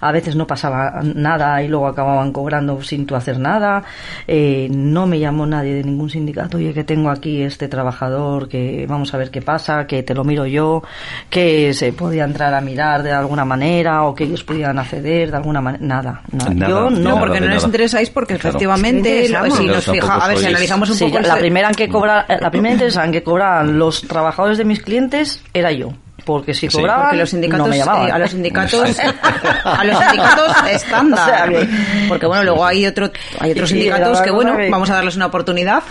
a 0.00 0.12
veces 0.12 0.36
no 0.36 0.46
pasaba 0.46 1.00
nada 1.02 1.62
y 1.62 1.68
luego 1.68 1.86
acababan 1.86 2.32
cobrando 2.32 2.82
sin 2.82 3.06
tú 3.06 3.14
hacer 3.14 3.38
nada, 3.38 3.82
eh, 4.26 4.68
no 4.70 5.06
me 5.06 5.18
llamó 5.18 5.46
nadie 5.46 5.74
de 5.74 5.84
ningún 5.84 6.10
sindicato, 6.10 6.58
oye 6.58 6.72
que 6.72 6.84
tengo 6.84 7.10
aquí 7.10 7.42
este 7.42 7.68
trabajador, 7.68 8.48
que 8.48 8.86
vamos 8.88 9.12
a 9.14 9.18
ver 9.18 9.30
qué 9.30 9.42
pasa, 9.42 9.86
que 9.86 10.02
te 10.02 10.14
lo 10.14 10.24
miro 10.24 10.46
yo, 10.46 10.82
que 11.28 11.74
se 11.74 11.92
podía 11.92 12.24
entrar 12.24 12.54
a 12.54 12.60
mirar 12.60 13.02
de 13.02 13.12
alguna 13.12 13.44
manera 13.44 14.04
o 14.04 14.14
que 14.14 14.24
ellos 14.24 14.44
pudieran 14.44 14.78
acceder 14.78 15.30
de 15.30 15.36
alguna 15.36 15.60
manera, 15.60 15.84
nada, 15.84 16.22
nada. 16.32 16.54
nada 16.54 16.68
yo 16.68 16.90
no, 16.90 17.18
porque 17.18 17.40
no 17.40 17.46
les 17.46 17.56
nada. 17.56 17.66
interesáis 17.66 18.10
porque 18.10 18.34
claro. 18.34 18.50
efectivamente, 18.50 19.26
si 19.26 19.66
nos 19.66 19.84
fija, 19.84 20.14
a 20.16 20.28
ver 20.28 20.38
si 20.38 20.46
analizamos 20.46 20.90
un 20.90 20.96
sí, 20.96 21.04
poco 21.04 21.20
la 21.20 21.36
primera 21.36 21.68
que 21.74 21.88
cobrar, 21.88 22.26
la 22.40 22.50
primera 22.50 22.72
interesada 22.74 23.06
en 23.06 23.12
que 23.12 23.22
cobraban 23.22 23.78
los 23.78 24.02
trabajadores 24.02 24.58
de 24.58 24.64
mis 24.64 24.80
clientes 24.82 25.42
era 25.54 25.70
yo. 25.72 25.92
porque 26.24 26.54
si 26.54 26.68
Sí. 26.70 26.76
cobraban, 26.78 27.06
Porque 27.06 27.16
los 27.16 27.30
sindicatos, 27.30 27.66
no 27.66 27.70
me 27.72 27.78
llamaban. 27.78 28.08
eh, 28.08 28.12
a 28.12 28.18
los 28.20 28.30
sindicatos, 28.30 28.96
a 29.64 29.84
los 29.84 29.98
sindicatos 29.98 30.56
estándar. 30.70 31.20
O 31.20 31.24
sea 31.24 31.48
que- 31.48 31.68
Porque 32.08 32.26
bueno, 32.26 32.44
luego 32.44 32.64
hay 32.64 32.86
otro, 32.86 33.10
hay 33.40 33.50
otros 33.50 33.70
sindicatos 33.70 34.20
que 34.20 34.30
bueno, 34.30 34.56
vamos 34.70 34.88
a 34.90 34.94
darles 34.94 35.16
una 35.16 35.26
oportunidad. 35.26 35.82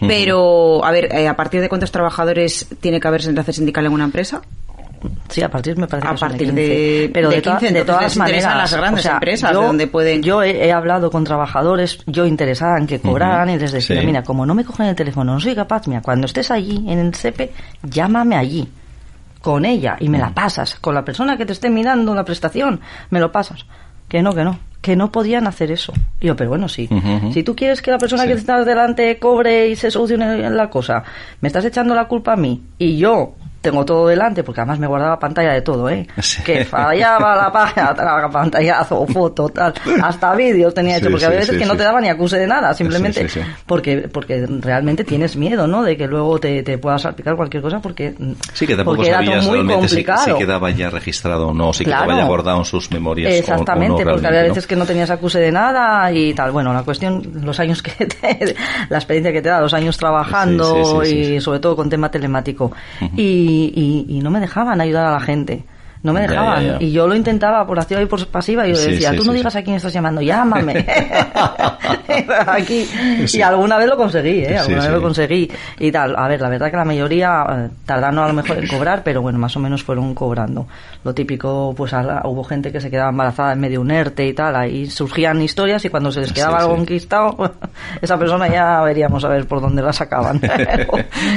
Pero, 0.00 0.84
a 0.84 0.90
ver, 0.92 1.12
eh, 1.12 1.26
¿a 1.28 1.34
partir 1.34 1.60
de 1.60 1.68
cuántos 1.68 1.90
trabajadores 1.90 2.68
tiene 2.80 3.00
que 3.00 3.08
haber 3.08 3.22
enlace 3.26 3.52
sindical 3.52 3.86
en 3.86 3.92
una 3.92 4.04
empresa? 4.04 4.42
Sí, 5.28 5.42
a 5.42 5.50
partir 5.50 5.76
me 5.76 5.86
parece 5.86 6.08
A 6.08 6.12
que 6.12 6.16
son 6.18 6.28
partir 6.28 6.48
15. 6.48 6.62
de- 6.62 7.10
pero 7.12 7.28
de 7.30 7.36
de, 7.36 7.42
toda- 7.42 7.58
15, 7.58 7.72
de 7.74 7.80
entonces 7.80 7.96
todas 7.98 8.10
les 8.12 8.16
maneras, 8.18 8.56
las 8.56 8.74
grandes 8.74 9.00
o 9.00 9.02
sea, 9.02 9.12
empresas, 9.14 9.52
yo, 9.52 9.60
de 9.60 9.66
donde 9.66 9.86
pueden- 9.86 10.22
Yo 10.22 10.42
he, 10.42 10.66
he 10.66 10.72
hablado 10.72 11.10
con 11.10 11.24
trabajadores, 11.24 11.98
yo 12.06 12.26
interesada 12.26 12.78
en 12.78 12.86
que 12.86 13.00
cobraran 13.00 13.50
y 13.50 13.58
les 13.58 13.72
decía, 13.72 14.00
Sí. 14.00 14.06
mira, 14.06 14.22
como 14.22 14.44
no 14.46 14.54
me 14.54 14.64
cogen 14.64 14.86
el 14.86 14.94
teléfono, 14.94 15.34
no 15.34 15.40
soy 15.40 15.54
capaz, 15.54 15.86
mira, 15.88 16.02
cuando 16.02 16.26
estés 16.26 16.50
allí 16.50 16.84
en 16.88 16.98
el 16.98 17.14
CEPE, 17.14 17.52
llámame 17.82 18.36
allí 18.36 18.68
con 19.40 19.64
ella 19.64 19.96
y 20.00 20.08
me 20.08 20.18
la 20.18 20.30
pasas, 20.32 20.76
con 20.76 20.94
la 20.94 21.04
persona 21.04 21.36
que 21.36 21.44
te 21.46 21.52
esté 21.52 21.68
mirando 21.70 22.14
la 22.14 22.24
prestación, 22.24 22.80
me 23.10 23.20
lo 23.20 23.30
pasas. 23.30 23.66
Que 24.08 24.22
no, 24.22 24.34
que 24.34 24.44
no, 24.44 24.58
que 24.80 24.96
no 24.96 25.10
podían 25.10 25.46
hacer 25.46 25.70
eso. 25.70 25.92
Y 26.20 26.26
yo, 26.26 26.36
pero 26.36 26.50
bueno, 26.50 26.68
sí. 26.68 26.88
Si 27.32 27.42
tú 27.42 27.56
quieres 27.56 27.80
que 27.82 27.90
la 27.90 27.98
persona 27.98 28.22
Sí. 28.22 28.28
que 28.28 28.34
está 28.34 28.62
delante 28.64 29.18
cobre 29.18 29.68
y 29.68 29.76
se 29.76 29.90
solucione 29.90 30.48
la 30.50 30.70
cosa, 30.70 31.02
me 31.40 31.48
estás 31.48 31.64
echando 31.64 31.94
la 31.94 32.04
culpa 32.06 32.34
a 32.34 32.36
mí 32.36 32.62
y 32.78 32.96
yo 32.98 33.34
tengo 33.64 33.84
todo 33.84 34.06
delante, 34.06 34.44
porque 34.44 34.60
además 34.60 34.78
me 34.78 34.86
guardaba 34.86 35.18
pantalla 35.18 35.52
de 35.52 35.62
todo, 35.62 35.88
¿eh? 35.88 36.06
Sí. 36.22 36.42
Que 36.44 36.64
fallaba 36.64 37.34
la 37.36 37.50
página, 37.52 37.92
la 37.96 38.28
pantallazo, 38.30 39.06
foto, 39.06 39.48
tal, 39.48 39.72
hasta 40.02 40.34
vídeos 40.34 40.72
tenía 40.74 40.96
hecho, 40.98 41.06
Sí, 41.06 41.10
porque 41.12 41.26
sí, 41.26 41.32
a 41.32 41.34
veces 41.34 41.58
que 41.58 41.66
no 41.66 41.76
te 41.76 41.82
daba 41.82 42.00
ni 42.00 42.08
acuse 42.08 42.38
de 42.38 42.46
nada, 42.46 42.72
simplemente 42.74 43.26
porque 43.66 44.08
porque 44.12 44.46
realmente 44.60 45.02
tienes 45.04 45.36
miedo, 45.36 45.66
¿no? 45.66 45.82
De 45.82 45.96
que 45.96 46.06
luego 46.06 46.38
te, 46.38 46.62
te 46.62 46.78
pueda 46.78 46.98
salpicar 46.98 47.36
cualquier 47.36 47.62
cosa, 47.62 47.80
porque 47.80 48.14
Sí, 48.52 48.66
que 48.66 48.76
tampoco 48.76 48.96
porque 48.98 49.10
era 49.10 49.24
todo 49.24 49.42
muy 49.42 49.60
si, 49.60 49.66
complicado. 49.74 50.24
si 50.24 50.34
quedaba 50.34 50.70
ya 50.70 50.90
registrado 50.90 51.48
o 51.48 51.54
no, 51.54 51.72
si 51.72 51.84
Claro. 51.84 52.04
quedaba 52.04 52.20
ya 52.20 52.26
guardado 52.28 52.58
en 52.58 52.64
sus 52.66 52.90
memorias. 52.90 53.32
o- 53.32 53.34
o 53.34 53.38
Exactamente, 53.38 54.04
no 54.04 54.10
porque 54.12 54.26
había 54.26 54.42
¿no? 54.42 54.48
veces 54.48 54.66
que 54.66 54.76
no 54.76 54.84
tenías 54.86 55.10
acuse 55.10 55.38
de 55.40 55.50
nada 55.52 56.12
y 56.12 56.34
tal. 56.34 56.50
Bueno, 56.52 56.72
la 56.74 56.82
cuestión, 56.82 57.22
los 57.42 57.58
años 57.60 57.82
que 57.82 58.06
te, 58.06 58.54
la 58.90 58.98
experiencia 58.98 59.32
que 59.32 59.40
te 59.42 59.48
da, 59.48 59.60
los 59.60 59.72
años 59.74 59.96
trabajando 59.96 61.02
y 61.04 61.40
sobre 61.40 61.60
todo 61.60 61.76
con 61.76 61.88
tema 61.88 62.10
telemático. 62.10 62.72
y, 63.16 63.53
y, 63.54 64.06
y 64.08 64.20
no 64.20 64.30
me 64.30 64.40
dejaban 64.40 64.80
ayudar 64.80 65.06
a 65.06 65.12
la 65.12 65.20
gente. 65.20 65.64
No 66.04 66.12
me 66.12 66.20
dejaban. 66.20 66.62
ya, 66.64 66.78
ya. 66.78 66.84
Y 66.84 66.92
yo 66.92 67.08
lo 67.08 67.16
intentaba 67.16 67.66
por 67.66 67.80
activa 67.80 68.00
y 68.02 68.06
por 68.06 68.24
pasiva 68.28 68.66
y 68.68 68.70
yo 68.70 68.76
Sí, 68.76 68.90
decía, 68.92 69.10
sí, 69.12 69.16
tú 69.16 69.24
no 69.24 69.32
digas 69.32 69.56
a 69.56 69.62
quién 69.64 69.74
estás 69.76 69.92
llamando, 69.92 70.20
llámame. 70.20 70.84
Aquí. 72.46 72.86
Y 73.32 73.40
alguna 73.40 73.78
vez 73.78 73.88
lo 73.88 73.96
conseguí, 73.96 74.40
¿eh? 74.44 74.58
Alguna 74.58 74.80
vez 74.82 74.90
lo 74.90 75.02
conseguí 75.02 75.50
y 75.78 75.90
tal. 75.90 76.14
A 76.16 76.28
ver, 76.28 76.40
la 76.40 76.48
verdad 76.50 76.70
que 76.70 76.76
la 76.76 76.84
mayoría 76.84 77.44
eh, 77.50 77.68
tardaron 77.86 78.18
a 78.18 78.28
lo 78.28 78.34
mejor 78.34 78.58
en 78.58 78.68
cobrar, 78.68 79.02
pero 79.02 79.22
bueno, 79.22 79.38
más 79.38 79.56
o 79.56 79.60
menos 79.60 79.82
fueron 79.82 80.14
cobrando. 80.14 80.66
Lo 81.04 81.14
típico, 81.14 81.74
pues 81.76 81.92
a- 81.94 82.20
hubo 82.24 82.44
gente 82.44 82.70
que 82.70 82.80
se 82.80 82.90
quedaba 82.90 83.10
embarazada 83.10 83.54
en 83.54 83.60
medio 83.60 83.78
de 83.80 83.84
un 83.84 83.90
ERTE 83.90 84.26
y 84.28 84.34
tal, 84.34 84.54
ahí 84.56 84.86
surgían 84.90 85.40
historias 85.42 85.84
y 85.84 85.88
cuando 85.88 86.12
se 86.12 86.20
les 86.20 86.32
quedaba 86.32 86.58
algo 86.58 86.76
conquistado, 86.76 87.34
esa 88.02 88.18
persona 88.18 88.46
ya 88.48 88.82
veríamos 88.82 89.24
a 89.24 89.28
ver 89.28 89.46
por 89.46 89.60
dónde 89.60 89.82
la 89.82 89.92
sacaban. 89.92 90.40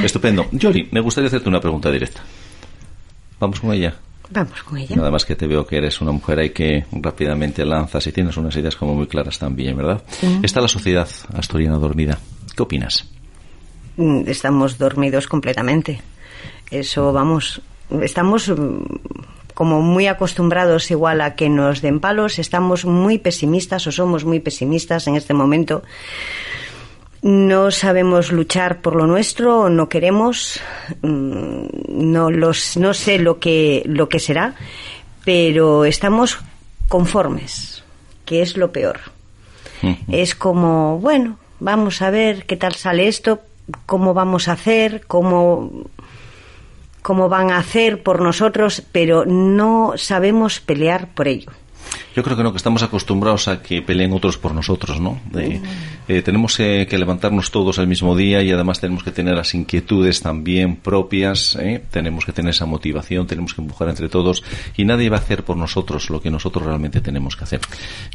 Estupendo. 0.04 0.46
Yori, 0.52 0.90
me 0.92 1.00
gustaría 1.00 1.28
hacerte 1.30 1.48
una 1.50 1.60
pregunta 1.62 1.90
directa. 1.90 2.22
Vamos 3.40 3.60
con 3.60 3.72
ella. 3.72 3.94
Vamos 4.30 4.62
con 4.64 4.78
ella. 4.78 4.96
Nada 4.96 5.12
más 5.12 5.26
que 5.26 5.36
te 5.36 5.48
veo 5.48 5.66
que 5.66 5.78
eres 5.78 6.02
una 6.02 6.12
mujer 6.12 6.40
ahí 6.40 6.50
que 6.50 6.86
rápidamente 6.92 7.64
lanzas 7.64 8.06
y 8.08 8.12
tienes 8.12 8.36
unas 8.38 8.56
ideas 8.56 8.76
como 8.76 8.94
muy 8.94 9.08
claras 9.08 9.40
también, 9.40 9.78
¿verdad? 9.78 10.02
Está 10.44 10.62
la 10.62 10.68
sociedad 10.68 11.08
asturiana 11.34 11.78
dormida. 11.78 12.20
¿Qué 12.56 12.64
opinas? 12.64 13.10
Mm, 13.96 14.28
Estamos 14.28 14.78
dormidos 14.78 15.28
completamente. 15.28 16.02
Eso, 16.70 17.14
vamos, 17.14 17.62
estamos 18.02 18.50
mm, 18.50 18.84
como 19.54 19.82
muy 19.82 20.08
acostumbrados 20.08 20.92
igual 20.92 21.22
a 21.22 21.36
que 21.36 21.50
nos 21.50 21.82
den 21.82 22.00
palos, 22.00 22.38
estamos 22.38 22.86
muy 22.86 23.18
pesimistas 23.18 23.88
o 23.88 23.92
somos 23.92 24.26
muy 24.26 24.40
pesimistas 24.40 25.08
en 25.08 25.16
este 25.16 25.34
momento. 25.34 25.84
No 27.22 27.72
sabemos 27.72 28.32
luchar 28.32 28.82
por 28.82 28.96
lo 28.96 29.08
nuestro, 29.08 29.70
no 29.70 29.90
queremos, 29.90 30.60
mm, 31.02 31.66
no 31.90 32.30
los, 32.30 32.78
no 32.78 32.94
sé 32.94 33.18
lo 33.20 33.40
que 33.40 33.82
lo 33.86 34.08
que 34.08 34.20
será, 34.20 34.54
pero 35.26 35.84
estamos 35.86 36.38
conformes, 36.88 37.84
que 38.26 38.42
es 38.42 38.56
lo 38.58 38.72
peor. 38.72 39.00
Es 40.08 40.34
como, 40.36 41.00
bueno, 41.00 41.38
vamos 41.60 42.02
a 42.02 42.10
ver 42.10 42.46
qué 42.46 42.56
tal 42.58 42.74
sale 42.76 43.08
esto, 43.08 43.42
cómo 43.86 44.14
vamos 44.14 44.48
a 44.48 44.54
hacer, 44.54 45.04
cómo, 45.08 45.72
cómo 47.02 47.30
van 47.30 47.52
a 47.52 47.58
hacer 47.60 48.02
por 48.04 48.22
nosotros, 48.22 48.82
pero 48.92 49.26
no 49.26 49.94
sabemos 49.98 50.60
pelear 50.60 51.10
por 51.14 51.28
ello. 51.28 51.52
Yo 52.16 52.24
creo 52.24 52.36
que 52.36 52.44
no, 52.44 52.52
que 52.52 52.58
estamos 52.58 52.82
acostumbrados 52.84 53.48
a 53.48 53.62
que 53.62 53.82
peleen 53.82 54.14
otros 54.14 54.38
por 54.38 54.54
nosotros, 54.54 55.00
¿no? 55.00 55.20
De- 55.32 55.62
eh, 56.08 56.22
tenemos 56.22 56.60
eh, 56.60 56.88
que 56.90 56.98
levantarnos 56.98 57.52
todos 57.52 57.78
el 57.78 57.88
mismo 57.88 58.16
día 58.16 58.42
y 58.42 58.52
además 58.52 58.80
tenemos 58.80 59.04
que 59.04 59.12
tener 59.12 59.36
las 59.36 59.54
inquietudes 59.54 60.22
también 60.22 60.78
propias, 60.78 61.56
¿eh? 61.56 61.84
tenemos 61.92 62.26
que 62.26 62.32
tener 62.32 62.52
esa 62.52 62.66
motivación, 62.66 63.28
tenemos 63.28 63.54
que 63.54 63.62
empujar 63.62 63.90
entre 63.90 64.10
todos 64.10 64.44
y 64.76 64.86
nadie 64.86 65.10
va 65.10 65.18
a 65.18 65.20
hacer 65.20 65.44
por 65.44 65.58
nosotros 65.58 66.10
lo 66.10 66.22
que 66.22 66.32
nosotros 66.32 66.66
realmente 66.66 67.02
tenemos 67.02 67.36
que 67.36 67.44
hacer. 67.44 67.62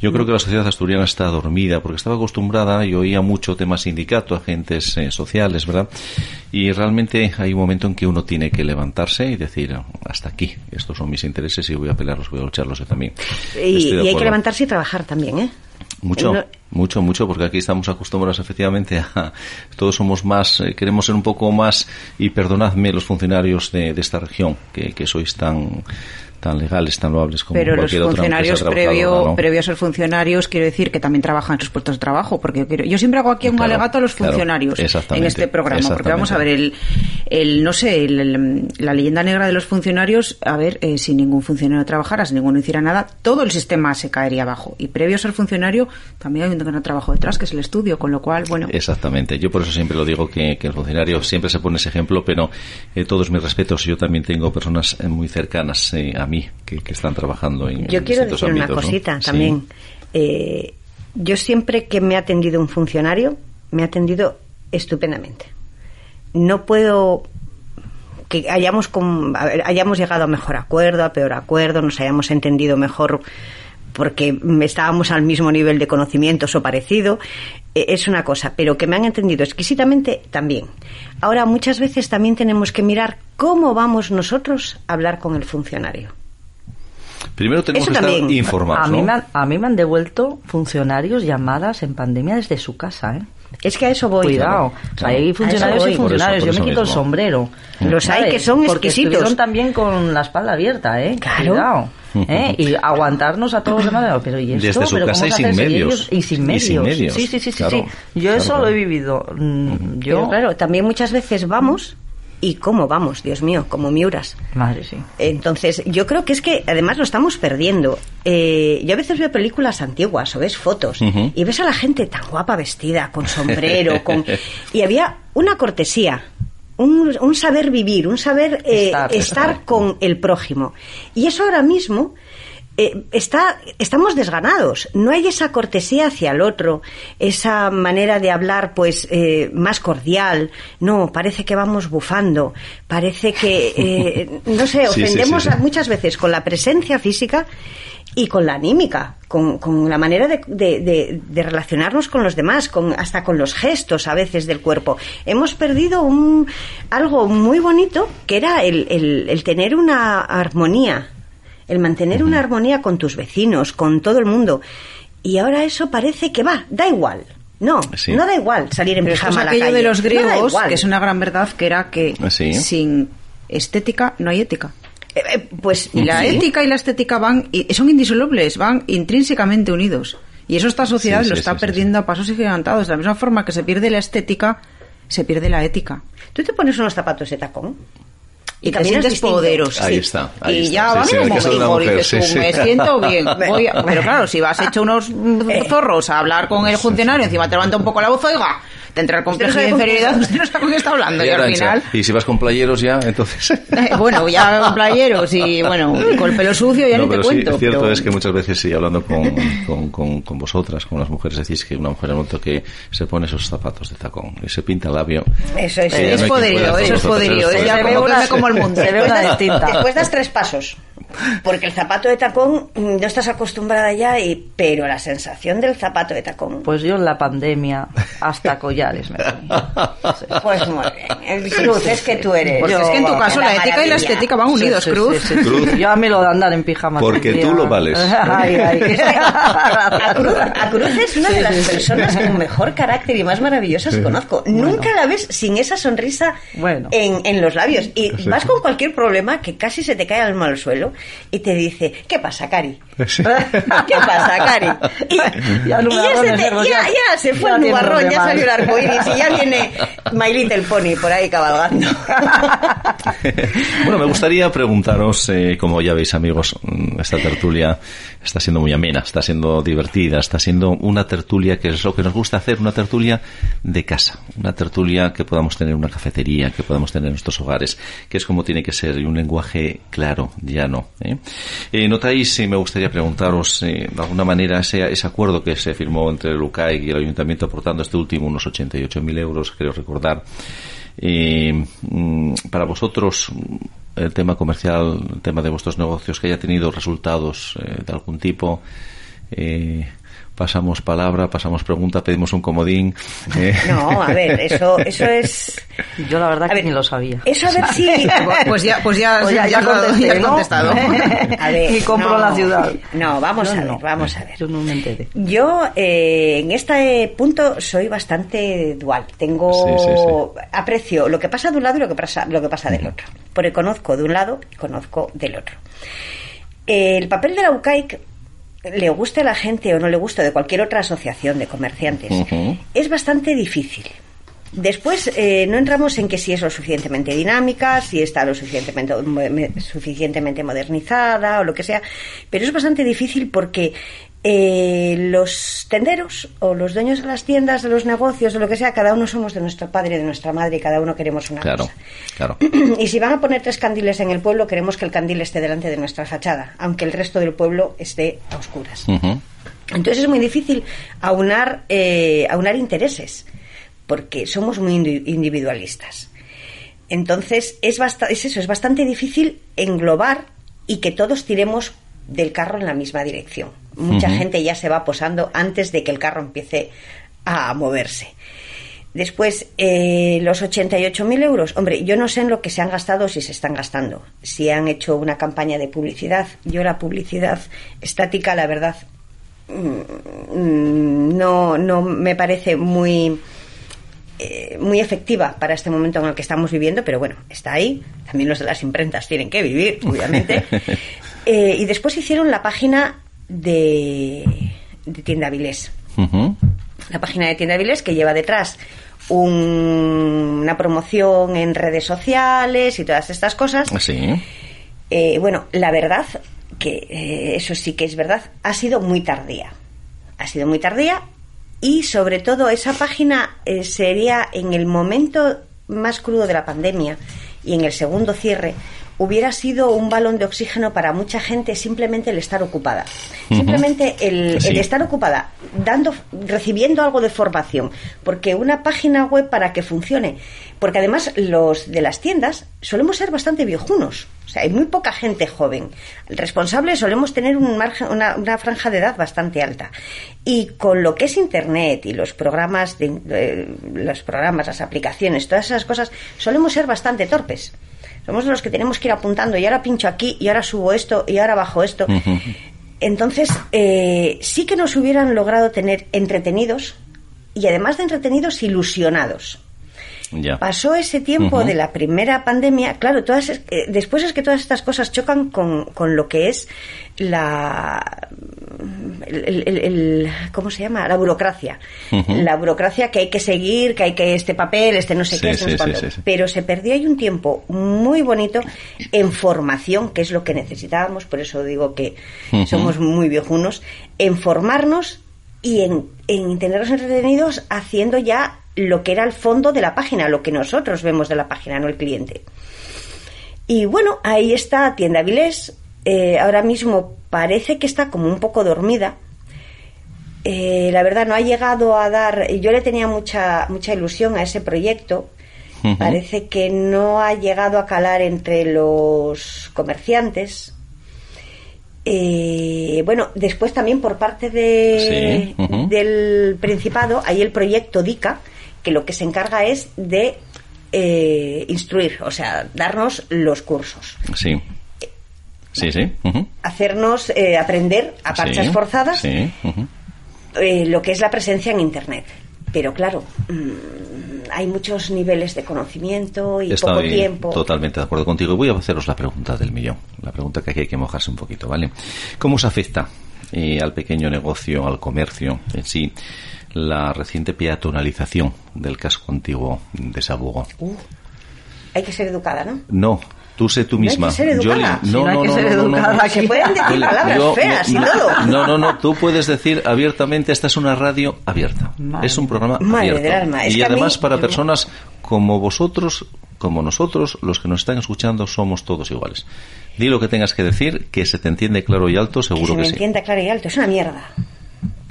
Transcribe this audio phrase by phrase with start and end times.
[0.01, 3.82] Yo creo que la sociedad asturiana está dormida porque estaba acostumbrada y oía mucho temas
[3.82, 5.88] sindicato, agentes eh, sociales, ¿verdad?
[6.51, 10.55] Y realmente hay un momento en que uno tiene que levantarse y decir, hasta aquí,
[10.70, 13.12] estos son mis intereses y voy a pelearlos, voy a lucharlos yo también.
[13.57, 15.51] Y, hay que levantarse y trabajar también, ¿eh?
[16.01, 19.32] Mucho, No- mucho, mucho, porque aquí estamos acostumbrados efectivamente a
[19.76, 21.86] todos somos más, eh, queremos ser un poco más,
[22.18, 25.84] y perdonadme los funcionarios de, de esta región, que, que sois tan,
[26.43, 29.36] tan legales, tan loables como Pero los cualquier otra funcionarios empresa previo, ¿no?
[29.36, 32.59] previo a ser funcionarios, quiero decir que también trabajan en sus puestos de trabajo, porque
[32.61, 35.47] yo, quiero, yo siempre hago aquí un Claro, alegato a los claro, funcionarios en este
[35.47, 36.72] programa, porque vamos a ver, el,
[37.30, 41.14] el no sé, el- el- la leyenda negra de los funcionarios, a ver, eh, si
[41.14, 44.74] ningún funcionario trabajara, si ninguno hiciera nada, todo el sistema se caería abajo.
[44.78, 45.86] Y previo a ser funcionario,
[46.18, 49.38] también hay un gran trabajo detrás, que es el estudio, con lo cual, bueno, Exactamente.
[49.38, 52.24] Yo por eso siempre lo digo que, que el funcionario siempre se pone ese ejemplo,
[52.24, 52.51] pero
[52.97, 53.84] eh, todos mis respetos.
[53.84, 56.32] Yo también tengo personas eh, muy cercanas eh, a mí
[56.64, 59.26] que, que están trabajando en Yo en quiero decir una cosita Sí.
[59.26, 59.66] también.
[60.14, 60.74] Eh,
[61.14, 63.37] yo siempre que me ha atendido un funcionario,
[63.70, 64.39] me ha atendido
[64.70, 65.47] estupendamente.
[66.35, 67.24] No puedo
[68.28, 73.20] que hayamos, con- hayamos llegado a mejor acuerdo, a peor acuerdo, nos hayamos entendido mejor
[73.93, 77.18] porque estábamos al mismo nivel de conocimientos o parecido,
[77.74, 80.64] eh, es una cosa, pero que me han entendido exquisitamente también.
[81.20, 86.09] Ahora, muchas veces también tenemos que mirar cómo vamos nosotros a hablar con el funcionario.
[87.35, 88.39] Primero tenemos Eso que estar también.
[88.39, 89.05] informados, a, mí ¿no?
[89.05, 93.22] me han, a mí me han devuelto funcionarios llamadas en pandemia desde su casa, ¿eh?
[93.62, 94.24] Es que a eso voy.
[94.26, 94.72] Cuidado.
[94.97, 95.14] Claro.
[95.14, 96.41] Hay A funcionarios eso y funcionarios.
[96.45, 97.03] Por eso- por Yo me quito el mismo.
[97.03, 97.49] sombrero.
[97.80, 98.33] Los hay ¿sabes?
[98.35, 99.12] que son Porque exquisitos.
[99.12, 101.16] estuvieron también con la espalda abierta, ¿eh?
[101.20, 101.51] Claro.
[101.53, 101.89] Cuidado.
[102.28, 102.55] ¿eh?
[102.59, 104.20] Y aguantarnos a todos los demás.
[104.24, 104.66] Pero ¿y esto?
[104.66, 105.68] Desde su ¿Pero casa y sin medios.
[105.70, 106.62] ellos- Y sin Y medios.
[106.64, 107.14] sin medios.
[107.14, 107.59] Sí, sí, sí, sí.
[107.59, 107.76] Claro.
[107.76, 107.85] sí.
[108.14, 108.62] Yo Claro, eso claro.
[108.62, 109.26] lo he vivido.
[109.37, 109.68] Mm,
[110.01, 110.28] Pero Yo...
[110.30, 111.97] claro, también muchas veces vamos
[112.43, 114.36] y cómo vamos, Dios mío, como miuras.
[114.55, 114.97] Madre, sí.
[115.18, 118.01] Entonces, yo creo que es que además lo estamos perdiendo.
[118.24, 122.07] Eh, yo a veces veo películas antiguas o ves fotos y ves a la gente
[122.07, 124.24] tan guapa vestida, con sombrero, con...
[124.72, 126.24] y había una cortesía
[126.78, 129.14] un, un saber vivir, un saber eh, Estar.
[129.14, 130.74] estar, con el prójimo.
[131.14, 132.14] Y eso ahora mismo
[132.77, 134.89] eh, está, estamos desganados.
[134.95, 136.81] No hay esa cortesía hacia el otro,
[137.18, 140.51] esa manera de hablar, pues, eh, más cordial.
[140.81, 142.55] No, parece que vamos bufando.
[142.87, 145.55] Parece que, eh, no sé, sí, ofendemos sí, sí.
[145.55, 147.47] a- muchas veces con la presencia física
[148.14, 152.37] y con la anímica, con, con la manera de, de- de- de relacionarnos con los
[152.37, 154.99] demás, con, hasta con los gestos a veces del cuerpo.
[155.25, 156.47] Hemos perdido un,
[156.91, 161.09] algo muy bonito que era el, el- el tener una armonía,
[161.73, 164.61] el mantener una armonía con tus vecinos, con todo el mundo.
[165.23, 167.25] Y ahora eso parece que va, da igual.
[167.61, 168.12] No, Sí.
[168.12, 169.73] no da igual salir en Pero esto es pijama a la calle.
[169.77, 172.55] de los griegos, que es una gran verdad, que era que Sí.
[172.55, 173.09] sin
[173.49, 174.73] estética no hay ética.
[175.14, 176.27] Eh, eh, pues Y la sí.
[176.29, 180.16] ética y la estética van son indisolubles, van intrínsecamente unidos.
[180.49, 182.89] Y eso esta sociedad lo sí, está sí, perdiendo a pasos gigantados.
[182.89, 184.61] De la misma forma que se pierde la estética,
[185.07, 186.03] se pierde la ética.
[186.33, 187.77] Tú te pones unos zapatos de tacón.
[188.65, 189.83] Y te caminas sientes poderoso.
[189.83, 190.01] Ahí Sí.
[190.01, 190.73] está, ahí y está.
[190.73, 191.17] ya Sí, vamos sí,
[191.91, 192.39] dices tú, sí, sí.
[192.39, 193.25] me siento bien.
[193.49, 195.07] voy a- Pero claro, si vas hecho unos
[195.69, 198.61] zorros a hablar con el funcionario, encima te levanta un poco la voz, oiga,
[198.95, 201.24] te el complejo de inferioridad, usted no sabe con qué está hablando.
[201.24, 201.82] Y Y al final...
[201.93, 203.51] Y si vas con playeros ya, entonces...
[203.72, 207.16] Eh, bueno, ya con playeros y bueno, con el pelo sucio ya no, ni te
[207.16, 207.59] pero sí, cuento.
[207.59, 209.34] cierto pero- es que muchas veces, sí, hablando con,
[209.66, 212.62] con, con, con vosotras, con las mujeres, decís que una mujer en el momento que
[212.90, 215.24] se pone esos zapatos de tacón y se pinta el labio...
[215.57, 215.95] Eso es.
[215.95, 217.76] eh, es no poderío, eso es poderío, zapatos, es ya
[218.24, 218.82] eso como el mundo.
[218.82, 219.66] Se ve una das- distinta.
[219.72, 220.76] después das tres pasos.
[221.43, 225.74] Porque el zapato de tacón mm, no estás acostumbrada ya, y, pero la sensación del
[225.76, 226.62] zapato de tacón.
[226.62, 227.88] Pues yo en la pandemia
[228.20, 229.72] hasta collares me ponía.
[230.18, 230.26] Sí.
[230.43, 231.43] Pues muy bien.
[231.45, 232.61] El Cruz, es que tú eres.
[232.61, 234.97] Porque es que en tu caso la ética y la estética van unidos, Sí, sí,
[234.97, 235.16] Cruz.
[235.22, 235.45] sí, sí, sí.
[235.45, 235.74] Cruz.
[235.76, 237.01] Yo a mí lo de andar en pijama.
[237.01, 237.99] Porque tú lo vales.
[238.12, 238.97] Ay, ay.
[239.03, 243.95] A Cruz, a Cruz es una de las personas con mejor carácter y más maravillosas
[243.97, 244.43] que conozco.
[244.47, 246.88] Nunca la ves sin esa sonrisa Bueno.
[246.93, 247.90] en, en los labios.
[247.95, 250.91] Y vas con cualquier problema que casi se te cae al mal suelo
[251.30, 252.78] y te dice, ¿qué pasa, Cari?
[253.07, 253.22] Sí.
[253.86, 254.66] ¿Qué pasa, Cari?
[255.09, 255.16] Y,
[255.66, 256.88] Ya y ya, se nubarrones, te- Carlos, ya, ya.
[257.12, 259.70] ya se fue Ya el nubarrón, ya salió el arcoíris y ya viene
[260.12, 261.86] My Little Pony por ahí cabalgando.
[263.84, 267.78] bueno, me gustaría preguntaros, eh, como ya veis amigos, mm, esta tertulia
[268.22, 272.03] está siendo muy amena, está siendo divertida, está siendo una tertulia que es lo que
[272.03, 273.20] nos gusta hacer, una tertulia
[273.62, 277.40] de casa, una tertulia que podamos tener en una cafetería, que podamos tener en nuestros
[277.40, 277.78] hogares,
[278.09, 280.88] que es como tiene que ser, y un lenguaje claro, llano.
[281.01, 281.16] ¿eh?
[281.72, 286.11] Eh, ¿Notáis, me gustaría preguntaros, eh, de alguna manera, ese, ese acuerdo que se firmó
[286.11, 286.38] entre el
[286.82, 290.22] y el Ayuntamiento aportando este último unos 88.000 euros, creo recordar,
[290.97, 293.32] mm, para vosotros
[293.97, 298.18] el tema comercial, el tema de vuestros negocios que haya tenido resultados eh, de algún
[298.18, 298.62] tipo,
[299.30, 299.88] eh,
[300.35, 302.95] pasamos palabra, pasamos pregunta, pedimos un comodín.
[303.37, 303.55] eh.
[303.68, 305.61] No, a ver, eso, eso es...
[306.09, 307.20] Yo la verdad A que ver, ni lo sabía.
[307.24, 307.89] Eso a ver si...
[308.49, 310.28] Pues ya, pues ya, Pues ya- ya contesté, ya has ¿no?
[310.28, 310.70] contestado.
[311.39, 312.72] A ver, Y compro no, la ciudad.
[312.95, 313.78] No, vamos a ver, no.
[313.78, 314.37] vamos a ver.
[314.39, 315.09] Yo no me enteré.
[315.14, 319.05] Yo eh, en este punto soy bastante dual.
[319.16, 322.41] Tengo Sí, sí, aprecio lo que pasa de un lado y lo que pasa lo
[322.41, 323.07] que pasa del otro.
[323.33, 325.57] Porque conozco de un lado y conozco del otro.
[326.66, 327.99] El papel de la UCAIC
[328.65, 332.13] le guste a la gente o no le guste de cualquier otra asociación de comerciantes
[332.75, 333.87] es bastante difícil.
[334.53, 338.95] Después eh, no entramos en que si es lo suficientemente dinámica, si está lo suficientemente,
[339.61, 341.81] suficientemente modernizada o lo que sea,
[342.29, 343.73] pero es bastante difícil porque
[344.25, 348.57] eh, los tenderos o los dueños de las tiendas, de los negocios, de lo que
[348.57, 351.41] sea, cada uno somos de nuestro padre, de nuestra madre y cada uno queremos una
[351.41, 351.75] Claro, cosa.
[352.16, 352.37] claro.
[352.79, 355.41] Y si van a poner tres candiles en el pueblo, queremos que el candil esté
[355.41, 358.87] delante de nuestra fachada, aunque el resto del pueblo esté a oscuras.
[359.68, 360.62] Entonces es muy difícil
[361.01, 363.27] aunar, eh, aunar intereses,
[363.87, 366.11] porque somos muy indi- individualistas.
[366.89, 370.27] Entonces es, es eso, es bastante difícil englobar
[370.66, 371.73] y que todos tiremos
[372.09, 373.51] del carro en la misma dirección.
[373.77, 376.71] Mucha gente ya se va posando antes de que el carro empiece
[377.25, 378.09] a moverse.
[378.95, 381.57] Después, eh, los 88.000 euros.
[381.57, 384.03] Hombre, yo no sé en lo que se han gastado o si se están gastando.
[384.23, 386.29] Si han hecho una campaña de publicidad.
[386.45, 387.41] Yo la publicidad
[387.81, 388.77] estática, la verdad,
[389.49, 393.19] mm, no, no me parece muy,
[394.19, 397.83] eh, muy efectiva para este momento en el que estamos viviendo, pero bueno, está ahí.
[398.05, 400.45] También los de las imprentas tienen que vivir, obviamente.
[401.27, 404.25] Eh, y después hicieron la página de,
[404.87, 405.70] de Tienda Vilés
[406.91, 408.59] la página de Tienda Vilés que lleva detrás
[409.09, 413.68] un- una promoción en redes sociales y todas estas cosas.
[413.79, 414.20] Sí.
[414.91, 416.05] Eh, bueno, la verdad,
[416.59, 419.53] que eh, eso sí que es verdad, ha sido muy tardía.
[420.18, 421.03] Ha sido muy tardía
[421.61, 426.97] y sobre todo esa página eh, sería en el momento más crudo de la pandemia
[427.45, 428.55] y en el segundo cierre,
[428.99, 432.84] hubiera sido un balón de oxígeno para mucha gente simplemente el estar ocupada.
[433.28, 434.49] Simplemente el, Sí.
[434.49, 435.30] el estar ocupada,
[435.64, 435.95] dando,
[436.26, 437.70] recibiendo algo de formación.
[438.05, 440.18] Porque una página web para que funcione,
[440.59, 444.07] porque además los de las tiendas solemos ser bastante viejunos.
[444.26, 445.70] O sea, hay muy poca gente joven.
[446.09, 449.70] El responsable solemos tener un margen, una, una franja de edad bastante alta.
[450.24, 455.26] Y con lo que es Internet y los programas, de, eh, los programas, las aplicaciones,
[455.28, 457.53] todas esas cosas, solemos ser bastante torpes.
[458.05, 461.05] Somos los que tenemos que ir apuntando y ahora pincho aquí y ahora subo esto
[461.07, 461.87] y ahora bajo esto.
[462.81, 466.75] Entonces, eh, sí que nos hubieran logrado tener entretenidos
[467.35, 469.39] y además de entretenidos, ilusionados.
[470.13, 470.37] Ya.
[470.39, 474.41] Pasó ese tiempo de la primera pandemia, claro, todas, es- eh, después es que todas
[474.41, 476.49] estas cosas chocan con, con lo que es
[476.99, 478.09] la,
[479.07, 480.87] el, el- el- ¿cómo se llama?
[480.89, 481.59] La burocracia.
[482.09, 485.23] La burocracia que hay que seguir, que hay que este papel, este no sé Sí,
[485.23, 486.01] qué, este sí, sí.
[486.05, 488.41] Pero se perdió ahí un tiempo muy bonito
[488.93, 491.95] en formación, que es lo que necesitábamos, por eso digo que
[492.47, 493.63] somos muy viejunos,
[493.99, 495.01] en formarnos
[495.41, 500.09] y en, en tenerlos entretenidos haciendo ya lo que era el fondo de la página,
[500.09, 502.23] lo que nosotros vemos de la página, no el cliente.
[503.47, 505.55] Y bueno, ahí está Tienda Avilés.
[505.85, 508.97] Eh, ahora mismo parece que está como un poco dormida.
[510.25, 512.31] Eh, la verdad no ha llegado a dar.
[512.31, 515.09] Yo le tenía mucha mucha ilusión a ese proyecto.
[515.79, 520.55] Parece que no ha llegado a calar entre los comerciantes.
[521.85, 528.21] Eh, bueno, después también por parte de, Sí, del Principado hay el proyecto DICA,
[528.63, 530.19] que lo que se encarga es de
[530.73, 534.41] eh, instruir, o sea, darnos los cursos, Sí.
[535.53, 535.93] Sí, sí.
[536.43, 539.31] hacernos eh, aprender a parchas Sí, forzadas Sí.
[540.41, 542.07] eh, lo que es la presencia en Internet.
[542.55, 547.31] Pero claro, mm, hay muchos niveles de conocimiento y poco tiempo.
[547.31, 548.35] totalmente de acuerdo contigo.
[548.37, 549.77] Voy a haceros la pregunta del millón.
[550.03, 551.71] La pregunta que aquí hay que mojarse un poquito, ¿vale?
[552.19, 552.89] ¿Cómo se afecta
[553.33, 555.93] eh, al pequeño negocio, al comercio en sí,
[556.55, 560.47] la reciente peatonalización del casco antiguo de Sabugo?
[560.59, 560.75] Uh,
[561.75, 562.61] hay que ser educada, ¿no?
[562.69, 563.01] No,
[563.37, 564.09] tú sé tú No hay misma.
[564.09, 564.81] que ser educada.
[564.83, 567.75] Yoli, Sí, no hay que ser educada Se pueden decir Yoli, palabras yo- feas y
[567.75, 568.27] no, todo.
[568.27, 571.73] No, no, no, tú puedes decir abiertamente, esta es una radio abierta.
[571.79, 573.03] Madre es un programa Madre abierto.
[573.03, 574.69] del alma, es y mí- además para personas
[575.01, 576.07] como vosotros,
[576.39, 579.25] como nosotros, los que nos están escuchando, somos todos iguales.
[579.79, 582.47] Di lo que tengas que decir, que se te entiende claro y alto, que seguro
[582.49, 582.71] se que, me sí.
[582.73, 583.49] entienda claro y alto.
[583.49, 584.05] Es una mierda.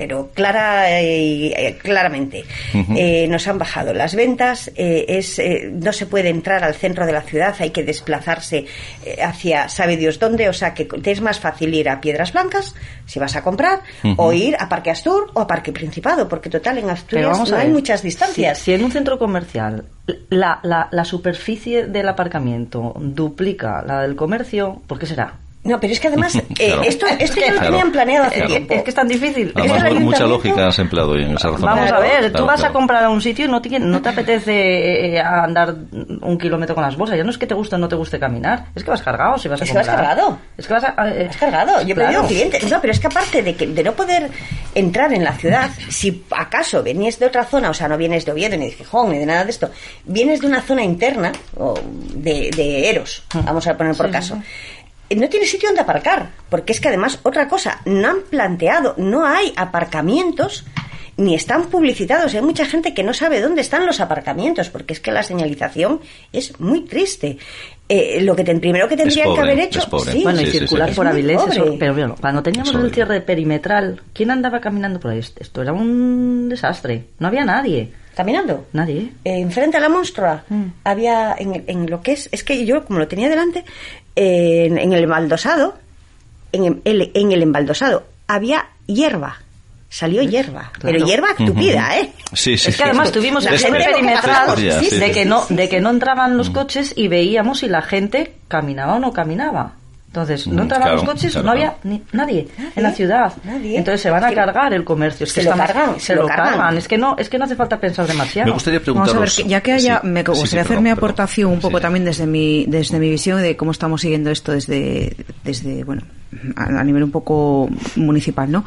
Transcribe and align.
Pero 0.01 0.31
clara 0.33 0.99
y 0.99 1.53
eh, 1.55 1.77
claramente. 1.79 2.43
Ujú. 2.73 2.95
Eh, 2.97 3.27
nos 3.29 3.47
han 3.47 3.59
bajado 3.59 3.93
las 3.93 4.15
ventas. 4.15 4.71
eh, 4.75 5.05
es 5.07 5.37
eh, 5.37 5.69
No 5.71 5.93
se 5.93 6.07
puede 6.07 6.29
entrar 6.29 6.63
al 6.63 6.73
centro 6.73 7.05
de 7.05 7.11
la 7.13 7.21
ciudad. 7.21 7.53
Hay 7.59 7.69
que 7.69 7.83
desplazarse 7.83 8.65
eh, 9.05 9.21
hacia 9.21 9.69
sabe 9.69 9.97
Dios 9.97 10.17
dónde. 10.17 10.49
O 10.49 10.53
sea 10.53 10.73
que 10.73 10.85
te 10.85 11.11
es 11.11 11.21
más 11.21 11.39
fácil 11.39 11.71
ir 11.75 11.87
a 11.87 12.01
Piedras 12.01 12.33
Blancas 12.33 12.73
si 13.05 13.19
vas 13.19 13.35
a 13.35 13.43
comprar 13.43 13.81
o 14.17 14.33
ir 14.33 14.55
a 14.59 14.67
Parque 14.69 14.89
Astur 14.89 15.29
o 15.35 15.41
a 15.41 15.45
Parque 15.45 15.71
Principado. 15.71 16.27
Porque 16.27 16.49
total 16.49 16.79
en 16.79 16.89
Asturias 16.89 17.29
vamos 17.29 17.51
no 17.51 17.57
hay 17.57 17.69
muchas 17.69 18.01
distancias. 18.01 18.57
Si, 18.57 18.63
si 18.65 18.73
en 18.73 18.83
un 18.83 18.91
centro 18.91 19.19
comercial 19.19 19.85
la, 20.29 20.59
la, 20.63 20.87
la 20.89 21.05
superficie 21.05 21.85
del 21.85 22.09
aparcamiento 22.09 22.95
duplica 22.97 23.83
la 23.85 24.01
del 24.01 24.15
comercio, 24.15 24.81
¿por 24.87 24.97
qué 24.97 25.05
será? 25.05 25.35
No, 25.63 25.79
pero 25.79 25.93
es 25.93 25.99
que 25.99 26.07
además 26.07 26.35
eh, 26.35 26.43
Claro. 26.55 26.81
esto, 26.83 27.05
esto 27.19 27.39
ya 27.39 27.47
lo 27.47 27.53
Claro. 27.59 27.67
tenían 27.67 27.91
planeado 27.91 28.25
hace 28.25 28.35
Claro. 28.35 28.49
tiempo. 28.49 28.73
Es 28.73 28.83
que 28.83 28.89
es 28.89 28.95
tan 28.95 29.07
difícil. 29.07 29.51
Además, 29.55 29.83
Es 29.85 29.99
mucha 29.99 30.25
lógica 30.25 30.67
has 30.67 30.79
empleado 30.79 31.11
hoy 31.11 31.23
en 31.23 31.35
esa 31.35 31.49
razón. 31.49 31.65
Vamos 31.65 31.91
a 31.91 31.99
ver, 31.99 32.11
Claro, 32.19 32.31
tú 32.33 32.45
vas 32.45 32.59
claro. 32.59 32.69
a 32.71 32.73
comprar 32.73 33.03
a 33.03 33.09
un 33.09 33.21
sitio 33.21 33.45
y 33.45 33.47
no 33.47 33.61
te, 33.61 33.79
no 33.79 34.01
te 34.01 34.09
apetece 34.09 35.15
eh, 35.15 35.19
andar 35.19 35.75
un 36.21 36.37
kilómetro 36.39 36.73
con 36.73 36.83
las 36.83 36.95
bolsas. 36.97 37.15
Ya 37.17 37.23
no 37.23 37.29
es 37.29 37.37
que 37.37 37.45
te 37.47 37.53
guste 37.53 37.75
o 37.75 37.77
no 37.77 37.87
te 37.87 37.95
guste 37.95 38.19
caminar, 38.19 38.65
es 38.75 38.83
que 38.83 38.89
vas 38.89 39.01
cargado 39.03 39.37
si 39.37 39.47
vas 39.49 39.61
a 39.61 39.63
Es 39.63 39.69
que 39.71 39.77
vas 39.77 39.87
comprar. 39.87 40.07
cargado. 40.07 40.39
Es 40.57 40.67
que 40.67 40.73
vas 40.73 40.83
a, 40.83 40.95
eh, 41.09 41.29
cargado, 41.39 41.81
yo 41.83 41.95
he 41.95 42.27
clientes. 42.27 42.71
No, 42.71 42.81
pero 42.81 42.93
es 42.93 42.99
que 42.99 43.07
aparte 43.07 43.43
de, 43.43 43.55
que, 43.55 43.67
de 43.67 43.83
no 43.83 43.91
poder 43.93 44.29
entrar 44.73 45.13
en 45.13 45.23
la 45.23 45.33
ciudad, 45.33 45.69
si 45.89 46.23
acaso 46.31 46.81
venías 46.81 47.19
de 47.19 47.27
otra 47.27 47.43
zona, 47.45 47.69
o 47.69 47.73
sea, 47.73 47.87
no 47.87 47.97
vienes 47.97 48.25
de 48.25 48.31
Oviedo, 48.31 48.57
ni 48.57 48.65
de 48.65 48.71
Gijón, 48.71 49.11
ni 49.11 49.19
de 49.19 49.25
nada 49.27 49.43
de 49.43 49.51
esto, 49.51 49.69
vienes 50.05 50.41
de 50.41 50.47
una 50.47 50.61
zona 50.61 50.83
interna, 50.83 51.31
o 51.57 51.75
de, 52.15 52.49
de 52.55 52.89
Eros, 52.89 53.23
vamos 53.45 53.67
a 53.67 53.77
poner 53.77 53.95
por 53.95 54.07
Sí, 54.07 54.11
caso, 54.11 54.41
no 55.15 55.29
tienes 55.29 55.49
sitio 55.51 55.69
donde 55.69 55.81
aparcar, 55.81 56.29
porque 56.49 56.73
es 56.73 56.79
que 56.79 56.87
además, 56.89 57.19
otra 57.23 57.47
cosa, 57.47 57.81
no 57.85 58.07
han 58.09 58.21
planteado, 58.29 58.93
no 58.97 59.25
hay 59.25 59.53
aparcamientos 59.55 60.63
ni 61.17 61.35
están 61.35 61.65
publicitados. 61.65 62.33
Hay 62.33 62.41
mucha 62.41 62.65
gente 62.65 62.93
que 62.93 63.03
no 63.03 63.13
sabe 63.13 63.41
dónde 63.41 63.61
están 63.61 63.85
los 63.85 63.99
aparcamientos, 63.99 64.69
porque 64.69 64.93
es 64.93 64.99
que 64.99 65.11
la 65.11 65.21
señalización 65.23 65.99
es 66.33 66.59
muy 66.59 66.81
triste. 66.85 67.37
Eh, 67.87 68.21
lo 68.21 68.35
que 68.35 68.43
te- 68.45 68.55
primero 68.55 68.87
que 68.87 68.95
tendrían 68.95 69.27
pobre, 69.27 69.35
que 69.43 69.51
haber 69.51 69.59
hecho, 69.65 69.81
sí, 69.81 70.23
Bueno, 70.23 70.41
y 70.41 70.45
Sí, 70.45 70.51
sí, 70.53 70.59
circular 70.59 70.89
sí. 70.89 70.95
por 70.95 71.07
Avilés, 71.07 71.41
eso- 71.51 71.75
pero 71.77 71.93
bueno, 71.93 72.15
cuando 72.19 72.41
teníamos 72.41 72.73
el 72.73 72.91
cierre 72.93 73.19
perimetral, 73.21 74.01
¿quién 74.13 74.31
andaba 74.31 74.61
caminando 74.61 74.99
por 74.99 75.11
ahí? 75.11 75.19
Esto 75.19 75.61
era 75.61 75.73
un 75.73 76.47
desastre. 76.49 77.03
No 77.19 77.27
había 77.27 77.43
nadie. 77.43 77.91
caminando. 78.13 78.67
Nadie. 78.73 79.09
Eh, 79.23 79.39
enfrente 79.39 79.77
a 79.77 79.79
la 79.79 79.87
monstrua 79.87 80.43
Mm. 80.49 80.63
había 80.83 81.33
en, 81.39 81.63
en 81.65 81.89
lo 81.89 82.01
que 82.01 82.11
es 82.11 82.27
es 82.33 82.43
que 82.43 82.65
yo 82.65 82.83
como 82.83 82.99
lo 82.99 83.07
tenía 83.07 83.29
delante 83.29 83.59
eh, 83.59 83.63
en, 84.15 84.77
en 84.77 84.93
el 84.93 85.03
embaldosado 85.03 85.75
en 86.51 86.81
el, 86.83 87.11
en 87.13 87.31
el 87.31 87.43
embaldosado 87.43 88.03
había 88.27 88.67
hierba 88.87 89.39
salió 89.89 90.21
hierba 90.21 90.71
pero 90.81 91.05
hierba 91.05 91.35
tupida 91.35 91.97
eh 91.97 92.11
Sí, 92.33 92.57
sí, 92.57 92.69
es 92.69 92.77
que 92.77 92.83
además 92.83 93.11
tuvimos 93.11 93.45
el 93.45 93.53
La 93.53 93.59
gente 93.59 93.83
perimetral 93.83 94.55
de 94.55 95.11
que 95.11 95.25
no 95.25 95.45
de 95.49 95.67
que 95.67 95.81
no 95.81 95.89
entraban 95.89 96.37
los 96.37 96.49
coches 96.49 96.93
y 96.95 97.09
veíamos 97.09 97.59
si 97.59 97.67
la 97.67 97.81
gente 97.81 98.35
caminaba 98.47 98.95
o 98.95 98.99
no 98.99 99.11
caminaba. 99.11 99.73
Entonces, 100.11 100.45
no 100.45 100.55
Mm, 100.55 100.59
entraban 100.63 100.87
claro, 100.89 100.95
los 101.03 101.05
coches, 101.13 101.31
claro, 101.31 101.45
no 101.45 101.51
había 101.53 101.75
ni- 101.83 102.03
nadie, 102.11 102.45
en 102.75 102.83
la 102.83 102.91
ciudad. 102.91 103.31
nadie. 103.45 103.77
Entonces 103.77 104.01
se 104.01 104.09
van 104.09 104.21
a 104.25 104.27
Es 104.27 104.31
que 104.31 104.35
cargar 104.35 104.73
el 104.73 104.83
comercio. 104.83 105.23
Es 105.23 105.31
que 105.31 105.41
se 105.41 105.49
lo 105.49 105.55
cargan, 105.55 105.99
se 106.01 106.15
lo 106.15 106.27
cargan. 106.27 106.77
Es 106.77 106.87
que 106.89 106.97
no, 106.97 107.15
es 107.17 107.29
que 107.29 107.37
no 107.37 107.45
hace 107.45 107.55
falta 107.55 107.79
pensar 107.79 108.05
demasiado. 108.07 108.47
Me 108.47 108.51
gustaría 108.53 108.79
Vamos 108.79 109.07
preguntaros... 109.07 109.39
a 109.39 109.41
ver, 109.43 109.49
ya 109.49 109.61
que 109.61 109.71
haya, 109.71 110.01
Sí, 110.01 110.07
me 110.07 110.19
sí, 110.19 110.25
sí, 110.25 110.31
gustaría 110.31 110.61
hacer 110.63 110.67
perdón, 110.67 110.83
mi 110.83 110.89
perdón. 110.89 110.99
aportación 110.99 111.51
un 111.53 111.59
poco 111.61 111.77
Sí. 111.77 111.81
también 111.83 112.03
desde 112.03 112.25
mi, 112.27 112.65
desde 112.67 112.99
mi 112.99 113.09
visión 113.09 113.41
de 113.41 113.55
cómo 113.55 113.71
estamos 113.71 114.01
siguiendo 114.01 114.31
esto 114.31 114.51
desde, 114.51 115.15
desde 115.45 115.85
bueno, 115.85 116.01
a, 116.55 116.63
a 116.79 116.83
nivel 116.83 117.03
un 117.03 117.11
poco 117.11 117.69
municipal, 117.95 118.51
¿no? 118.51 118.65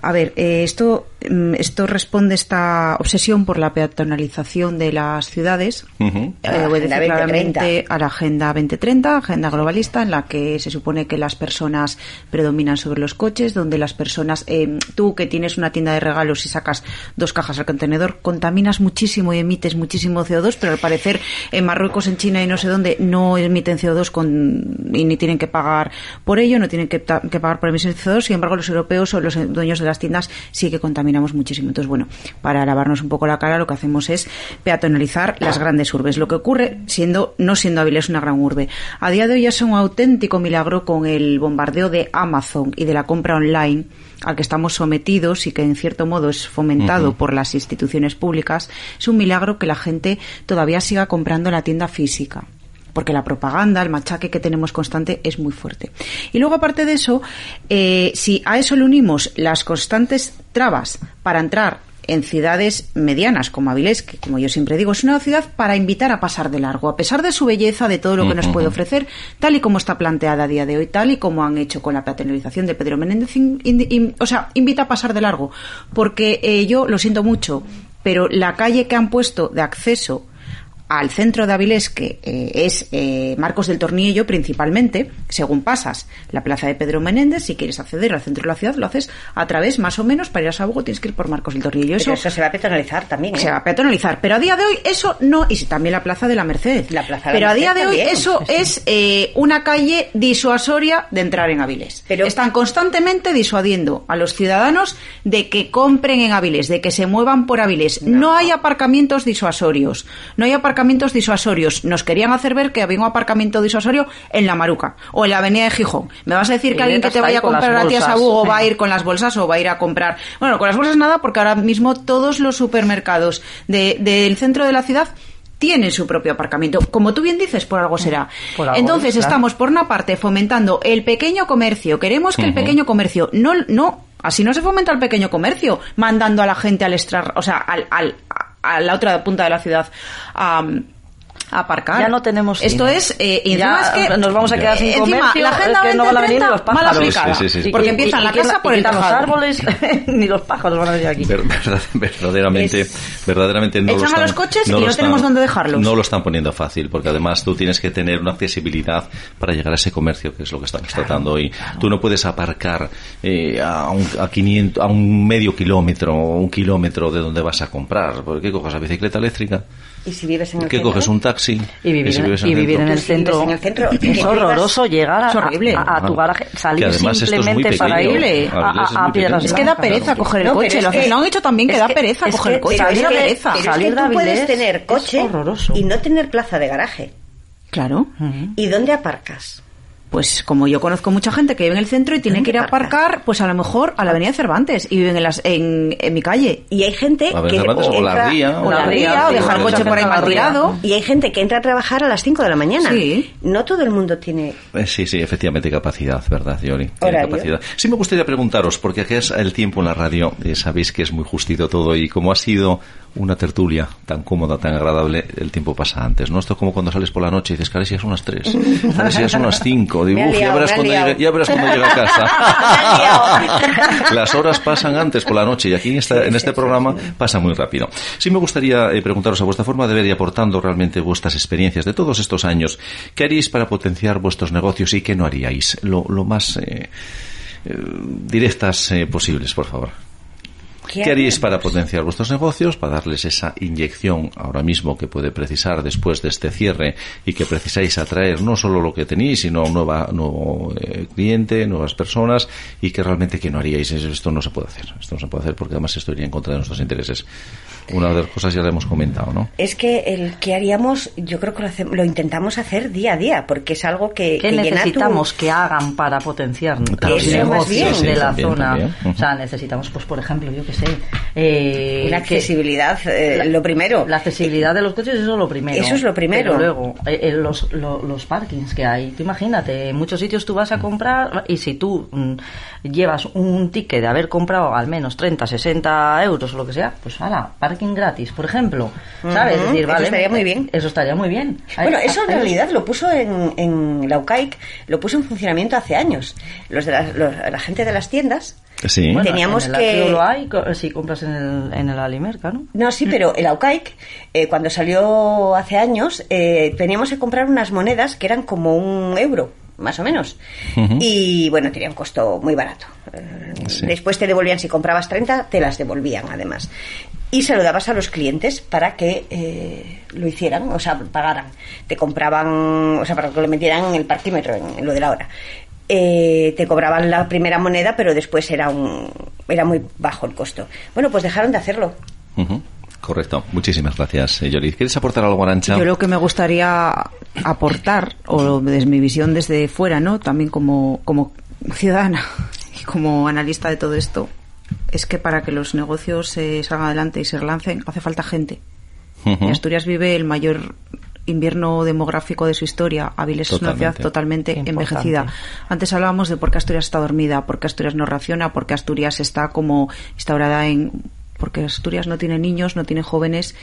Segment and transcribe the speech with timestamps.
[0.00, 5.28] A ver, eh, esto mm, esto responde a esta obsesión por la peatonalización de las
[5.28, 5.84] ciudades.
[5.98, 7.94] Eh, la obedece Agenda claramente 2030.
[7.94, 11.98] a la Agenda 2030, agenda globalista, en la que se supone que las personas
[12.30, 16.44] predominan sobre los coches, donde las personas, eh, tú que tienes una tienda de regalos
[16.46, 16.82] y sacas
[17.16, 22.06] dos cajas al contenedor, contaminas muchísimo y emites muchísimo CO2, pero al parecer en Marruecos,
[22.06, 25.90] en China y no sé dónde no emiten CO2 con, y ni tienen que pagar
[26.24, 29.14] por ello, no tienen que, que pagar por emisiones de CO2, sin embargo los europeos
[29.14, 31.68] o los dueños de las tiendas sí que contaminamos muchísimo.
[31.68, 32.08] Entonces, bueno,
[32.40, 34.28] para lavarnos un poco la cara lo que hacemos es
[34.64, 36.16] peatonalizar las grandes urbes.
[36.16, 38.68] Lo que ocurre siendo, no siendo Avilés una gran urbe.
[39.00, 42.94] A día de hoy es un auténtico milagro con el bombardeo de Amazon y de
[42.94, 43.84] la compra online
[44.24, 48.70] al que estamos sometidos y que en cierto modo es fomentado por las instituciones públicas,
[48.98, 52.44] es un milagro que la gente todavía siga comprando en la tienda física
[52.92, 55.90] porque la propaganda, el machaque que tenemos constante es muy fuerte.
[56.32, 57.22] Y luego, aparte de eso,
[57.68, 63.70] eh, si a eso le unimos las constantes trabas para entrar en ciudades medianas como
[63.70, 66.88] Avilés, que como yo siempre digo, es una ciudad para invitar a pasar de largo,
[66.88, 69.06] a pesar de su belleza, de todo lo que nos puede ofrecer,
[69.38, 71.94] tal y como está planteada a día de hoy, tal y como han hecho con
[71.94, 75.52] la peatonalización de Pedro Menéndez, in- o sea, invita a pasar de largo,
[75.94, 77.62] porque eh, yo lo siento mucho,
[78.02, 80.26] pero la calle que han puesto de acceso
[80.88, 86.42] al centro de Avilés, que eh, es eh, Marcos del Tornillo principalmente, según pasas la
[86.44, 89.46] plaza de Pedro Menéndez, si quieres acceder al centro de la ciudad, lo haces a
[89.46, 91.96] través, más o menos, para ir a Sabugo tienes que ir por Marcos del Tornillo.
[91.96, 93.38] Pero Eso, eso se va a peatonalizar también, ¿eh?
[93.38, 94.20] se va a peatonalizar.
[94.20, 96.90] Pero a día de hoy eso no, y también la Plaza de la Merced.
[96.90, 100.10] La Plaza de la pero a día de hoy también, eso es eh, una calle
[100.12, 102.04] disuasoria de entrar en Avilés.
[102.06, 107.06] Pero- Están constantemente disuadiendo a los ciudadanos de que compren en Avilés, de que se
[107.06, 108.02] muevan por Avilés.
[108.02, 110.04] No, hay aparcamientos disuasorios.
[110.36, 110.81] No hay aparcamientos
[111.12, 111.84] disuasorios.
[111.84, 115.38] Nos querían hacer ver que había un aparcamiento disuasorio en la Maruca o en la
[115.38, 116.08] avenida de Gijón.
[116.24, 118.00] ¿Me vas a decir Y que alguien que te vaya a comprar a ti a.
[118.00, 120.16] Sabugo va a ir con las bolsas o va a ir a comprar?
[120.40, 124.72] Bueno, con las bolsas nada, porque ahora mismo todos los supermercados de- del centro de
[124.72, 125.08] la ciudad
[125.58, 126.80] tienen su propio aparcamiento.
[126.90, 128.28] Como tú bien dices, por algo será.
[128.56, 129.28] Por algo Entonces claro.
[129.28, 132.00] estamos, por una parte, fomentando el pequeño comercio.
[132.00, 136.42] Queremos que el pequeño comercio no, no, así no se fomenta el pequeño comercio, mandando
[136.42, 138.16] a la gente al extra, o sea, al, al-
[138.62, 139.86] a, la otra punta de la ciudad
[141.52, 142.00] aparcar.
[142.00, 142.96] Ya no tenemos Esto cine.
[142.98, 145.48] es, eh, y Ya encima es que nos vamos a quedar sin encima, comercio, la
[145.50, 146.92] agenda es que no van a venir 2030 los pájaros.
[146.92, 147.34] mal aplicada.
[147.34, 147.70] Sí, sí, sí.
[147.70, 149.62] Porque Y- empiezan y- la y casa por y el los árboles,
[150.08, 151.24] ni los pájaros van a venir aquí.
[151.24, 152.86] Ver- verdad- verdaderamente,
[153.26, 155.80] verdaderamente no lo Echan a están, los coches y lo no están- tenemos dónde dejarlos.
[155.80, 159.72] No lo están poniendo fácil, porque además tú tienes que tener una accesibilidad para llegar
[159.72, 161.52] a ese comercio, que es lo que estamos tratando hoy.
[161.78, 162.88] Tú no puedes aparcar
[163.22, 167.60] eh, a, un, a, 500, a un medio kilómetro o un kilómetro de donde vas
[167.62, 168.22] a comprar.
[168.22, 169.62] ¿Por qué coges la bicicleta eléctrica?
[170.04, 170.90] Y si vives en el ¿Qué centro?
[170.92, 171.62] coges un taxi?
[171.84, 173.42] Y vivir, si en- y vivir en el si centro.
[173.44, 175.76] en el centro, que es horroroso llegar a, Es horrible.
[175.76, 179.44] a- a tu garaje, salir Que es simplemente para ir a, es a- piedras.
[179.44, 180.78] Es que da pereza coger el No, coche.
[180.78, 182.76] es que- lo han hecho también que da que- pereza es coger el que- coche.
[182.78, 183.50] da que- pereza.
[183.52, 185.24] Pero es que Salir tú puedes tener coche
[185.74, 187.12] y no tener plaza de garaje.
[187.70, 188.06] Claro.
[188.56, 189.62] ¿Y dónde aparcas?
[190.12, 192.56] Pues como yo conozco mucha gente que vive en el centro y tiene ¿Dónde que
[192.56, 192.86] ir a aparca?
[192.98, 196.12] aparcar, pues a lo mejor a la avenida Cervantes y viven en, las, en, en
[196.14, 196.62] mi calle.
[196.70, 199.32] Y hay gente A ver, que Cervantes o la ría, O la La ría, o
[199.32, 200.76] dejar el coche por ahí mal tirado.
[200.82, 202.90] Y hay gente que entra a trabajar a las 5 de la mañana.
[202.90, 203.32] Sí.
[203.40, 204.54] No todo el mundo tiene...
[204.74, 206.88] Eh, Sí, sí, efectivamente, capacidad, ¿verdad, Yoli?
[207.00, 207.58] Capacidad.
[207.76, 211.02] Sí me gustaría preguntaros, porque aquí es el tiempo en la radio, eh, sabéis que
[211.02, 212.80] es muy justito todo, y como ha sido
[213.16, 216.38] una tertulia tan cómoda, tan agradable, el tiempo pasa antes, ¿no?
[216.38, 218.22] Esto es como cuando sales por la noche y dices, cara, si ya son las
[218.24, 218.56] 3,
[218.96, 221.06] cara, si ya son las 5, digo, Me ha "Uf, ya verás cuando liado".
[221.08, 222.24] llegue, ya verás cuando llegue a casa.
[224.14, 227.38] Las horas pasan antes por la noche y aquí en, esta- en este programa pasa
[227.38, 227.88] muy rápido.
[228.18, 231.84] Sí me gustaría eh, preguntaros a vuestra forma de ver y aportando realmente vuestras experiencias
[231.84, 232.78] de todos estos años,
[233.14, 235.78] ¿qué haríais para potenciar vuestros negocios y qué no haríais?
[235.82, 236.88] Lo, lo más eh,
[237.64, 237.76] eh,
[238.26, 239.90] directas eh, posibles, por favor.
[240.92, 245.82] ¿Qué, haríais para potenciar vuestros negocios, para darles esa inyección ahora mismo que puede precisar
[245.82, 249.72] después de este cierre y que precisáis atraer no solo lo que tenéis, sino un
[249.72, 252.48] nueva, nuevo eh, cliente, nuevas personas
[252.80, 253.90] y que realmente que no haríais?
[253.92, 254.86] Es- Esto no se puede hacer.
[255.00, 257.24] Esto no se puede hacer porque además esto iría en contra de nuestros intereses.
[257.92, 259.48] Una de las cosas ya la hemos comentado, ¿no?
[259.58, 263.16] Es que el que haríamos, yo creo que lo, hace- lo intentamos hacer día a
[263.16, 267.26] día, porque es algo que, ¿Qué que llena tu- necesitamos que hagan para potenciar los
[267.26, 268.64] negocios de la también, zona?
[268.68, 268.94] también.
[269.04, 270.81] O sea, necesitamos, pues por ejemplo, yo qué sé,
[271.34, 274.06] eh, La que- accesibilidad, eh, la- lo primero.
[274.06, 275.82] La accesibilidad de los coches, eso es lo primero.
[275.82, 276.52] Eso es lo primero.
[276.56, 279.10] Pero luego, eh, eh, los, lo- los parkings que hay.
[279.12, 282.34] Tú imagínate, en muchos sitios tú vas a comprar y si tú mm,
[282.82, 286.92] llevas un ticket de haber comprado al menos 30, 60 euros o lo que sea,
[287.02, 288.90] pues hala, parking gratis, por ejemplo.
[289.22, 289.60] ¿Sabes?
[289.60, 290.68] Decir, eso vale, estaría muy bien.
[290.72, 291.58] Eso estaría muy bien.
[291.76, 294.56] Bueno, eso en realidad lo puso en, en la UCAIC,
[294.88, 296.34] lo puso en funcionamiento hace años.
[296.68, 299.12] Los de la, los- la gente de las tiendas Sí.
[299.12, 302.64] Bueno, Teníamos en el que- lo hay si compras en el, en el Alimerca, ¿no?
[302.72, 303.94] No, sí, pero el Aucaic,
[304.34, 309.16] eh, cuando salió hace años, eh, teníamos que comprar unas monedas que eran como un
[309.18, 310.36] euro, más o menos.
[311.00, 312.86] Y bueno, tenía un costo muy barato.
[313.12, 313.86] Eh, Sí.
[313.86, 316.68] Después te devolvían, si comprabas 30, te las devolvían además.
[317.30, 321.46] Y se lo dabas a los clientes para que eh, lo hicieran, o sea, pagaran.
[321.86, 325.00] Te compraban, o sea, para que lo metieran en el parquímetro, en, en lo de
[325.00, 325.28] la hora.
[325.88, 329.10] Eh, te cobraban la primera moneda, pero después era un
[329.48, 330.66] era muy bajo el costo.
[330.94, 331.94] Bueno, pues dejaron de hacerlo.
[333.02, 333.42] Correcto.
[333.50, 334.72] Muchísimas gracias, eh, Yoli.
[334.72, 335.76] ¿Quieres aportar algo, Arancha?
[335.76, 336.94] Yo lo que me gustaría
[337.44, 340.20] aportar, o desde mi visión desde fuera, ¿no?
[340.20, 341.32] También como, como
[341.74, 342.24] ciudadana
[342.80, 344.28] y como analista de todo esto,
[344.92, 348.60] es que para que los negocios eh, salgan adelante y se relancen, hace falta gente.
[349.50, 350.74] Asturias vive el mayor
[351.26, 353.12] invierno demográfico de su historia.
[353.16, 354.52] Avilés es una ciudad Totalmente.
[354.52, 354.70] Importante.
[354.70, 355.26] envejecida.
[355.68, 358.74] Antes hablábamos de por qué Asturias está dormida, por qué Asturias no reacciona, por qué
[358.74, 360.92] Asturias está como instaurada en...
[361.42, 363.56] Porque Asturias no tiene niños, no tiene jóvenes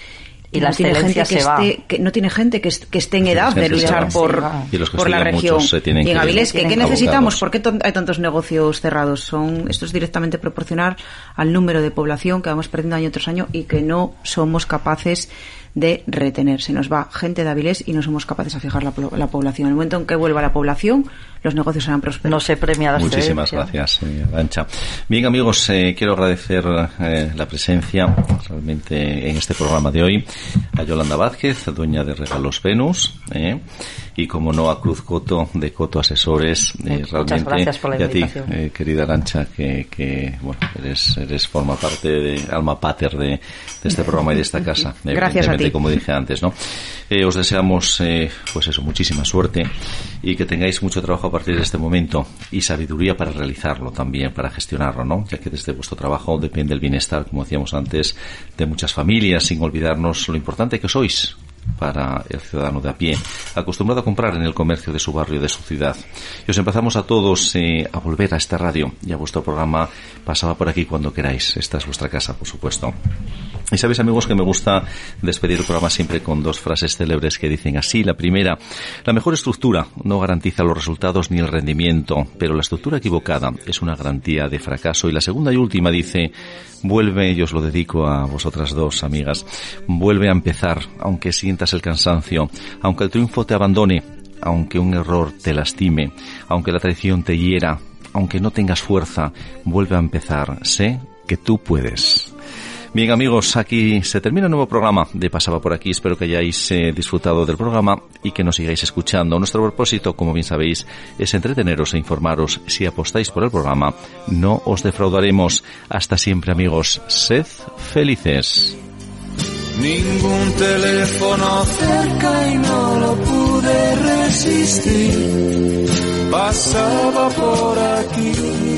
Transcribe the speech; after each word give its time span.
Y 0.52 0.60
no 0.60 0.68
la 0.68 0.72
tiene 0.76 0.94
gente 0.96 1.14
que 1.14 1.26
se 1.26 1.44
va. 1.46 1.64
esté 1.64 1.84
que 1.88 2.00
no 2.00 2.12
tiene 2.12 2.30
gente 2.30 2.60
que, 2.60 2.68
est- 2.68 2.90
que 2.90 2.98
esté 2.98 3.18
en 3.20 3.26
Sí, 3.26 3.32
edad 3.32 3.54
de 3.56 3.70
luchar 3.70 4.04
va. 4.06 4.10
por, 4.10 4.34
Se 4.36 4.40
va. 4.42 4.64
Y 4.74 4.78
los 4.78 4.90
que 4.90 4.98
por 4.98 5.10
la 5.10 5.24
región. 5.24 5.56
muchos 5.56 5.70
se 5.70 5.80
tienen 5.80 6.06
y 6.06 6.12
en 6.12 6.18
que- 6.18 6.22
Avilés, 6.22 6.52
¿qué, 6.52 6.66
necesitamos? 6.76 7.40
¿Por 7.40 7.52
qué 7.52 7.60
ton- 7.62 7.80
hay 7.82 7.94
tantos 7.94 8.20
negocios 8.20 8.82
cerrados? 8.82 9.22
Son 9.22 9.70
Esto 9.70 9.86
es 9.86 9.94
directamente 9.94 10.38
proporcional 10.40 10.98
al 11.36 11.54
número 11.54 11.82
de 11.82 11.90
población 11.92 12.42
que 12.42 12.50
vamos 12.50 12.68
perdiendo 12.68 12.98
año 12.98 13.12
tras 13.12 13.30
año 13.30 13.48
y 13.54 13.64
que 13.64 13.82
no 13.82 14.14
somos 14.24 14.66
capaces 14.66 15.30
de 15.76 16.03
retener. 16.07 16.61
Se 16.61 16.74
nos 16.74 16.91
va 16.91 17.07
gente 17.11 17.43
de 17.43 17.49
Avilés 17.49 17.84
y 17.88 17.93
no 17.93 18.01
somos 18.01 18.26
capaces 18.26 18.53
de 18.53 18.59
fijar 18.59 18.84
la, 18.84 18.91
po- 18.91 19.15
la 19.15 19.28
población. 19.28 19.67
En 19.67 19.70
el 19.72 19.76
momento 19.76 19.97
en 19.97 20.05
que 20.05 20.15
vuelva 20.15 20.41
la 20.41 20.51
población, 20.51 21.05
los 21.43 21.55
negocios 21.55 21.86
serán 21.86 22.01
prósperos. 22.01 22.32
No 22.32 22.39
se 22.39 22.57
premia 22.57 22.91
la 22.91 22.99
Muchísimas 22.99 23.51
gracias, 23.51 23.99
Arancha. 24.34 24.67
Bien, 25.07 25.26
amigos, 25.26 25.70
eh, 25.70 25.95
quiero 25.97 26.13
agradecer 26.13 26.65
eh, 26.99 27.32
la 27.36 27.47
presencia 27.47 28.13
realmente 28.47 29.30
en 29.30 29.38
este 29.38 29.53
programa 29.53 29.89
de 29.91 30.03
hoy 30.03 30.26
a 30.78 30.84
Yolanda 30.84 31.15
Vázquez, 31.15 31.65
dueña 31.74 32.03
de 32.03 32.13
Regalos 32.15 32.61
Venus, 32.61 33.13
eh, 33.32 33.59
y 34.15 34.28
como 34.28 34.51
no 34.51 34.70
a 34.70 34.82
Cruz 34.82 35.01
Coto 35.01 35.49
de 35.53 35.72
Coto 35.72 35.99
Asesores. 36.01 36.74
eh, 36.86 36.99
Muchas 36.99 37.11
realmente, 37.11 37.49
gracias 37.49 37.78
por 37.78 37.91
la 37.91 37.99
y 37.99 38.03
a 38.03 38.09
ti, 38.09 38.26
eh, 38.51 38.72
querida 38.74 39.03
Arancha, 39.03 39.45
que, 39.45 39.88
que 39.89 40.38
bueno, 40.41 40.59
eres, 40.78 41.15
eres 41.17 41.47
forma 41.47 41.76
parte 41.78 42.09
de 42.09 42.43
alma 42.51 42.78
pater 42.78 43.11
de, 43.11 43.28
de 43.28 43.39
este 43.84 44.03
programa 44.03 44.34
y 44.34 44.38
de 44.38 44.41
esta 44.41 44.61
casa. 44.61 44.93
Gracias 45.05 45.47
a 45.47 45.55
como 45.72 45.89
dije 45.89 46.12
antes, 46.12 46.41
¿no? 46.41 46.53
Eh, 47.10 47.26
os 47.26 47.36
deseamos, 47.36 47.99
eh, 48.01 48.30
pues 48.53 48.68
eso, 48.68 48.82
muchísima 48.82 49.26
suerte 49.26 49.64
y 50.22 50.36
que 50.36 50.45
tengáis 50.45 50.82
mucho 50.84 51.01
trabajo 51.01 51.28
a 51.28 51.32
partir 51.32 51.55
de 51.55 51.64
este 51.64 51.78
momento 51.78 52.28
y 52.51 52.62
sabiduría 52.62 53.18
para 53.18 53.32
realizarlo 53.32 53.91
también, 53.91 54.32
para 54.32 54.49
gestionarlo, 54.49 55.03
¿no? 55.03 55.26
Ya 55.30 55.39
que 55.39 55.49
desde 55.49 55.72
vuestro 55.72 55.97
trabajo 55.97 56.38
depende 56.38 56.74
el 56.74 56.80
bienestar, 56.80 57.26
como 57.26 57.43
decíamos 57.43 57.74
antes, 57.74 58.16
de 58.57 58.66
muchas 58.66 58.93
familias, 58.93 59.43
sin 59.43 59.62
olvidarnos 59.62 60.28
lo 60.30 60.36
importante 60.36 60.80
que 60.80 60.88
sois 60.88 61.36
para 61.78 62.24
el 62.30 62.39
ciudadano 62.39 62.82
de 62.82 62.89
a 62.89 62.97
pie, 62.97 63.18
acostumbrado 63.55 64.01
a 64.01 64.03
comprar 64.03 64.36
en 64.36 64.43
el 64.43 64.53
comercio 64.53 64.91
de 64.91 64.99
su 64.99 65.14
barrio, 65.14 65.39
de 65.39 65.49
su 65.49 65.62
ciudad. 65.62 65.95
Y 66.47 66.51
os 66.51 66.57
empezamos 66.57 66.95
a 66.95 67.03
todos 67.03 67.55
eh, 67.55 67.88
a 67.91 67.99
volver 67.99 68.34
a 68.34 68.38
esta 68.38 68.57
radio 68.57 68.91
y 69.05 69.12
a 69.12 69.18
vuestro 69.18 69.43
programa 69.43 69.89
Pasaba 70.30 70.53
por 70.55 70.70
aquí 70.70 70.86
cuando 70.86 71.12
queráis. 71.12 71.57
Esta 71.57 71.80
es 71.80 71.86
vuestra 71.88 72.07
casa, 72.07 72.38
por 72.38 72.47
supuesto. 72.47 72.93
Y 73.72 73.78
sabéis, 73.78 73.99
amigos, 73.99 74.28
que 74.28 74.36
me 74.36 74.43
gusta 74.43 74.84
despedir 75.24 75.57
el 75.57 75.64
programa 75.64 75.89
siempre 75.89 76.22
con 76.22 76.43
dos 76.43 76.60
frases 76.60 76.97
célebres 76.97 77.39
que 77.39 77.49
dicen 77.49 77.78
así. 77.78 78.03
La 78.03 78.14
primera, 78.14 78.57
la 79.05 79.14
mejor 79.14 79.34
estructura 79.34 79.88
no 80.03 80.20
garantiza 80.20 80.64
los 80.64 80.78
resultados 80.78 81.32
ni 81.32 81.39
el 81.39 81.47
rendimiento, 81.47 82.28
pero 82.38 82.53
la 82.53 82.62
estructura 82.62 82.97
equivocada 82.97 83.51
es 83.66 83.82
una 83.82 83.95
garantía 83.95 84.47
de 84.47 84.60
fracaso. 84.60 85.10
Y 85.10 85.14
la 85.14 85.22
segunda 85.22 85.51
y 85.51 85.55
última 85.55 85.89
dice, 85.89 86.32
vuelve, 86.84 87.32
y 87.32 87.42
os 87.42 87.52
lo 87.52 87.62
dedico 87.62 88.08
a 88.08 88.26
vosotras 88.26 88.74
dos, 88.74 89.04
amigas, 89.04 89.46
vuelve 89.88 90.30
a 90.30 90.34
empezar, 90.34 90.80
aunque 91.00 91.34
sientas 91.34 91.74
el 91.74 91.82
cansancio, 91.82 92.50
aunque 92.82 93.06
el 93.06 93.10
triunfo 93.10 93.46
te 93.46 93.54
abandone, 93.54 94.04
aunque 94.42 94.80
un 94.80 94.94
error 94.94 95.32
te 95.32 95.54
lastime, 95.54 96.12
aunque 96.48 96.72
la 96.72 96.80
traición 96.80 97.24
te 97.24 97.38
hiera, 97.38 97.80
aunque 98.14 98.40
no 98.40 98.52
tengas 98.52 98.82
fuerza, 98.82 99.32
vuelve 99.66 99.96
a 99.96 100.00
empezar. 100.00 100.60
Sé 100.64 101.00
que 101.28 101.38
tú 101.38 101.58
puedes. 101.60 102.34
Bien 102.92 103.12
amigos, 103.12 103.56
aquí 103.56 104.02
se 104.02 104.20
termina 104.20 104.48
el 104.48 104.52
nuevo 104.52 104.68
programa 104.68 105.08
de 105.14 105.30
Pasaba 105.30 105.62
por 105.62 105.74
aquí. 105.74 105.92
Espero 105.92 106.18
que 106.18 106.26
hayáis 106.26 106.72
eh, 106.72 106.92
disfrutado 106.92 107.46
del 107.46 107.56
programa 107.56 108.02
y 108.24 108.32
que 108.32 108.44
nos 108.44 108.56
sigáis 108.56 108.82
escuchando. 108.82 109.38
Nuestro 109.38 109.62
propósito, 109.62 110.16
como 110.16 110.34
bien 110.34 110.44
sabéis, 110.44 110.88
es 111.20 111.34
entreteneros 111.36 111.94
e 111.94 112.00
informaros. 112.00 112.60
Si 112.66 112.88
apostáis 112.88 113.30
por 113.30 113.44
el 113.44 113.52
programa, 113.52 113.94
no 114.28 114.64
os 114.66 114.82
defraudaremos. 114.82 115.64
Hasta 115.88 116.18
siempre 116.18 116.52
amigos. 116.52 117.00
Sed 117.08 117.46
felices. 117.78 118.76
Ningún 119.80 120.52
teléfono 120.58 121.66
cerca 121.66 122.50
y 122.50 122.58
no 122.58 123.00
lo 123.00 123.16
pude 123.16 123.96
resistir. 123.98 125.86
Pasaba 126.32 127.30
por 127.30 127.78
aquí. 127.78 128.68